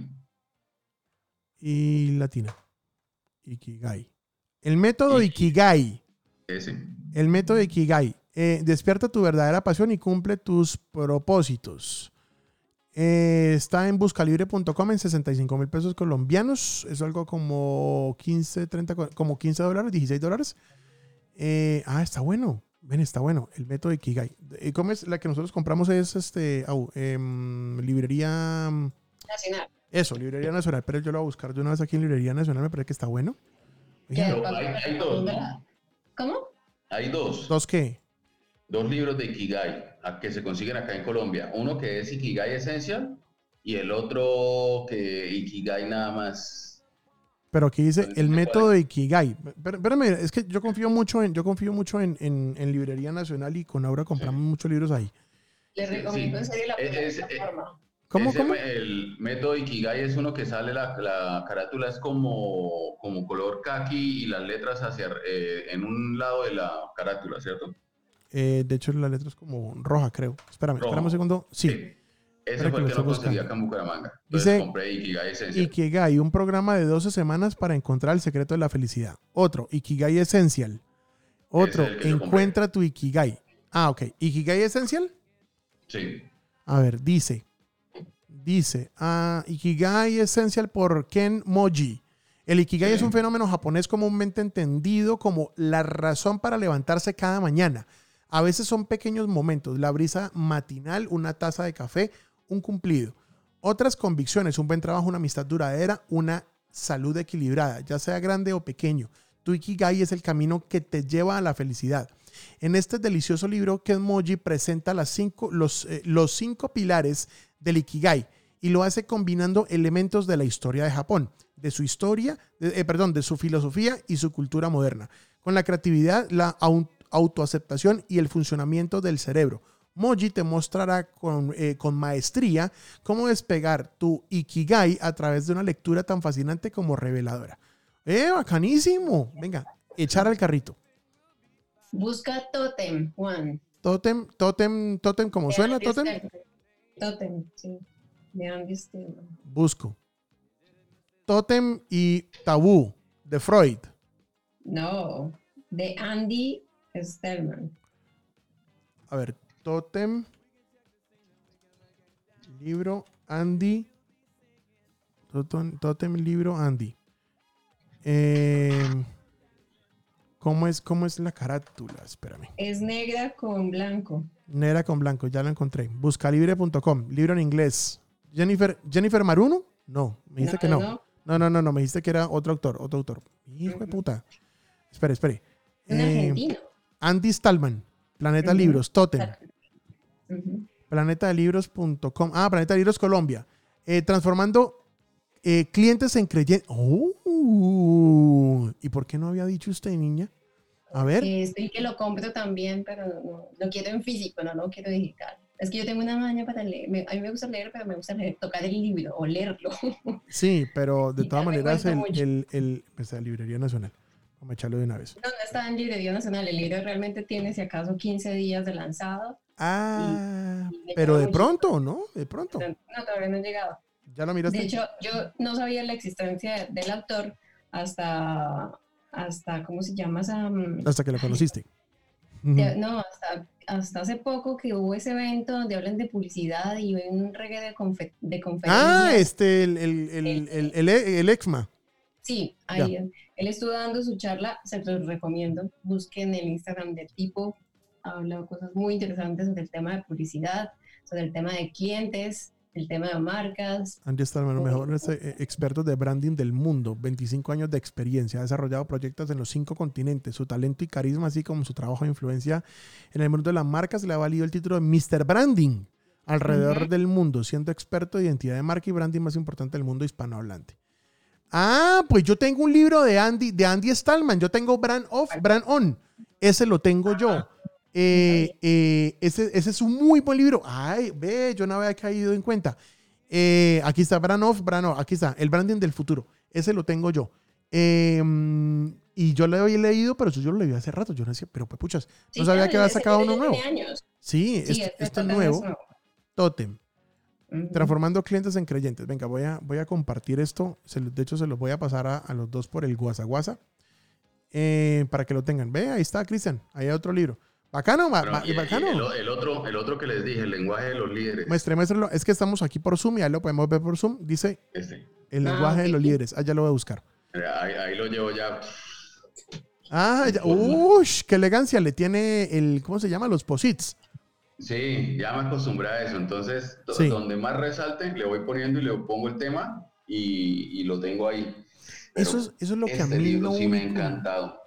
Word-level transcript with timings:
y 1.60 2.12
latina. 2.18 2.54
Ikigai. 3.44 4.08
El 4.60 4.76
método 4.76 5.20
Iki- 5.22 5.26
Ikigai. 5.46 6.02
Ese. 6.46 6.86
El 7.14 7.28
método 7.28 7.60
Ikigai. 7.60 8.14
Eh, 8.34 8.60
despierta 8.64 9.08
tu 9.08 9.22
verdadera 9.22 9.64
pasión 9.64 9.90
y 9.90 9.98
cumple 9.98 10.36
tus 10.36 10.76
propósitos. 10.76 12.12
Eh, 13.00 13.52
está 13.54 13.86
en 13.88 13.96
buscalibre.com 13.96 14.90
en 14.90 14.98
65 14.98 15.56
mil 15.56 15.68
pesos 15.68 15.94
colombianos. 15.94 16.84
Es 16.90 17.00
algo 17.00 17.26
como 17.26 18.16
15, 18.18 18.66
30, 18.66 18.94
co- 18.96 19.10
como 19.14 19.38
15 19.38 19.62
dólares, 19.62 19.92
16 19.92 20.20
dólares. 20.20 20.56
Eh, 21.36 21.84
ah, 21.86 22.02
está 22.02 22.20
bueno. 22.22 22.64
Ven, 22.80 22.98
está 23.00 23.20
bueno. 23.20 23.50
El 23.54 23.66
método 23.66 23.92
Ikigai. 23.92 24.34
Eh, 24.58 24.72
¿Cómo 24.72 24.90
es? 24.90 25.06
La 25.06 25.18
que 25.20 25.28
nosotros 25.28 25.52
compramos 25.52 25.88
es 25.90 26.16
este, 26.16 26.64
em, 26.94 27.78
librería. 27.82 28.68
mm, 28.70 28.90
Nacional. 29.28 29.68
Eso, 29.92 30.16
librería 30.16 30.50
nacional. 30.50 30.82
Pero 30.84 30.98
yo 30.98 31.12
lo 31.12 31.18
voy 31.18 31.24
a 31.24 31.26
buscar 31.26 31.54
de 31.54 31.60
una 31.60 31.70
vez 31.70 31.80
aquí 31.80 31.94
en 31.94 32.02
librería 32.02 32.34
nacional. 32.34 32.64
Me 32.64 32.70
parece 32.70 32.86
que 32.86 32.92
está 32.94 33.06
bueno. 33.06 33.36
De 34.08 34.16
Pero 34.16 34.44
hay- 34.44 34.98
dos, 34.98 35.24
¿no? 35.24 35.64
¿Cómo? 36.16 36.34
Hay 36.90 37.10
dos. 37.10 37.46
¿Dos 37.46 37.64
qué? 37.64 38.00
Dos 38.66 38.90
libros 38.90 39.16
de 39.16 39.26
Ikigai 39.26 39.84
a- 40.08 40.20
que 40.20 40.30
se 40.32 40.42
consiguen 40.42 40.76
acá 40.76 40.94
en 40.94 41.04
Colombia. 41.04 41.50
Uno 41.54 41.76
que 41.78 42.00
es 42.00 42.12
Ikigai 42.12 42.54
Essential 42.54 43.16
y 43.62 43.76
el 43.76 43.90
otro 43.90 44.86
que 44.88 45.28
Ikigai 45.34 45.88
nada 45.88 46.10
más. 46.12 46.82
Pero 47.50 47.66
aquí 47.68 47.82
dice 47.82 48.08
el 48.16 48.28
método 48.28 48.70
de 48.70 48.80
Ikigai. 48.80 49.36
Espérame, 49.64 50.02
es 50.20 50.30
que 50.30 50.44
yo 50.46 50.60
confío 50.60 50.90
mucho 50.90 51.22
en, 51.22 51.32
yo 51.32 51.42
confío 51.44 51.72
mucho 51.72 52.00
en, 52.00 52.16
en- 52.20 52.54
en 52.58 52.72
Librería 52.72 53.10
Nacional 53.10 53.56
y 53.56 53.64
con 53.64 53.84
Aura 53.86 54.04
compramos 54.04 54.40
muchos 54.40 54.70
libros 54.70 54.90
ahí. 54.90 55.10
Les 55.74 55.88
recomiendo 55.88 56.38
sí. 56.38 56.44
en 56.44 56.50
serio 56.50 56.66
la 56.68 56.74
Es- 56.74 57.18
es- 57.18 57.26
plataforma. 57.26 57.80
¿Cómo, 58.08 58.30
Ese 58.30 58.38
cómo? 58.38 58.54
El 58.54 59.16
método 59.18 59.54
Ikigai 59.54 60.00
es 60.00 60.16
uno 60.16 60.32
que 60.32 60.46
sale, 60.46 60.72
la, 60.72 60.96
la 60.98 61.44
carátula 61.46 61.88
es 61.90 61.98
como, 61.98 62.96
como 63.00 63.26
color 63.26 63.60
kaki 63.62 64.24
y 64.24 64.26
las 64.26 64.42
letras 64.42 64.82
hacia 64.82 65.10
eh, 65.26 65.66
en 65.70 65.84
un 65.84 66.18
lado 66.18 66.44
de 66.44 66.54
la 66.54 66.70
carátula, 66.96 67.38
¿cierto? 67.38 67.74
Eh, 68.30 68.64
de 68.66 68.74
hecho, 68.74 68.92
la 68.92 69.08
letra 69.08 69.28
es 69.28 69.34
como 69.34 69.74
roja, 69.82 70.10
creo. 70.10 70.36
Espérame, 70.50 70.76
espérame 70.78 71.04
un 71.04 71.10
segundo. 71.10 71.46
Sí. 71.50 71.68
Ese 71.68 72.56
Espera 72.56 72.70
fue 72.70 72.70
que 72.70 72.76
el 72.76 72.82
lo 72.82 72.86
que 72.86 72.90
estoy 72.92 73.04
conseguí 73.04 73.38
acá 73.38 73.54
en 73.54 73.60
Bucaramanga. 73.64 74.12
Entonces 74.24 74.52
Dice- 74.54 74.64
compré 74.64 74.92
Ikigai 74.92 75.30
Essential. 75.32 75.64
Ikigai, 75.64 76.18
un 76.18 76.30
programa 76.30 76.76
de 76.76 76.84
12 76.84 77.10
semanas 77.10 77.54
para 77.54 77.74
encontrar 77.74 78.14
el 78.14 78.20
secreto 78.20 78.54
de 78.54 78.58
la 78.58 78.68
felicidad. 78.70 79.16
Otro, 79.32 79.68
Ikigai 79.70 80.18
Essential. 80.18 80.80
Otro, 81.50 81.84
Ese 81.84 81.98
es 82.00 82.06
encuentra 82.06 82.68
tu 82.68 82.82
Ikigai. 82.82 83.38
Ah, 83.70 83.90
ok. 83.90 84.02
Ikigai 84.18 84.62
Essential. 84.62 85.10
Sí. 85.88 86.22
A 86.66 86.80
ver, 86.80 87.02
dice. 87.02 87.44
Dice, 88.28 88.90
ah, 88.96 89.44
Ikigai 89.46 90.18
Essential 90.20 90.68
por 90.68 91.06
Ken 91.06 91.42
Moji. 91.44 92.02
El 92.46 92.60
Ikigai 92.60 92.90
Sí. 92.90 92.96
es 92.96 93.02
un 93.02 93.12
fenómeno 93.12 93.46
japonés 93.46 93.88
comúnmente 93.88 94.40
entendido 94.40 95.18
como 95.18 95.52
la 95.56 95.82
razón 95.82 96.38
para 96.38 96.56
levantarse 96.56 97.12
cada 97.14 97.40
mañana. 97.40 97.86
A 98.28 98.42
veces 98.42 98.66
son 98.68 98.84
pequeños 98.84 99.26
momentos, 99.28 99.78
la 99.78 99.90
brisa 99.90 100.30
matinal, 100.34 101.06
una 101.10 101.34
taza 101.34 101.64
de 101.64 101.72
café, 101.72 102.10
un 102.48 102.60
cumplido. 102.60 103.14
Otras 103.60 103.96
convicciones, 103.96 104.58
un 104.58 104.68
buen 104.68 104.80
trabajo, 104.80 105.08
una 105.08 105.16
amistad 105.16 105.46
duradera, 105.46 106.02
una 106.10 106.44
salud 106.70 107.16
equilibrada, 107.16 107.80
ya 107.80 107.98
sea 107.98 108.20
grande 108.20 108.52
o 108.52 108.64
pequeño. 108.64 109.10
Tu 109.42 109.54
Ikigai 109.54 110.02
es 110.02 110.12
el 110.12 110.20
camino 110.22 110.62
que 110.68 110.80
te 110.80 111.04
lleva 111.04 111.38
a 111.38 111.40
la 111.40 111.54
felicidad. 111.54 112.08
En 112.60 112.76
este 112.76 112.98
delicioso 112.98 113.48
libro, 113.48 113.82
Ken 113.82 114.00
Moji 114.00 114.36
presenta 114.36 114.92
eh, 114.92 116.02
los 116.04 116.32
cinco 116.36 116.72
pilares 116.72 117.28
del 117.58 117.78
Ikigai 117.78 118.28
y 118.60 118.68
lo 118.68 118.82
hace 118.82 119.06
combinando 119.06 119.66
elementos 119.70 120.26
de 120.26 120.36
la 120.36 120.44
historia 120.44 120.84
de 120.84 120.90
Japón, 120.90 121.30
de 121.56 121.70
su 121.70 121.82
historia, 121.82 122.38
de- 122.60 122.78
eh, 122.78 122.84
perdón, 122.84 123.12
de 123.12 123.22
su 123.22 123.36
filosofía 123.36 123.96
y 124.06 124.18
su 124.18 124.30
cultura 124.30 124.68
moderna, 124.68 125.08
con 125.40 125.54
la 125.54 125.62
creatividad, 125.62 126.28
la 126.30 126.56
au- 126.60 126.88
autoaceptación 127.10 128.04
y 128.08 128.18
el 128.18 128.28
funcionamiento 128.28 129.00
del 129.00 129.18
cerebro. 129.18 129.62
Moji 129.94 130.30
te 130.30 130.44
mostrará 130.44 131.10
con, 131.10 131.52
eh, 131.56 131.76
con 131.76 131.94
maestría 131.94 132.72
cómo 133.02 133.26
despegar 133.26 133.88
tu 133.98 134.24
Ikigai 134.30 134.96
a 135.00 135.12
través 135.12 135.46
de 135.46 135.54
una 135.54 135.62
lectura 135.64 136.04
tan 136.04 136.22
fascinante 136.22 136.70
como 136.70 136.94
reveladora. 136.94 137.58
¡Eh, 138.04 138.30
bacanísimo! 138.30 139.32
Venga, 139.40 139.66
echar 139.96 140.28
al 140.28 140.38
carrito. 140.38 140.76
Busca 141.90 142.44
Totem, 142.52 143.12
Juan. 143.14 143.60
Totem, 143.80 144.26
totem, 144.36 144.98
totem, 144.98 145.30
como 145.30 145.48
De 145.48 145.54
suena, 145.54 145.78
totem. 145.78 146.28
Totem, 146.98 147.44
sí. 147.54 147.78
De. 148.32 148.76
Busco. 149.44 149.96
Totem 151.24 151.80
y 151.90 152.22
tabú 152.44 152.94
de 153.24 153.40
Freud. 153.40 153.78
No, 154.64 155.32
de 155.70 155.96
Andy 155.98 156.67
Stellman. 157.04 157.70
A 159.08 159.16
ver, 159.16 159.36
Totem. 159.62 160.24
Libro 162.60 163.04
Andy. 163.26 163.86
Totem, 165.30 165.78
Totem, 165.78 166.14
libro 166.14 166.56
Andy. 166.56 166.96
Eh, 168.04 169.04
¿cómo, 170.38 170.66
es, 170.66 170.80
¿Cómo 170.80 171.06
es 171.06 171.18
la 171.18 171.32
carátula? 171.32 172.02
Espérame. 172.04 172.48
Es 172.56 172.80
negra 172.80 173.34
con 173.34 173.70
blanco. 173.70 174.24
Negra 174.46 174.82
con 174.82 174.98
blanco, 174.98 175.26
ya 175.26 175.42
lo 175.42 175.50
encontré. 175.50 175.88
Buscalibre.com, 175.88 177.08
libro 177.10 177.34
en 177.34 177.40
inglés. 177.40 178.00
Jennifer, 178.32 178.78
Jennifer 178.90 179.22
Maruno? 179.24 179.64
No, 179.86 180.18
me 180.30 180.42
dijiste 180.42 180.58
que 180.58 180.68
no. 180.68 181.02
No, 181.24 181.38
no, 181.38 181.50
no, 181.50 181.60
no, 181.60 181.72
me 181.72 181.82
dijiste 181.82 182.00
que 182.00 182.10
era 182.10 182.28
otro 182.28 182.52
autor, 182.52 182.78
otro 182.80 182.98
autor. 182.98 183.22
Hijo 183.46 183.78
de 183.78 183.86
puta. 183.86 184.24
Espere, 184.90 185.12
espere. 185.12 185.42
Un 185.86 186.00
Eh, 186.00 186.04
argentino. 186.04 186.54
Andy 187.00 187.32
Stallman, 187.32 187.82
Planeta. 188.18 188.54
Libros, 188.54 188.90
Totem. 188.92 189.28
Ujú. 190.28 190.66
Planetadelibros.com. 190.88 192.30
Ah, 192.34 192.48
Planeta 192.50 192.74
de 192.74 192.78
Libros 192.78 192.98
Colombia. 192.98 193.46
Eh, 193.86 194.02
transformando 194.02 194.74
eh, 195.42 195.66
clientes 195.70 196.14
en 196.16 196.26
creyentes. 196.26 196.68
Oh, 196.68 198.70
¿Y 198.82 198.88
por 198.88 199.06
qué 199.06 199.18
no 199.18 199.28
había 199.28 199.46
dicho 199.46 199.70
usted, 199.70 199.90
niña? 199.92 200.30
A 200.92 201.04
ver. 201.04 201.22
Estoy 201.24 201.70
que 201.70 201.80
lo 201.80 201.96
compro 201.96 202.32
también, 202.32 202.82
pero 202.84 203.06
no, 203.06 203.48
lo 203.58 203.70
quiero 203.70 203.90
en 203.90 204.02
físico, 204.02 204.42
no 204.42 204.54
lo 204.54 204.68
quiero 204.70 204.90
digital. 204.90 205.36
Es 205.58 205.70
que 205.70 205.78
yo 205.78 205.84
tengo 205.84 206.00
una 206.02 206.16
maña 206.16 206.46
para 206.46 206.62
leer. 206.62 206.88
me- 206.88 207.04
a 207.08 207.14
mí 207.14 207.20
me 207.20 207.30
gusta 207.30 207.46
leer, 207.48 207.70
pero 207.72 207.84
me 207.84 207.96
gusta 207.96 208.14
leer, 208.14 208.36
tocar 208.40 208.64
el 208.64 208.72
libro 208.72 209.14
o 209.16 209.26
leerlo. 209.26 209.70
Sí, 210.28 210.66
pero 210.74 211.12
de 211.12 211.24
todas 211.28 211.44
maneras, 211.44 211.84
el, 211.84 212.02
el, 212.14 212.46
el- 212.52 212.84
pues, 212.94 213.12
la 213.12 213.20
Librería 213.20 213.58
Nacional. 213.58 213.92
Vamos 214.40 214.50
a 214.50 214.54
echarlo 214.54 214.78
de 214.78 214.84
una 214.84 214.98
vez. 214.98 215.16
No, 215.16 215.22
no 215.28 215.36
está 215.44 215.66
en 215.68 215.76
Librería 215.76 216.12
Nacional. 216.12 216.46
El 216.46 216.56
libro 216.56 216.80
realmente 216.82 217.22
tiene, 217.22 217.52
si 217.52 217.60
acaso, 217.60 217.96
15 217.96 218.32
días 218.34 218.64
de 218.64 218.74
lanzado. 218.74 219.38
Ah, 219.56 220.70
y 220.86 220.94
pero 220.94 221.18
de 221.18 221.28
pronto, 221.28 221.80
¿no? 221.80 222.02
De 222.14 222.24
pronto. 222.26 222.58
No, 222.60 223.04
todavía 223.04 223.28
no 223.28 223.36
he 223.38 223.42
llegado. 223.42 223.78
Ya 224.14 224.24
lo 224.26 224.34
miraste. 224.34 224.58
De 224.58 224.64
hecho, 224.64 224.84
yo 225.00 225.10
no 225.38 225.56
sabía 225.56 225.82
la 225.82 225.92
existencia 225.92 226.66
del 226.70 226.90
autor 226.90 227.34
hasta, 227.72 228.70
hasta 229.12 229.62
¿cómo 229.64 229.82
se 229.82 229.94
llama 229.94 230.20
esa? 230.20 230.48
hasta 230.86 231.04
que 231.04 231.12
lo 231.12 231.18
conociste. 231.18 231.64
No, 232.42 233.00
hasta, 233.00 233.46
hasta 233.66 234.00
hace 234.00 234.16
poco 234.16 234.56
que 234.56 234.72
hubo 234.72 234.94
ese 234.94 235.10
evento 235.10 235.52
donde 235.52 235.74
hablan 235.74 235.96
de 235.96 236.06
publicidad 236.06 236.78
y 236.78 236.94
un 236.94 237.34
reggae 237.34 237.60
de, 237.60 237.74
confe- 237.74 238.12
de 238.20 238.40
conferencias. 238.40 238.86
Ah, 238.94 239.12
este, 239.16 239.64
el, 239.64 239.76
el, 239.76 240.08
el, 240.10 240.72
el, 240.74 240.88
el 240.88 241.28
EXMA. 241.28 241.68
Sí, 242.28 242.58
ahí, 242.66 242.94
él 243.36 243.48
estuvo 243.48 243.70
dando 243.70 244.02
su 244.02 244.18
charla, 244.18 244.58
se 244.62 244.84
los 244.84 245.06
recomiendo. 245.06 245.70
Busquen 245.82 246.34
el 246.34 246.46
Instagram 246.46 246.94
del 246.94 247.08
tipo, 247.14 247.56
habla 248.02 248.44
cosas 248.44 248.68
muy 248.74 248.92
interesantes 248.92 249.46
sobre 249.46 249.62
el 249.62 249.70
tema 249.70 249.96
de 249.96 250.02
publicidad, 250.02 250.72
sobre 251.04 251.22
el 251.22 251.32
tema 251.32 251.54
de 251.54 251.72
clientes, 251.72 252.52
el 252.74 252.86
tema 252.86 253.08
de 253.08 253.18
marcas. 253.18 254.02
Andy 254.04 254.26
Stallman, 254.26 254.56
los 254.56 254.64
mejores 254.66 255.08
eh, 255.08 255.36
expertos 255.38 255.86
de 255.86 255.94
branding 255.94 256.36
del 256.36 256.52
mundo, 256.52 256.94
25 257.00 257.50
años 257.50 257.70
de 257.70 257.78
experiencia, 257.78 258.40
ha 258.40 258.42
desarrollado 258.42 258.86
proyectos 258.86 259.30
en 259.30 259.38
los 259.38 259.48
cinco 259.48 259.74
continentes. 259.74 260.36
Su 260.36 260.44
talento 260.44 260.84
y 260.84 260.86
carisma, 260.86 261.28
así 261.28 261.42
como 261.42 261.64
su 261.64 261.72
trabajo 261.72 262.04
e 262.04 262.08
influencia 262.08 262.62
en 263.14 263.22
el 263.22 263.30
mundo 263.30 263.48
de 263.48 263.54
las 263.54 263.64
marcas, 263.64 264.04
le 264.04 264.12
ha 264.12 264.18
valido 264.18 264.44
el 264.44 264.50
título 264.50 264.74
de 264.74 264.82
Mr. 264.82 265.24
Branding 265.24 265.86
alrededor 266.26 266.90
del 266.90 267.06
mundo, 267.06 267.42
siendo 267.42 267.72
experto 267.72 268.18
de 268.18 268.24
identidad 268.24 268.54
de 268.54 268.62
marca 268.62 268.90
y 268.90 268.92
branding 268.92 269.22
más 269.22 269.34
importante 269.34 269.78
del 269.78 269.84
mundo 269.84 270.04
hispanohablante. 270.04 270.76
Ah, 271.50 272.04
pues 272.08 272.24
yo 272.24 272.36
tengo 272.36 272.64
un 272.64 272.72
libro 272.72 273.02
de 273.02 273.18
Andy, 273.18 273.52
de 273.52 273.64
Andy 273.64 273.90
Stallman, 273.90 274.38
yo 274.38 274.50
tengo 274.50 274.76
Brand 274.78 275.06
Off, 275.10 275.30
Brand 275.40 275.64
On, 275.66 275.98
ese 276.40 276.66
lo 276.66 276.78
tengo 276.78 277.16
yo. 277.16 277.46
Eh, 277.94 278.54
eh, 278.60 279.16
ese, 279.20 279.50
ese 279.54 279.70
es 279.70 279.80
un 279.80 279.94
muy 279.94 280.20
buen 280.20 280.38
libro. 280.38 280.62
Ay, 280.64 281.10
ve, 281.14 281.54
yo 281.56 281.66
no 281.66 281.74
había 281.74 281.94
caído 281.94 282.32
en 282.32 282.42
cuenta. 282.42 282.76
Eh, 283.28 283.80
aquí 283.84 284.02
está 284.02 284.18
Brand 284.18 284.42
Off, 284.44 284.60
Brand 284.60 284.86
Off, 284.86 284.98
aquí 284.98 285.14
está, 285.14 285.34
el 285.38 285.50
branding 285.50 285.80
del 285.80 285.92
futuro. 285.92 286.26
Ese 286.50 286.72
lo 286.72 286.84
tengo 286.84 287.10
yo. 287.10 287.30
Em, 287.70 288.94
y 289.14 289.34
yo 289.34 289.46
lo 289.46 289.58
había 289.58 289.78
leído, 289.78 290.16
pero 290.16 290.30
eso 290.30 290.40
yo 290.40 290.52
lo 290.52 290.58
leí 290.58 290.72
hace 290.72 290.90
rato. 290.90 291.12
Yo 291.12 291.24
no 291.24 291.32
decía, 291.32 291.48
pero 291.50 291.66
pues 291.66 291.78
puchas, 291.78 292.08
no 292.36 292.44
sabía 292.44 292.68
que 292.68 292.76
había 292.76 292.88
sacado 292.88 293.20
uno 293.20 293.36
nuevo. 293.36 293.56
Sí, 294.20 294.62
esto, 294.66 295.20
es 295.20 295.26
nuevo. 295.26 295.62
Totem. 296.34 296.78
Transformando 297.72 298.22
clientes 298.22 298.56
en 298.56 298.66
creyentes. 298.66 299.06
Venga, 299.06 299.26
voy 299.26 299.42
a, 299.42 299.58
voy 299.62 299.78
a 299.78 299.86
compartir 299.86 300.38
esto. 300.38 300.78
de 300.94 301.22
hecho, 301.22 301.36
se 301.36 301.46
los 301.46 301.58
voy 301.58 301.70
a 301.70 301.78
pasar 301.78 302.06
a, 302.06 302.34
los 302.34 302.50
dos 302.50 302.68
por 302.68 302.84
el 302.84 302.96
WhatsApp 302.96 303.58
eh, 304.52 305.06
para 305.10 305.24
que 305.24 305.34
lo 305.34 305.42
tengan. 305.44 305.72
Ve, 305.72 305.88
ahí 305.88 306.02
está, 306.02 306.24
Cristian. 306.24 306.62
Ahí 306.74 306.86
hay 306.86 306.92
otro 306.92 307.12
libro. 307.12 307.38
Bacano, 307.70 308.08
bacano. 308.08 308.38
el, 309.12 309.28
otro, 309.28 309.66
el 309.66 309.76
otro 309.76 309.98
que 309.98 310.06
les 310.06 310.24
dije, 310.24 310.40
el 310.40 310.50
lenguaje 310.50 310.88
de 310.88 310.94
los 310.94 311.10
líderes. 311.10 311.48
Muestre, 311.48 311.76
muéstrelo. 311.76 312.10
Es 312.10 312.24
que 312.24 312.32
estamos 312.32 312.62
aquí 312.62 312.78
por 312.78 312.96
Zoom 312.96 313.18
y 313.18 313.22
ahí 313.22 313.30
lo 313.30 313.42
podemos 313.42 313.68
ver 313.68 313.80
por 313.82 313.96
Zoom. 313.98 314.18
Dice 314.20 314.58
este. 314.72 315.08
el 315.30 315.46
ah, 315.46 315.52
lenguaje 315.52 315.82
de 315.82 315.88
los 315.88 316.00
líderes. 316.00 316.36
Allá 316.36 316.54
lo 316.54 316.62
voy 316.62 316.68
a 316.68 316.72
buscar. 316.72 317.02
Ahí, 317.34 317.94
lo 317.94 318.06
llevo 318.06 318.30
ya. 318.30 318.60
Ah, 319.90 320.28
ya. 320.32 320.42
Uy, 320.44 321.06
qué 321.26 321.34
elegancia 321.34 321.80
le 321.80 321.92
tiene 321.92 322.44
el, 322.56 322.82
¿cómo 322.82 322.98
se 322.98 323.10
llama? 323.10 323.28
Los 323.28 323.44
posits. 323.44 323.96
Sí, 324.58 325.16
ya 325.18 325.32
me 325.34 325.48
acostumbré 325.48 325.88
a 325.88 326.02
eso. 326.02 326.16
Entonces, 326.16 326.78
donde 326.86 327.36
más 327.36 327.56
resalte, 327.56 328.12
le 328.12 328.26
voy 328.26 328.40
poniendo 328.40 328.80
y 328.80 328.82
le 328.82 328.92
pongo 328.98 329.28
el 329.28 329.36
tema 329.36 329.84
y, 330.06 330.82
lo 330.84 330.98
tengo 331.00 331.28
ahí. 331.28 331.54
eso 332.14 332.38
es, 332.38 332.52
eso 332.58 332.74
es 332.74 332.78
lo 332.78 332.86
que 332.86 332.94
a 332.94 333.04
este 333.04 333.18
mí 333.18 333.40
sí 333.56 333.68
me 333.68 333.78
ha 333.78 333.82
encantado. 333.82 334.58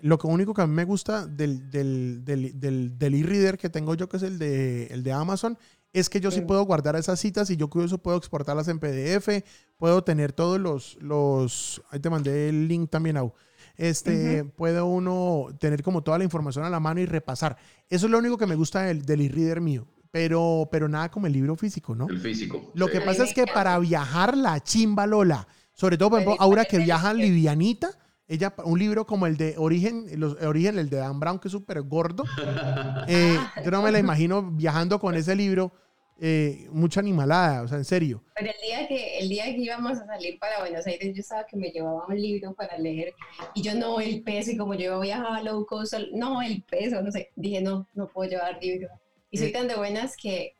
Lo 0.00 0.18
que 0.18 0.26
único 0.26 0.52
que 0.52 0.62
a 0.62 0.66
mí 0.66 0.74
me 0.74 0.84
gusta 0.84 1.26
del, 1.26 1.70
del, 1.70 2.24
del, 2.24 2.98
del, 2.98 3.14
e-reader 3.14 3.56
que 3.58 3.70
tengo 3.70 3.94
yo, 3.94 4.08
que 4.08 4.18
es 4.18 4.22
el 4.22 4.38
de, 4.38 4.86
el 4.86 5.02
de 5.02 5.12
Amazon, 5.12 5.58
es 5.94 6.10
que 6.10 6.20
yo 6.20 6.30
sí 6.30 6.40
puedo 6.40 6.62
guardar 6.64 6.96
esas 6.96 7.20
citas 7.20 7.48
y 7.50 7.56
yo 7.56 7.70
eso 7.82 7.98
puedo 7.98 8.16
exportarlas 8.16 8.68
en 8.68 8.80
PDF, 8.80 9.44
puedo 9.78 10.02
tener 10.02 10.32
todos 10.32 10.60
los, 10.60 10.98
los 11.00 11.82
ahí 11.90 12.00
te 12.00 12.10
mandé 12.10 12.48
el 12.48 12.66
link 12.66 12.90
también, 12.90 13.16
Au. 13.16 13.32
Este, 13.76 14.44
puede 14.44 14.80
uno 14.80 15.48
tener 15.58 15.82
como 15.82 16.02
toda 16.02 16.18
la 16.18 16.24
información 16.24 16.64
a 16.64 16.70
la 16.70 16.80
mano 16.80 17.00
y 17.00 17.06
repasar. 17.06 17.56
Eso 17.88 18.06
es 18.06 18.12
lo 18.12 18.18
único 18.18 18.38
que 18.38 18.46
me 18.46 18.54
gusta 18.54 18.82
del, 18.82 19.04
del 19.04 19.20
e-reader 19.22 19.60
mío. 19.60 19.86
Pero, 20.10 20.68
pero 20.70 20.88
nada 20.88 21.10
como 21.10 21.26
el 21.26 21.32
libro 21.32 21.56
físico, 21.56 21.96
¿no? 21.96 22.06
El 22.08 22.20
físico. 22.20 22.70
Lo 22.74 22.86
que 22.86 23.00
pasa 23.00 23.24
es 23.24 23.34
que 23.34 23.46
para 23.46 23.76
viajar 23.80 24.36
la 24.36 24.62
chimba 24.62 25.08
Lola, 25.08 25.48
sobre 25.72 25.98
todo, 25.98 26.10
por 26.10 26.20
ejemplo, 26.20 26.40
ahora 26.40 26.64
que 26.64 26.78
viaja 26.78 27.12
livianita, 27.12 27.90
ella, 28.28 28.54
un 28.64 28.78
libro 28.78 29.06
como 29.06 29.26
el 29.26 29.36
de 29.36 29.56
Origen, 29.58 30.06
los, 30.18 30.40
Origen 30.40 30.78
el 30.78 30.88
de 30.88 30.98
Dan 30.98 31.18
Brown, 31.18 31.40
que 31.40 31.48
es 31.48 31.52
súper 31.52 31.82
gordo, 31.82 32.24
eh, 33.08 33.38
yo 33.64 33.70
no 33.72 33.82
me 33.82 33.90
la 33.90 33.98
imagino 33.98 34.42
viajando 34.52 35.00
con 35.00 35.16
ese 35.16 35.34
libro 35.34 35.72
eh, 36.20 36.68
mucha 36.70 37.00
animalada, 37.00 37.62
o 37.62 37.68
sea, 37.68 37.78
en 37.78 37.84
serio. 37.84 38.22
Pero 38.36 38.50
el 38.50 38.66
día, 38.66 38.88
que, 38.88 39.18
el 39.18 39.28
día 39.28 39.44
que 39.46 39.60
íbamos 39.60 39.98
a 39.98 40.06
salir 40.06 40.38
para 40.38 40.60
Buenos 40.60 40.86
Aires, 40.86 41.14
yo 41.14 41.20
estaba 41.20 41.44
que 41.44 41.56
me 41.56 41.70
llevaba 41.70 42.06
un 42.06 42.20
libro 42.20 42.54
para 42.54 42.78
leer 42.78 43.14
y 43.54 43.62
yo 43.62 43.74
no, 43.74 44.00
el 44.00 44.22
peso, 44.22 44.52
y 44.52 44.56
como 44.56 44.74
yo 44.74 45.00
viajaba 45.00 45.42
low 45.42 45.66
cost, 45.66 45.94
no, 46.12 46.40
el 46.40 46.62
peso, 46.62 47.02
no 47.02 47.10
sé, 47.10 47.30
dije, 47.34 47.60
no, 47.60 47.88
no 47.94 48.08
puedo 48.08 48.30
llevar 48.30 48.58
libro. 48.62 48.88
Y 49.30 49.38
soy 49.38 49.48
eh. 49.48 49.52
tan 49.52 49.66
de 49.66 49.74
buenas 49.74 50.16
que 50.16 50.54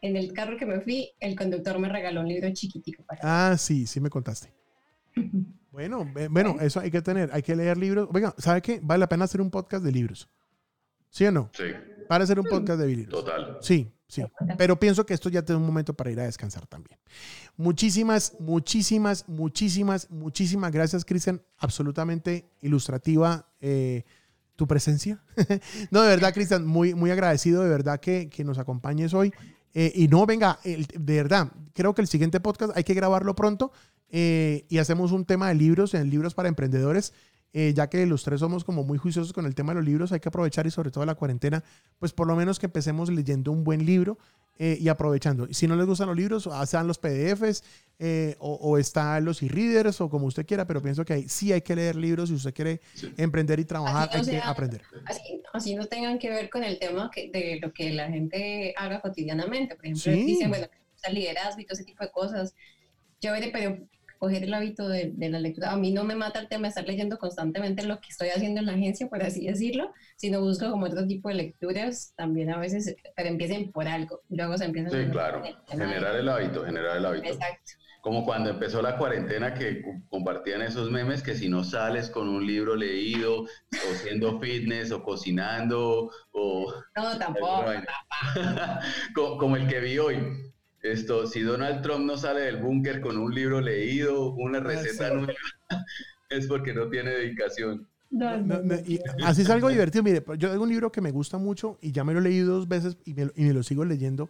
en 0.00 0.16
el 0.16 0.32
carro 0.32 0.56
que 0.56 0.66
me 0.66 0.80
fui, 0.80 1.10
el 1.20 1.36
conductor 1.36 1.78
me 1.78 1.88
regaló 1.88 2.20
un 2.20 2.28
libro 2.28 2.50
chiquitico 2.52 3.02
para 3.04 3.20
Ah, 3.22 3.58
sí, 3.58 3.86
sí 3.86 4.00
me 4.00 4.10
contaste. 4.10 4.52
bueno, 5.70 6.10
bueno, 6.30 6.56
eso 6.60 6.80
hay 6.80 6.90
que 6.90 7.02
tener, 7.02 7.30
hay 7.32 7.42
que 7.42 7.54
leer 7.54 7.76
libros. 7.76 8.08
Venga, 8.10 8.34
¿sabe 8.38 8.62
qué? 8.62 8.80
Vale 8.82 9.00
la 9.00 9.08
pena 9.08 9.24
hacer 9.24 9.40
un 9.40 9.50
podcast 9.50 9.84
de 9.84 9.92
libros. 9.92 10.28
¿Sí 11.10 11.24
o 11.26 11.32
no? 11.32 11.50
Sí. 11.52 11.64
Para 12.08 12.24
hacer 12.24 12.40
un 12.40 12.46
podcast 12.46 12.80
de 12.80 12.86
libros. 12.88 13.08
Total. 13.08 13.58
Sí, 13.60 13.93
Sí, 14.06 14.22
pero 14.58 14.78
pienso 14.78 15.06
que 15.06 15.14
esto 15.14 15.28
ya 15.28 15.42
tiene 15.42 15.60
un 15.60 15.66
momento 15.66 15.94
para 15.94 16.10
ir 16.10 16.20
a 16.20 16.24
descansar 16.24 16.66
también. 16.66 16.98
Muchísimas, 17.56 18.36
muchísimas, 18.38 19.28
muchísimas, 19.28 20.10
muchísimas 20.10 20.70
gracias, 20.70 21.04
Cristian. 21.04 21.42
Absolutamente 21.58 22.50
ilustrativa 22.60 23.48
eh, 23.60 24.04
tu 24.56 24.66
presencia. 24.66 25.22
no, 25.90 26.02
de 26.02 26.08
verdad, 26.08 26.34
Cristian, 26.34 26.66
muy, 26.66 26.94
muy 26.94 27.10
agradecido 27.10 27.62
de 27.62 27.70
verdad 27.70 27.98
que, 27.98 28.28
que 28.28 28.44
nos 28.44 28.58
acompañes 28.58 29.14
hoy. 29.14 29.32
Eh, 29.74 29.92
y 29.94 30.08
no, 30.08 30.24
venga, 30.24 30.60
de 30.62 31.16
verdad, 31.16 31.50
creo 31.72 31.94
que 31.94 32.02
el 32.02 32.08
siguiente 32.08 32.38
podcast 32.38 32.76
hay 32.76 32.84
que 32.84 32.94
grabarlo 32.94 33.34
pronto 33.34 33.72
eh, 34.08 34.66
y 34.68 34.78
hacemos 34.78 35.10
un 35.10 35.24
tema 35.24 35.48
de 35.48 35.56
libros, 35.56 35.94
en 35.94 36.08
libros 36.08 36.34
para 36.34 36.48
emprendedores. 36.48 37.12
Eh, 37.56 37.72
ya 37.72 37.88
que 37.88 38.04
los 38.04 38.24
tres 38.24 38.40
somos 38.40 38.64
como 38.64 38.82
muy 38.82 38.98
juiciosos 38.98 39.32
con 39.32 39.46
el 39.46 39.54
tema 39.54 39.72
de 39.72 39.76
los 39.76 39.84
libros, 39.86 40.10
hay 40.10 40.18
que 40.18 40.28
aprovechar 40.28 40.66
y 40.66 40.72
sobre 40.72 40.90
todo 40.90 41.06
la 41.06 41.14
cuarentena, 41.14 41.62
pues 42.00 42.12
por 42.12 42.26
lo 42.26 42.34
menos 42.34 42.58
que 42.58 42.66
empecemos 42.66 43.08
leyendo 43.10 43.52
un 43.52 43.62
buen 43.62 43.86
libro 43.86 44.18
eh, 44.58 44.76
y 44.80 44.88
aprovechando. 44.88 45.46
Si 45.52 45.68
no 45.68 45.76
les 45.76 45.86
gustan 45.86 46.08
los 46.08 46.16
libros, 46.16 46.48
sean 46.66 46.88
los 46.88 46.98
PDFs 46.98 47.62
eh, 48.00 48.34
o, 48.40 48.76
están 48.76 49.24
los 49.24 49.40
e-readers 49.40 50.00
o 50.00 50.10
como 50.10 50.26
usted 50.26 50.44
quiera, 50.44 50.66
pero 50.66 50.82
pienso 50.82 51.04
que 51.04 51.28
sí 51.28 51.52
hay 51.52 51.62
que 51.62 51.76
leer 51.76 51.94
libros 51.94 52.28
si 52.28 52.34
usted 52.34 52.52
quiere 52.52 52.80
emprender 53.16 53.60
y 53.60 53.64
trabajar, 53.64 54.10
hay 54.12 54.24
que 54.24 54.38
aprender. 54.38 54.82
Así, 55.52 55.76
no 55.76 55.86
tengan 55.86 56.18
que 56.18 56.30
ver 56.30 56.50
con 56.50 56.64
el 56.64 56.80
tema 56.80 57.08
de 57.14 57.60
lo 57.62 57.72
que 57.72 57.92
la 57.92 58.08
gente 58.08 58.74
haga 58.76 59.00
cotidianamente. 59.00 59.76
Por 59.76 59.86
ejemplo, 59.86 60.10
dicen, 60.10 60.50
bueno, 60.50 60.66
liderazgo 61.08 61.60
y 61.60 61.64
todo 61.66 61.74
ese 61.74 61.84
tipo 61.84 62.02
de 62.02 62.10
cosas. 62.10 62.56
Yo, 63.20 63.30
pero 63.52 63.78
coger 64.24 64.44
el 64.44 64.54
hábito 64.54 64.88
de, 64.88 65.12
la 65.18 65.38
lectura. 65.38 65.72
A 65.72 65.76
mí 65.76 65.92
no 65.92 66.02
me 66.02 66.14
mata 66.14 66.40
el 66.40 66.48
tema 66.48 66.62
de 66.62 66.68
estar 66.68 66.86
leyendo 66.86 67.18
constantemente 67.18 67.84
lo 67.84 68.00
que 68.00 68.08
estoy 68.08 68.28
haciendo 68.28 68.60
en 68.60 68.66
la 68.66 68.72
agencia, 68.72 69.06
por 69.08 69.22
así 69.22 69.46
decirlo, 69.46 69.92
sino 70.16 70.40
busco 70.40 70.70
como 70.70 70.86
otro 70.86 71.06
tipo 71.06 71.28
de 71.28 71.34
lecturas 71.34 72.14
también 72.16 72.50
a 72.50 72.58
veces, 72.58 72.96
pero 73.14 73.28
empiecen 73.28 73.70
por 73.70 73.86
algo, 73.86 74.22
luego 74.30 74.56
se 74.56 74.64
empiezan 74.64 74.92
Sí, 74.92 75.10
claro, 75.10 75.42
generar 75.68 76.16
el 76.16 76.28
hábito, 76.28 76.64
generar 76.64 76.96
el 76.96 77.04
hábito. 77.04 77.28
Exacto. 77.28 77.72
Como 78.00 78.24
cuando 78.24 78.50
empezó 78.50 78.80
la 78.82 78.96
cuarentena 78.96 79.54
que 79.54 79.82
compartían 80.08 80.62
esos 80.62 80.90
memes 80.90 81.22
que 81.22 81.34
si 81.34 81.48
no 81.48 81.64
sales 81.64 82.10
con 82.10 82.28
un 82.28 82.46
libro 82.46 82.76
leído, 82.76 83.42
o 83.42 83.94
haciendo 83.94 84.40
fitness, 84.40 84.90
o 84.90 85.02
cocinando, 85.02 86.10
o... 86.32 86.74
No, 86.96 87.18
tampoco. 87.18 87.64
como 89.38 89.56
el 89.56 89.66
que 89.66 89.80
vi 89.80 89.98
hoy 89.98 90.16
esto, 90.84 91.26
si 91.26 91.40
Donald 91.40 91.80
Trump 91.80 92.04
no 92.04 92.18
sale 92.18 92.42
del 92.42 92.58
búnker 92.58 93.00
con 93.00 93.16
un 93.16 93.34
libro 93.34 93.58
leído, 93.62 94.34
una 94.34 94.60
receta 94.60 95.14
nueva, 95.14 95.32
es 96.28 96.46
porque 96.46 96.74
no 96.74 96.88
tiene 96.90 97.10
dedicación. 97.10 97.88
así 99.24 99.42
es 99.42 99.50
algo 99.50 99.70
divertido. 99.70 100.04
Mire, 100.04 100.22
yo 100.36 100.50
tengo 100.50 100.62
un 100.62 100.68
libro 100.68 100.92
que 100.92 101.00
me 101.00 101.10
gusta 101.10 101.38
mucho 101.38 101.78
y 101.80 101.90
ya 101.90 102.04
me 102.04 102.12
lo 102.12 102.18
he 102.18 102.22
leído 102.22 102.56
dos 102.56 102.68
veces 102.68 102.98
y 103.06 103.14
me, 103.14 103.30
y 103.34 103.44
me, 103.44 103.54
lo 103.54 103.62
sigo 103.62 103.82
leyendo. 103.86 104.28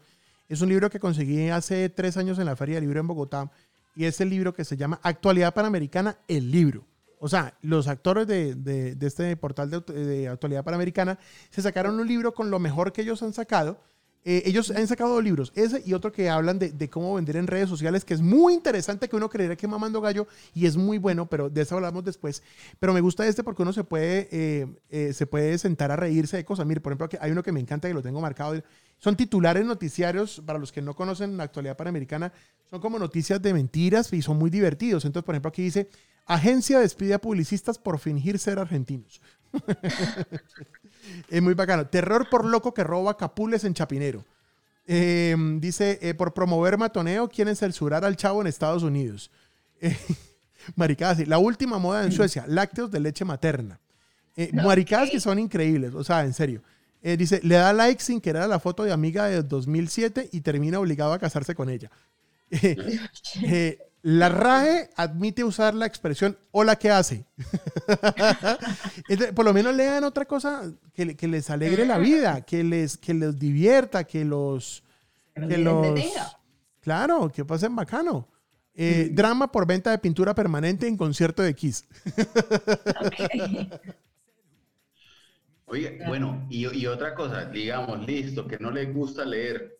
Es 0.49 0.61
un 0.61 0.69
libro 0.69 0.91
que 0.91 1.01
conseguí 1.01 1.49
hace 1.49 1.89
tres 1.89 2.17
años 2.17 2.39
en 2.39 2.47
la 2.47 2.55
Feria 2.55 2.77
del 2.77 2.85
Libro 2.85 3.01
en 3.01 3.09
Bogotá 3.09 3.51
y 3.97 4.05
es 4.05 4.21
el 4.21 4.31
libro 4.31 4.55
que 4.55 4.65
se 4.65 4.77
llama 4.77 5.01
Actualidad 5.03 5.55
Panamericana, 5.55 6.19
el 6.29 6.53
libro. 6.53 6.87
O 7.19 7.29
sea, 7.29 7.59
los 7.63 7.89
actores 7.89 8.29
de, 8.29 8.55
de, 8.55 8.95
de 8.95 9.07
este 9.09 9.37
portal 9.37 9.71
de, 9.71 9.81
de, 9.81 10.29
Actualidad 10.29 10.63
Panamericana 10.63 11.19
se 11.51 11.63
sacaron 11.63 11.99
un 11.99 12.07
libro 12.07 12.33
con 12.33 12.51
lo 12.53 12.61
mejor 12.61 12.93
que 12.93 13.03
ellos 13.03 13.25
han 13.25 13.33
sacado 13.33 13.81
eh, 14.27 14.43
ellos 14.47 14.70
han 14.70 14.87
sacado 14.87 15.12
dos 15.12 15.22
libros, 15.22 15.53
ese 15.55 15.83
y 15.85 15.93
otro 15.93 16.11
que 16.11 16.31
hablan 16.31 16.59
de, 16.59 16.89
cómo 16.89 17.14
vender 17.14 17.37
en 17.37 17.47
redes 17.47 17.68
sociales, 17.68 18.07
que 18.07 18.14
es 18.14 18.22
muy 18.22 18.55
interesante, 18.55 19.07
que 19.07 19.16
uno 19.16 19.29
creería 19.29 19.55
que 19.55 19.68
mamando 19.68 20.01
gallo 20.01 20.27
y 20.55 20.64
es 20.64 20.79
muy 20.79 20.97
bueno, 20.97 21.27
pero 21.27 21.51
de 21.51 21.61
eso 21.61 21.75
hablamos 21.75 22.05
después. 22.05 22.43
Pero 22.79 22.95
me 22.95 23.03
gusta 23.03 23.27
este 23.27 23.45
porque 23.45 23.61
uno 23.61 23.75
se 23.75 23.85
puede, 23.85 24.29
eh, 24.33 24.66
eh, 24.89 25.12
se 25.12 25.27
puede 25.27 25.59
sentar 25.59 25.91
a 25.91 25.97
reírse 25.97 26.39
de 26.39 26.45
cosas. 26.45 26.64
Mire, 26.64 26.81
por 26.81 26.93
ejemplo, 26.95 27.18
hay 27.20 27.33
uno 27.33 27.43
que 27.43 27.53
me 27.53 27.61
encanta, 27.61 27.87
que 27.87 27.93
lo 27.93 28.03
tengo 28.03 28.22
marcado. 28.22 28.62
Son 28.99 29.14
titulares 29.14 29.66
noticiarios, 29.66 30.43
para 30.47 30.59
los 30.59 30.72
que 30.72 30.81
no 30.81 30.95
conocen 30.95 31.37
la 31.37 31.45
actualidad 31.45 31.77
panamericana, 31.77 32.33
son 32.70 32.81
como 32.81 32.99
noticias 32.99 33.43
de 33.43 33.53
mentiras 33.53 34.11
y 34.14 34.22
son 34.22 34.39
muy 34.39 34.49
divertidos. 34.49 35.05
Entonces, 35.05 35.27
por 35.27 35.35
ejemplo, 35.35 35.51
aquí 35.51 35.62
dice, 35.62 35.91
agencia 36.25 36.79
despide 36.79 37.12
a 37.12 37.20
publicistas 37.20 37.79
por 37.79 37.99
fingir 37.99 38.39
ser 38.39 38.59
argentinos. 38.59 39.20
Es 41.29 41.43
muy 41.43 41.55
bacano. 41.55 41.87
Terror 41.87 42.29
por 42.29 42.45
loco 42.45 42.75
que 42.75 42.85
roba 42.85 43.17
capules 43.17 43.64
en 43.64 43.75
Chapinero. 43.75 44.25
Em, 44.87 45.61
dice, 45.61 45.99
eh, 46.03 46.14
por 46.14 46.35
promover 46.35 46.76
matoneo, 46.76 47.29
quieren 47.29 47.57
censurar 47.57 48.05
al 48.05 48.17
chavo 48.17 48.41
en 48.41 48.47
Estados 48.47 48.83
Unidos. 48.83 49.31
Eh, 49.81 49.97
maricadas, 50.76 51.26
la 51.26 51.39
última 51.39 51.79
moda 51.79 52.05
en 52.05 52.13
Suecia, 52.13 52.45
lácteos 52.49 52.91
de 52.91 53.01
leche 53.01 53.25
materna. 53.25 53.81
Eh, 54.37 54.51
maricadas 54.53 55.11
que 55.11 55.21
son 55.21 55.39
increíbles, 55.39 55.95
o 55.95 56.03
sea, 56.03 56.25
en 56.25 56.35
serio. 56.35 56.63
Eh, 57.03 57.17
dice, 57.17 57.41
le 57.43 57.57
da 57.57 57.72
like 57.72 58.03
sin 58.03 58.21
querer 58.21 58.43
a 58.43 58.49
la 58.49 58.59
foto 58.59 58.83
de 58.83 58.93
amiga 58.93 59.26
de 59.26 59.43
2007 59.43 60.31
y 60.33 60.41
termina 60.41 60.81
obligado 60.81 61.13
a 61.13 61.18
casarse 61.18 61.55
con 61.55 61.68
ella. 61.68 61.91
La 64.05 64.29
RAE 64.29 64.91
admite 64.97 65.43
usar 65.45 65.75
la 65.75 65.87
expresión 65.87 66.37
hola, 66.51 66.76
¿qué 66.76 66.91
hace? 66.91 67.25
por 69.35 69.47
lo 69.47 69.55
menos 69.55 69.75
lean 69.75 70.05
otra 70.05 70.26
cosa 70.26 70.71
que, 70.93 71.17
les 71.26 71.49
alegre 71.49 71.87
la 71.87 71.97
vida, 71.97 72.43
que 72.43 72.63
les, 72.64 72.99
que 72.99 73.14
les 73.14 73.39
divierta, 73.39 74.05
que 74.05 74.26
los... 74.26 74.85
Que 75.35 75.57
los 75.57 75.99
claro, 76.83 77.33
que 77.35 77.47
pasen 77.47 77.75
bacano. 77.75 78.29
Eh, 78.75 79.09
drama 79.11 79.51
por 79.51 79.67
venta 79.67 79.91
de 79.91 79.97
pintura 79.97 80.35
permanente 80.35 80.87
en 80.87 80.99
concierto 80.99 81.43
de 81.43 81.55
Kiss. 81.55 81.87
Oye, 85.64 85.99
bueno, 86.07 86.47
y, 86.51 86.67
y, 86.76 86.87
otra 86.87 87.14
cosa, 87.14 87.47
digamos, 87.47 88.07
listo, 88.07 88.47
que 88.47 88.59
no 88.59 88.71
les 88.71 88.93
gusta 88.93 89.25
leer, 89.25 89.79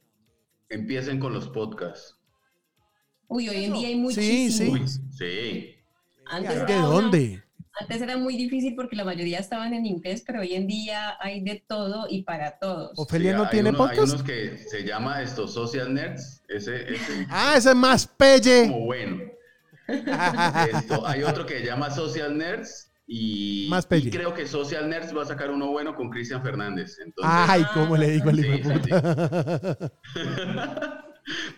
empiecen 0.71 1.21
con 1.21 1.35
los 1.35 1.47
podcasts. 1.51 2.24
Uy, 3.29 3.49
hoy 3.49 3.65
en 3.65 3.73
día 3.73 3.89
hay 3.89 3.97
muchísimos. 3.97 4.93
Sí, 4.93 5.01
sí. 5.19 5.75
Antes 6.27 6.67
¿De 6.67 6.77
una- 6.77 6.87
dónde? 6.87 7.43
Antes 7.81 8.01
era 8.03 8.17
muy 8.17 8.37
difícil 8.37 8.77
porque 8.77 8.95
la 8.95 9.05
mayoría 9.05 9.41
estaban 9.41 9.75
en 9.75 9.85
inglés, 9.85 10.23
pero 10.25 10.43
hoy 10.43 10.55
en 10.55 10.69
día 10.69 11.17
hay 11.21 11.43
de 11.43 11.65
todo 11.67 12.07
y 12.09 12.23
para 12.23 12.57
todos. 12.59 12.93
Ofelia 12.97 13.33
Sí, 13.33 13.37
no 13.37 13.49
tiene 13.49 13.71
unos- 13.71 13.91
Hay 13.91 13.99
unos 13.99 14.23
que 14.23 14.59
se 14.59 14.85
llama 14.85 15.23
estos 15.23 15.53
social 15.55 15.93
nerds. 15.93 16.43
Ese, 16.49 16.95
ese 16.95 17.27
Ah, 17.31 17.55
ese 17.57 17.71
es 17.71 17.75
más 17.77 18.07
pelle. 18.07 18.69
como 18.69 18.85
bueno. 18.87 19.17
Esto, 19.89 21.05
hay 21.07 21.25
otro 21.25 21.45
que 21.45 21.59
se 21.59 21.67
llama 21.67 21.91
Social 21.91 22.39
Nerds 22.39 22.91
y, 23.07 23.67
Más 23.69 23.87
y 23.91 24.09
creo 24.09 24.33
que 24.33 24.47
Social 24.47 24.89
Nerds 24.89 25.15
va 25.15 25.25
a 25.25 25.27
sacar 25.27 25.51
uno 25.51 25.69
bueno 25.71 25.95
con 25.95 26.09
Cristian 26.11 26.43
Fernández. 26.43 26.97
Entonces, 27.05 27.35
Ay, 27.49 27.65
¿cómo 27.75 27.95
le 27.97 28.11
digo 28.13 28.31
al 28.31 28.39
Sí, 28.41 28.47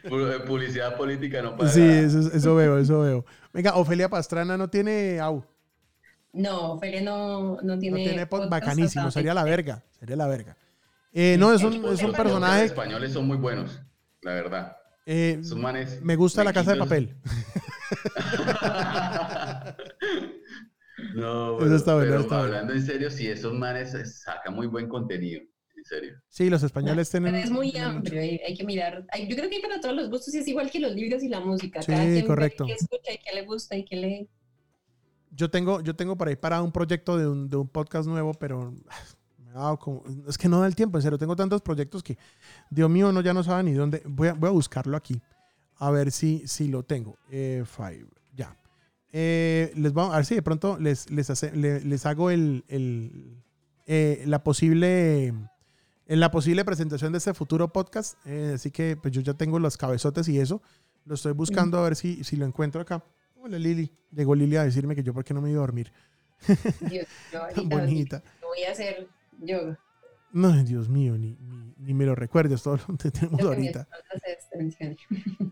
pu- 0.05 0.45
publicidad 0.45 0.97
política 0.97 1.43
no 1.43 1.57
para. 1.57 1.71
Sí, 1.71 1.83
eso, 1.83 2.21
eso 2.33 2.55
veo, 2.55 2.79
eso 2.79 3.01
veo. 3.01 3.25
Venga, 3.53 3.75
Ofelia 3.77 4.09
Pastrana 4.09 4.57
no 4.57 4.69
tiene 4.69 5.19
au, 5.21 5.45
No, 6.33 6.73
Ofelia 6.75 7.01
no, 7.03 7.57
no 7.57 7.63
no 7.63 7.79
tiene. 7.79 8.05
tiene 8.05 8.27
pod, 8.27 8.41
podcast 8.43 8.51
bacanísimo, 8.51 9.11
sería 9.11 9.35
la 9.35 9.45
verga, 9.45 9.83
sería 9.99 10.17
la 10.17 10.27
verga. 10.27 10.57
Eh, 11.13 11.37
no, 11.39 11.53
es 11.53 11.63
un, 11.63 11.81
Los 11.81 11.99
es 11.99 12.03
un 12.05 12.13
personaje, 12.13 12.67
españoles 12.67 13.13
son 13.13 13.27
muy 13.27 13.39
buenos, 13.39 13.81
la 14.23 14.33
verdad. 14.35 14.77
eh, 15.07 15.41
manes 15.57 16.03
me 16.03 16.15
gusta 16.17 16.45
la 16.45 16.53
casa 16.53 16.73
de 16.73 16.79
papel. 16.79 17.17
no, 21.15 21.57
Eso 21.57 21.65
pero, 21.65 21.77
está 21.77 21.95
bueno, 21.95 22.09
pero 22.11 22.21
está 22.21 22.39
bueno. 22.39 22.45
hablando 22.55 22.73
en 22.75 22.83
serio, 22.85 23.11
sí, 23.11 23.29
esos 23.29 23.53
manes 23.55 23.95
eh, 23.95 24.05
sacan 24.07 24.55
muy 24.55 24.67
buen 24.67 24.89
contenido, 24.89 25.41
en 25.41 25.49
serio. 25.87 26.21
Sí, 26.29 26.51
los 26.51 26.63
españoles 26.63 27.09
tienen... 27.11 27.33
Pero 27.33 27.45
es 27.45 27.51
muy 27.51 27.71
tienen 27.73 27.91
amplio, 27.91 28.21
hay, 28.21 28.39
hay 28.47 28.55
que 28.57 28.65
mirar. 28.65 29.07
hay- 29.11 29.29
yo 29.29 29.37
creo 29.37 29.49
que 29.49 29.57
hay 29.57 29.63
para 29.63 29.81
todos 29.81 29.95
los 29.97 30.11
gustos 30.11 30.35
y 30.35 30.39
es 30.39 30.49
igual 30.49 30.71
que 30.71 30.81
los 30.81 30.93
libros 30.95 31.23
y 31.23 31.29
la 31.29 31.41
música. 31.41 31.81
Sí, 31.83 31.93
Cada 31.93 32.03
quien 32.03 32.15
ve 32.15 32.25
correcto. 32.27 32.67
qué 32.67 32.73
escucha 32.75 33.13
y 33.13 33.19
qué 33.19 33.35
le 33.35 33.47
gusta 33.47 33.77
y 33.77 33.85
qué 33.85 33.97
le. 33.97 34.29
Yo 35.31 35.51
tengo, 35.51 35.81
yo 35.83 35.95
tengo 35.95 36.17
por 36.17 36.29
ahí 36.29 36.37
para 36.37 36.63
un 36.63 36.73
proyecto 36.73 37.17
de 37.19 37.29
un, 37.29 37.49
de 37.49 37.57
un 37.57 37.69
podcast 37.69 38.09
nuevo, 38.09 38.33
pero 38.35 38.73
me 39.39 39.51
ha 39.51 39.55
dado 39.55 39.79
como- 39.79 40.03
es 40.29 40.39
que 40.39 40.49
no 40.49 40.61
da 40.61 40.67
el 40.67 40.75
tiempo, 40.75 40.99
en 40.99 41.03
serio. 41.03 41.19
Tengo 41.19 41.37
tantos 41.37 41.61
proyectos 41.63 42.03
que, 42.03 42.17
Dios 42.71 42.89
mío, 42.91 43.13
no, 43.13 43.21
ya 43.21 43.35
no 43.35 43.43
sabe 43.43 43.63
ni 43.63 43.73
dónde. 43.73 44.03
Voy 44.07 44.29
a, 44.29 44.33
voy 44.35 44.49
a 44.49 44.53
buscarlo 44.53 44.97
aquí, 44.97 45.21
a 45.77 45.91
ver 45.91 46.11
si, 46.11 46.43
si 46.47 46.69
lo 46.69 46.85
tengo. 46.85 47.17
Eh, 47.31 47.65
Fiverr, 47.67 48.09
ya. 48.35 48.57
Eh, 49.13 49.73
les 49.77 49.93
vamos 49.93 50.13
a 50.15 50.17
ver 50.19 50.27
si 50.27 50.35
de 50.35 50.43
pronto 50.43 50.79
les, 50.79 51.11
les, 51.11 51.29
hace- 51.31 51.55
le- 51.55 51.81
les 51.81 52.07
hago 52.07 52.31
el, 52.31 52.65
el, 52.69 53.37
eh, 53.87 54.23
la 54.27 54.43
posible 54.43 55.33
en 56.07 56.21
la 56.21 56.31
posible 56.31 56.65
presentación 56.65 57.13
de 57.13 57.19
este 57.19 57.35
futuro 57.35 57.73
podcast. 57.73 58.15
Eh, 58.27 58.53
así 58.55 58.71
que 58.71 58.97
pues 58.97 59.13
yo 59.13 59.21
ya 59.21 59.35
tengo 59.35 59.59
los 59.59 59.77
cabezotes 59.77 60.29
y 60.29 60.39
eso. 60.39 60.63
Lo 61.05 61.15
estoy 61.15 61.33
buscando 61.33 61.79
a 61.79 61.83
ver 61.83 61.97
si, 61.97 62.25
si 62.25 62.37
lo 62.37 62.47
encuentro 62.47 62.81
acá. 62.81 63.05
Hola 63.37 63.59
Lili. 63.59 63.93
Llegó 64.11 64.35
Lili 64.35 64.57
a 64.57 64.65
decirme 64.65 64.95
que 64.95 65.03
yo 65.03 65.15
por 65.15 65.25
qué 65.25 65.35
no 65.35 65.41
me 65.41 65.51
iba 65.51 65.59
a 65.59 65.67
dormir. 65.67 65.93
Yo, 66.93 67.01
yo 67.33 67.43
ahorita 67.43 67.63
bonita. 67.63 68.23
voy 68.43 68.63
a 68.65 68.73
hacer 68.73 69.09
yoga. 69.41 69.79
No, 70.33 70.53
Dios 70.65 70.91
mío, 70.91 71.17
ni, 71.17 71.35
ni, 71.41 71.73
ni 71.79 71.95
me 71.95 72.05
lo 72.05 72.15
recuerdes 72.15 72.63
todo 72.63 72.79
lo 72.89 72.97
que 72.99 73.11
tenemos 73.11 73.41
ahorita. 73.41 73.89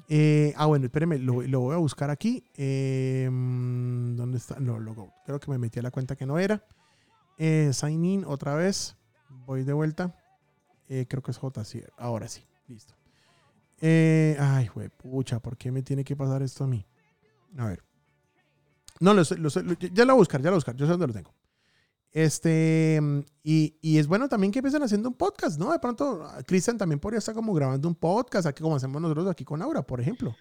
Eh, 0.09 0.53
ah, 0.57 0.67
bueno, 0.67 0.85
espéreme, 0.87 1.19
lo, 1.19 1.41
lo 1.43 1.61
voy 1.61 1.75
a 1.75 1.79
buscar 1.79 2.11
aquí. 2.11 2.45
Eh, 2.57 3.25
¿Dónde 3.31 4.37
está? 4.37 4.61
No, 4.61 4.79
logo. 4.79 5.13
Creo 5.25 5.41
que 5.41 5.51
me 5.51 5.59
metí 5.59 5.79
a 5.79 5.83
la 5.83 5.91
cuenta 5.91 6.15
que 6.15 6.27
no 6.27 6.39
era. 6.39 6.63
Eh, 7.39 7.71
sign 7.73 8.05
in 8.05 8.25
otra 8.27 8.55
vez. 8.55 8.97
Voy 9.47 9.65
de 9.65 9.73
vuelta. 9.73 10.15
Eh, 10.89 11.07
creo 11.09 11.23
que 11.23 11.31
es 11.31 11.39
JC. 11.41 11.89
Ahora 11.97 12.29
sí, 12.29 12.47
listo. 12.69 12.95
Eh, 13.81 14.37
ay, 14.39 14.69
güey, 14.69 14.89
pucha, 14.89 15.41
¿por 15.41 15.57
qué 15.57 15.71
me 15.73 15.83
tiene 15.83 16.05
que 16.05 16.15
pasar 16.17 16.43
esto 16.43 16.65
a 16.65 16.67
mí? 16.67 16.87
A 17.59 17.67
ver. 17.67 17.83
No, 19.01 19.13
lo 19.15 19.23
lo 19.23 19.49
lo- 19.63 19.73
ya 19.79 20.05
lo 20.05 20.13
voy 20.13 20.19
a 20.19 20.23
buscar, 20.23 20.41
ya 20.41 20.45
lo 20.47 20.51
voy 20.53 20.55
a 20.57 20.63
buscar. 20.63 20.77
Yo 20.77 20.87
sé 20.87 20.93
dónde 20.93 21.07
lo 21.09 21.13
tengo. 21.13 21.35
Este, 22.13 23.01
y, 23.43 23.77
y 23.81 23.99
es 23.99 24.07
bueno 24.07 24.29
también 24.29 24.53
que 24.53 24.61
empiecen 24.61 24.83
haciendo 24.85 25.09
un 25.09 25.17
podcast, 25.17 25.59
¿no? 25.59 25.73
De 25.73 25.81
pronto, 25.81 26.25
Cristian 26.47 26.79
también 26.79 27.01
podría 27.01 27.19
estar 27.19 27.35
como 27.35 27.53
grabando 27.53 27.89
un 27.89 27.97
podcast, 27.97 28.47
aquí 28.47 28.63
como 28.63 28.77
hacemos 28.77 29.03
nosotros 29.03 29.29
aquí 29.29 29.45
con 29.45 29.61
Aura, 29.63 29.83
por 29.83 30.01
ejemplo. 30.01 30.35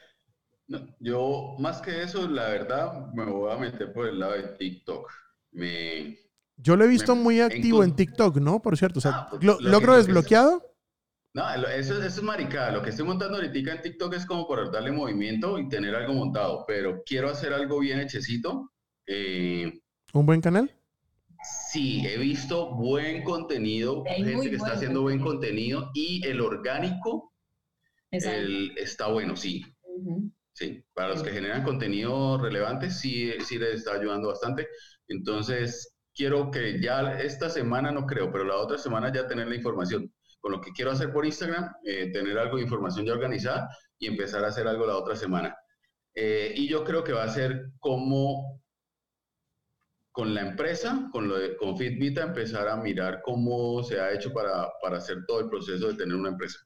No, 0.68 0.86
yo, 1.00 1.56
más 1.60 1.82
que 1.82 2.04
eso, 2.04 2.28
la 2.30 2.50
verdad, 2.50 3.12
me 3.14 3.26
voy 3.26 3.52
a 3.52 3.58
meter 3.58 3.92
por 3.92 4.08
el 4.08 4.20
lado 4.20 4.34
de 4.34 4.50
TikTok. 4.50 5.10
Me, 5.52 6.16
Yo 6.58 6.76
lo 6.76 6.86
he 6.86 6.88
visto 6.88 7.16
Me- 7.16 7.22
muy 7.22 7.42
activo 7.42 7.84
en 7.84 7.96
TikTok, 7.96 8.38
¿no? 8.38 8.62
Por 8.62 8.78
cierto, 8.78 9.00
o 9.00 9.02
sea, 9.02 9.12
Ah, 9.14 9.28
pues, 9.30 9.44
lo- 9.44 9.54
lo 9.54 9.58
que- 9.60 9.64
logro 9.70 9.88
lo 9.88 9.94
que- 9.94 9.98
desbloqueado. 10.06 10.70
No, 11.36 11.52
eso, 11.52 11.96
eso 11.98 12.04
es 12.06 12.22
maricada. 12.22 12.72
Lo 12.72 12.84
que 12.84 12.92
estoy 12.92 13.06
montando 13.08 13.38
ahorita 13.38 13.72
en 13.74 13.82
TikTok 13.82 14.14
es 14.14 14.26
como 14.26 14.46
por 14.48 14.72
darle 14.72 14.92
movimiento 14.92 15.58
y 15.58 15.68
tener 15.68 15.96
algo 15.96 16.14
montado, 16.14 16.64
pero 16.68 17.02
quiero 17.06 17.30
hacer 17.30 17.54
algo 17.54 17.80
bien 17.80 18.00
hechecito. 18.00 18.72
Eh, 19.08 19.82
Un 20.14 20.26
buen 20.28 20.42
canal. 20.42 20.72
sí, 21.72 22.06
he 22.06 22.18
visto 22.18 22.76
buen 22.76 23.24
contenido, 23.24 24.04
Hay 24.08 24.24
gente 24.24 24.50
que 24.52 24.56
está 24.58 24.74
haciendo 24.74 25.02
buen 25.02 25.20
contenido 25.20 25.90
y 25.96 26.26
el 26.26 26.40
orgánico 26.40 27.34
el, 28.12 28.78
está 28.78 29.08
bueno, 29.08 29.36
sí. 29.36 29.66
Sí, 30.54 30.86
para 30.94 31.10
los 31.10 31.24
que 31.24 31.32
generan 31.32 31.64
contenido 31.64 32.38
relevante, 32.38 32.92
sí, 32.92 33.34
sí 33.44 33.58
les 33.58 33.80
está 33.80 33.94
ayudando 33.96 34.28
bastante. 34.28 34.68
Entonces, 35.08 35.93
quiero 36.16 36.52
que 36.52 36.82
ya 36.82 37.20
esta 37.20 37.50
semana, 37.50 37.92
no 37.92 38.06
creo, 38.06 38.32
pero 38.32 38.44
la 38.44 38.58
otra 38.58 38.78
semana 38.78 39.12
ya 39.12 39.28
tener 39.28 39.48
la 39.48 39.56
información. 39.56 40.14
Con 40.40 40.52
lo 40.52 40.62
que 40.62 40.72
quiero 40.72 40.92
hacer 40.92 41.12
por 41.12 41.26
Instagram, 41.26 41.72
eh, 41.86 42.12
tener 42.12 42.38
algo 42.38 42.58
de 42.58 42.64
información 42.64 43.06
ya 43.06 43.14
organizada 43.14 43.70
y 43.98 44.08
empezar 44.08 44.44
a 44.44 44.50
hacer 44.50 44.68
algo 44.68 44.86
la 44.86 44.98
otra 44.98 45.16
semana. 45.16 45.56
Eh, 46.16 46.54
y 46.56 46.68
yo 46.68 46.84
creo 46.84 47.04
que 47.04 47.14
va 47.14 47.24
a 47.24 47.30
ser 47.30 47.72
como 47.80 48.62
con 50.12 50.36
la 50.36 50.42
empresa, 50.42 51.10
con, 51.12 51.28
lo 51.28 51.40
de, 51.40 51.58
con 51.58 51.76
Fitbit, 51.76 52.20
a 52.20 52.24
empezar 52.24 52.68
a 52.68 52.76
mirar 52.76 53.22
cómo 53.24 53.82
se 53.82 54.00
ha 54.00 54.12
hecho 54.12 54.32
para, 54.32 54.70
para 54.82 54.98
hacer 54.98 55.26
todo 55.28 55.40
el 55.40 55.50
proceso 55.50 55.88
de 55.88 55.96
tener 55.96 56.16
una 56.16 56.30
empresa. 56.30 56.60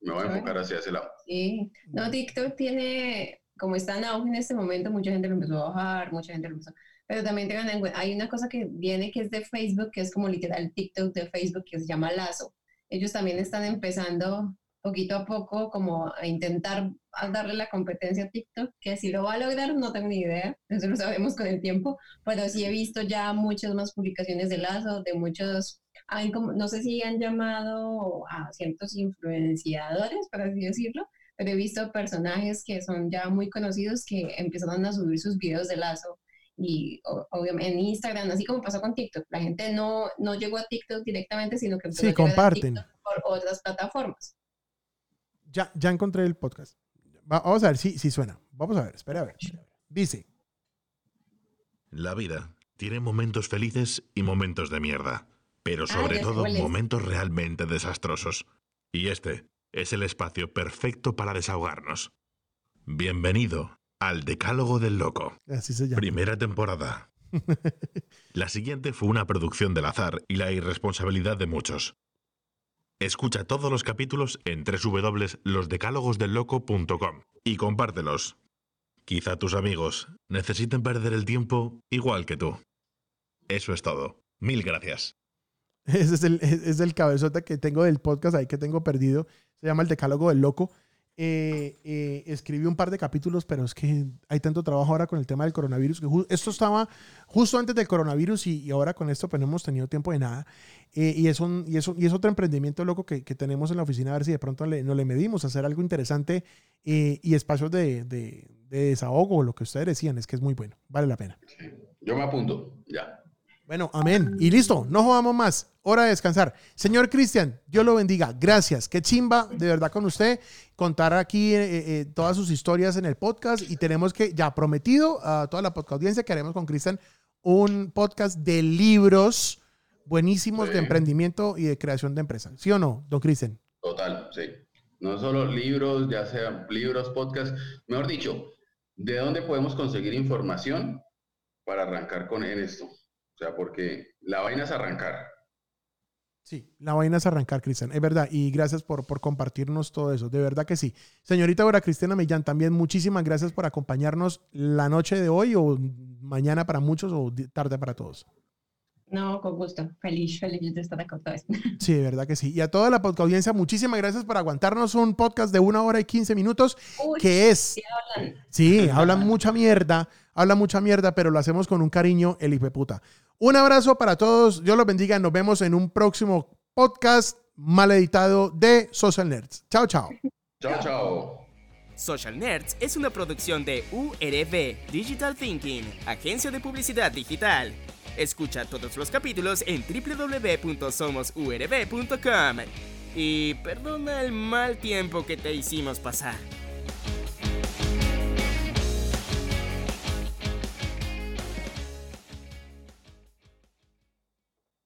Me 0.00 0.12
voy 0.12 0.24
a 0.24 0.32
enfocar 0.32 0.58
hacia 0.58 0.78
ese 0.78 0.92
lado. 0.92 1.10
Sí, 1.26 1.72
no, 1.88 2.10
TikTok 2.10 2.56
tiene, 2.56 3.40
como 3.58 3.76
está 3.76 3.96
en 3.96 4.04
auge 4.04 4.28
en 4.28 4.34
este 4.34 4.54
momento, 4.54 4.90
mucha 4.90 5.10
gente 5.10 5.28
lo 5.28 5.34
empezó 5.34 5.58
a 5.58 5.68
bajar, 5.70 6.12
mucha 6.12 6.32
gente 6.32 6.48
lo 6.48 6.54
empezó, 6.56 6.72
pero 7.10 7.24
también 7.24 7.48
tengan 7.48 7.68
en 7.68 7.80
cuenta, 7.80 7.98
hay 7.98 8.14
una 8.14 8.28
cosa 8.28 8.48
que 8.48 8.68
viene 8.70 9.10
que 9.10 9.22
es 9.22 9.32
de 9.32 9.44
Facebook, 9.44 9.90
que 9.90 10.00
es 10.00 10.12
como 10.14 10.28
literal 10.28 10.72
TikTok 10.72 11.12
de 11.12 11.26
Facebook, 11.26 11.64
que 11.68 11.80
se 11.80 11.86
llama 11.86 12.12
Lazo. 12.12 12.54
Ellos 12.88 13.10
también 13.10 13.40
están 13.40 13.64
empezando 13.64 14.54
poquito 14.80 15.16
a 15.16 15.26
poco 15.26 15.70
como 15.70 16.14
a 16.14 16.24
intentar 16.24 16.92
darle 17.32 17.54
la 17.54 17.68
competencia 17.68 18.26
a 18.26 18.30
TikTok, 18.30 18.70
que 18.80 18.96
si 18.96 19.10
lo 19.10 19.24
va 19.24 19.32
a 19.32 19.38
lograr 19.38 19.74
no 19.74 19.92
tengo 19.92 20.06
ni 20.06 20.20
idea, 20.20 20.56
eso 20.68 20.86
lo 20.86 20.94
sabemos 20.94 21.34
con 21.34 21.48
el 21.48 21.60
tiempo, 21.60 21.98
pero 22.24 22.48
sí 22.48 22.64
he 22.64 22.70
visto 22.70 23.02
ya 23.02 23.32
muchas 23.32 23.74
más 23.74 23.92
publicaciones 23.92 24.48
de 24.48 24.58
Lazo, 24.58 25.02
de 25.02 25.14
muchos, 25.14 25.82
hay 26.06 26.30
no 26.30 26.68
sé 26.68 26.80
si 26.80 27.02
han 27.02 27.18
llamado 27.18 28.24
a 28.30 28.52
ciertos 28.52 28.94
influenciadores, 28.96 30.28
por 30.30 30.42
así 30.42 30.60
decirlo, 30.60 31.08
pero 31.34 31.50
he 31.50 31.56
visto 31.56 31.90
personajes 31.90 32.62
que 32.64 32.80
son 32.82 33.10
ya 33.10 33.28
muy 33.30 33.50
conocidos 33.50 34.04
que 34.06 34.32
empezaron 34.38 34.86
a 34.86 34.92
subir 34.92 35.18
sus 35.18 35.38
videos 35.38 35.66
de 35.66 35.76
Lazo 35.76 36.19
y 36.62 37.00
obviamente 37.30 37.72
en 37.72 37.78
Instagram, 37.80 38.30
así 38.30 38.44
como 38.44 38.60
pasó 38.60 38.80
con 38.80 38.94
TikTok, 38.94 39.24
la 39.30 39.40
gente 39.40 39.72
no, 39.72 40.08
no 40.18 40.34
llegó 40.34 40.58
a 40.58 40.64
TikTok 40.64 41.02
directamente, 41.04 41.56
sino 41.58 41.78
que 41.78 41.88
empezó 41.88 42.02
Sí, 42.02 42.08
a 42.08 42.14
comparten. 42.14 42.74
TikTok 42.74 42.92
por 43.02 43.22
otras 43.24 43.62
plataformas. 43.62 44.36
Ya, 45.50 45.72
ya 45.74 45.90
encontré 45.90 46.24
el 46.26 46.36
podcast. 46.36 46.78
Va- 47.30 47.40
vamos 47.40 47.64
a 47.64 47.68
ver 47.68 47.78
si, 47.78 47.98
si 47.98 48.10
suena. 48.10 48.38
Vamos 48.52 48.76
a 48.76 48.84
ver, 48.84 48.94
espera 48.94 49.20
a 49.20 49.24
ver. 49.24 49.36
Dice, 49.88 50.26
La 51.90 52.14
vida 52.14 52.54
tiene 52.76 53.00
momentos 53.00 53.48
felices 53.48 54.02
y 54.14 54.22
momentos 54.22 54.70
de 54.70 54.80
mierda, 54.80 55.26
pero 55.62 55.84
Ah, 55.84 55.86
sobre 55.88 56.20
todo 56.20 56.44
momentos 56.46 57.04
realmente 57.04 57.66
desastrosos. 57.66 58.46
Y 58.92 59.08
este 59.08 59.44
es 59.72 59.92
el 59.92 60.02
espacio 60.02 60.52
perfecto 60.52 61.16
para 61.16 61.32
desahogarnos. 61.34 62.12
Bienvenido 62.86 63.79
al 64.00 64.24
Decálogo 64.24 64.78
del 64.78 64.98
Loco, 64.98 65.36
así 65.48 65.72
se 65.74 65.84
llama. 65.84 65.96
primera 65.96 66.36
temporada. 66.36 67.10
La 68.32 68.48
siguiente 68.48 68.92
fue 68.92 69.08
una 69.08 69.26
producción 69.26 69.74
del 69.74 69.84
azar 69.84 70.22
y 70.26 70.34
la 70.36 70.50
irresponsabilidad 70.50 71.36
de 71.36 71.46
muchos. 71.46 71.94
Escucha 72.98 73.44
todos 73.44 73.70
los 73.70 73.84
capítulos 73.84 74.40
en 74.44 74.64
www.losdecálogosdelloco.com 74.64 77.20
y 77.44 77.56
compártelos. 77.56 78.36
Quizá 79.04 79.36
tus 79.36 79.54
amigos 79.54 80.08
necesiten 80.28 80.82
perder 80.82 81.12
el 81.12 81.24
tiempo 81.24 81.80
igual 81.90 82.26
que 82.26 82.36
tú. 82.36 82.58
Eso 83.48 83.72
es 83.72 83.82
todo. 83.82 84.20
Mil 84.38 84.62
gracias. 84.62 85.16
Ese 85.86 86.14
es 86.14 86.22
el, 86.24 86.38
es 86.42 86.62
es 86.62 86.80
el 86.80 86.94
cabezote 86.94 87.42
que 87.42 87.58
tengo 87.58 87.84
del 87.84 88.00
podcast 88.00 88.36
ahí 88.36 88.46
que 88.46 88.58
tengo 88.58 88.84
perdido. 88.84 89.26
Se 89.60 89.66
llama 89.66 89.82
El 89.82 89.88
Decálogo 89.88 90.28
del 90.28 90.40
Loco. 90.40 90.70
Eh, 91.22 91.78
eh, 91.84 92.22
escribí 92.28 92.64
un 92.64 92.76
par 92.76 92.90
de 92.90 92.96
capítulos, 92.96 93.44
pero 93.44 93.62
es 93.62 93.74
que 93.74 94.06
hay 94.28 94.40
tanto 94.40 94.62
trabajo 94.62 94.90
ahora 94.90 95.06
con 95.06 95.18
el 95.18 95.26
tema 95.26 95.44
del 95.44 95.52
coronavirus. 95.52 96.00
Que 96.00 96.06
esto 96.30 96.48
estaba 96.48 96.88
justo 97.26 97.58
antes 97.58 97.74
del 97.74 97.86
coronavirus 97.86 98.46
y, 98.46 98.60
y 98.62 98.70
ahora 98.70 98.94
con 98.94 99.10
esto 99.10 99.28
pues 99.28 99.38
no 99.38 99.46
hemos 99.46 99.62
tenido 99.62 99.86
tiempo 99.86 100.12
de 100.12 100.18
nada. 100.18 100.46
Eh, 100.94 101.12
y, 101.14 101.28
es 101.28 101.38
un, 101.40 101.66
y, 101.68 101.76
es 101.76 101.90
y 101.98 102.06
es 102.06 102.12
otro 102.14 102.30
emprendimiento 102.30 102.86
loco 102.86 103.04
que, 103.04 103.22
que 103.22 103.34
tenemos 103.34 103.70
en 103.70 103.76
la 103.76 103.82
oficina, 103.82 104.12
a 104.12 104.14
ver 104.14 104.24
si 104.24 104.30
de 104.32 104.38
pronto 104.38 104.64
le, 104.64 104.82
no 104.82 104.94
le 104.94 105.04
medimos, 105.04 105.44
hacer 105.44 105.66
algo 105.66 105.82
interesante 105.82 106.42
eh, 106.84 107.20
y 107.22 107.34
espacios 107.34 107.70
de, 107.70 108.04
de- 108.04 108.48
de 108.70 108.84
desahogo, 108.86 109.42
lo 109.42 109.52
que 109.52 109.64
ustedes 109.64 109.84
decían, 109.86 110.16
es 110.16 110.26
que 110.26 110.36
es 110.36 110.42
muy 110.42 110.54
bueno, 110.54 110.76
vale 110.88 111.06
la 111.06 111.16
pena. 111.16 111.38
Yo 112.00 112.14
me 112.16 112.22
apunto, 112.22 112.78
ya. 112.86 113.19
Bueno, 113.70 113.88
amén. 113.94 114.36
Y 114.40 114.50
listo, 114.50 114.84
no 114.90 115.04
jugamos 115.04 115.32
más. 115.32 115.70
Hora 115.82 116.02
de 116.02 116.08
descansar. 116.08 116.54
Señor 116.74 117.08
Cristian, 117.08 117.60
Dios 117.68 117.84
lo 117.84 117.94
bendiga. 117.94 118.34
Gracias. 118.36 118.88
Qué 118.88 119.00
chimba, 119.00 119.46
de 119.48 119.68
verdad, 119.68 119.92
con 119.92 120.04
usted. 120.04 120.40
Contar 120.74 121.14
aquí 121.14 121.54
eh, 121.54 122.00
eh, 122.00 122.04
todas 122.06 122.36
sus 122.36 122.50
historias 122.50 122.96
en 122.96 123.04
el 123.04 123.14
podcast. 123.14 123.70
Y 123.70 123.76
tenemos 123.76 124.12
que, 124.12 124.34
ya 124.34 124.52
prometido 124.56 125.24
a 125.24 125.46
toda 125.46 125.62
la 125.62 125.72
podcast 125.72 125.92
audiencia 125.92 126.24
que 126.24 126.32
haremos 126.32 126.52
con 126.52 126.66
Cristian 126.66 126.98
un 127.42 127.92
podcast 127.92 128.40
de 128.40 128.60
libros 128.60 129.62
buenísimos 130.04 130.68
de 130.70 130.78
emprendimiento 130.78 131.56
y 131.56 131.62
de 131.62 131.78
creación 131.78 132.16
de 132.16 132.22
empresas. 132.22 132.60
¿Sí 132.60 132.72
o 132.72 132.78
no, 132.80 133.06
don 133.08 133.20
Cristian? 133.20 133.56
Total, 133.80 134.30
sí. 134.32 134.50
No 134.98 135.16
solo 135.16 135.46
libros, 135.46 136.10
ya 136.10 136.26
sean 136.26 136.66
libros, 136.70 137.10
podcast. 137.10 137.56
Mejor 137.86 138.08
dicho, 138.08 138.46
¿de 138.96 139.18
dónde 139.18 139.42
podemos 139.42 139.76
conseguir 139.76 140.12
información 140.12 141.00
para 141.64 141.84
arrancar 141.84 142.26
con 142.26 142.42
en 142.42 142.58
esto? 142.58 142.88
O 143.40 143.44
sea, 143.44 143.56
porque 143.56 144.06
la 144.20 144.42
vaina 144.42 144.64
es 144.64 144.70
arrancar. 144.70 145.26
Sí, 146.42 146.74
la 146.78 146.92
vaina 146.92 147.16
es 147.16 147.26
arrancar, 147.26 147.62
Cristian. 147.62 147.90
Es 147.92 148.00
verdad. 148.00 148.28
Y 148.30 148.50
gracias 148.50 148.82
por, 148.82 149.06
por 149.06 149.20
compartirnos 149.20 149.92
todo 149.92 150.12
eso. 150.12 150.28
De 150.28 150.40
verdad 150.40 150.66
que 150.66 150.76
sí. 150.76 150.94
Señorita 151.22 151.62
ahora 151.62 151.80
Cristiana 151.80 152.16
Millán, 152.16 152.44
también 152.44 152.72
muchísimas 152.72 153.24
gracias 153.24 153.52
por 153.52 153.64
acompañarnos 153.64 154.42
la 154.52 154.88
noche 154.90 155.18
de 155.18 155.30
hoy 155.30 155.54
o 155.54 155.78
mañana 156.20 156.66
para 156.66 156.80
muchos 156.80 157.12
o 157.14 157.32
tarde 157.52 157.78
para 157.78 157.94
todos. 157.94 158.26
No, 159.10 159.40
con 159.40 159.56
gusto. 159.56 159.88
Feliz, 160.00 160.38
feliz 160.38 160.74
de 160.74 160.80
estar 160.80 161.00
acá 161.00 161.16
otra 161.16 161.32
vez. 161.32 161.44
Sí, 161.78 161.94
de 161.94 162.02
verdad 162.02 162.26
que 162.26 162.36
sí. 162.36 162.52
Y 162.52 162.60
a 162.60 162.70
toda 162.70 162.90
la 162.90 163.02
podcast 163.02 163.20
audiencia, 163.20 163.52
muchísimas 163.52 163.98
gracias 163.98 164.24
por 164.24 164.36
aguantarnos 164.36 164.94
un 164.94 165.14
podcast 165.14 165.52
de 165.52 165.58
una 165.58 165.82
hora 165.82 165.98
y 165.98 166.04
quince 166.04 166.34
minutos, 166.34 166.76
que 167.18 167.50
es... 167.50 167.58
Sí, 167.58 167.82
hablan. 168.16 168.34
Sí, 168.50 168.88
hablan 168.88 169.26
mucha 169.26 169.52
mierda, 169.52 170.08
hablan 170.34 170.58
mucha 170.58 170.80
mierda, 170.80 171.14
pero 171.14 171.30
lo 171.30 171.38
hacemos 171.38 171.66
con 171.66 171.82
un 171.82 171.90
cariño, 171.90 172.36
el 172.40 172.58
puta. 172.70 173.02
Un 173.38 173.56
abrazo 173.56 173.96
para 173.96 174.16
todos. 174.16 174.62
Dios 174.62 174.76
los 174.76 174.86
bendiga. 174.86 175.18
Nos 175.18 175.32
vemos 175.32 175.62
en 175.62 175.74
un 175.74 175.90
próximo 175.90 176.48
podcast 176.74 177.38
mal 177.56 177.90
editado 177.90 178.50
de 178.50 178.88
Social 178.92 179.28
Nerds. 179.28 179.64
Chao, 179.70 179.86
chao. 179.86 180.10
Chao, 180.60 180.80
chao. 180.82 181.46
Social 181.96 182.38
Nerds 182.38 182.76
es 182.80 182.96
una 182.96 183.10
producción 183.10 183.64
de 183.64 183.84
URB 183.92 184.90
Digital 184.90 185.36
Thinking, 185.36 185.84
agencia 186.06 186.50
de 186.50 186.60
publicidad 186.60 187.12
digital. 187.12 187.74
Escucha 188.20 188.64
todos 188.66 188.96
los 188.98 189.10
capítulos 189.10 189.64
en 189.66 189.82
www.somosurb.com. 189.82 192.56
Y 193.16 193.54
perdona 193.54 194.22
el 194.22 194.32
mal 194.32 194.76
tiempo 194.76 195.24
que 195.24 195.38
te 195.38 195.54
hicimos 195.54 195.98
pasar. 195.98 196.36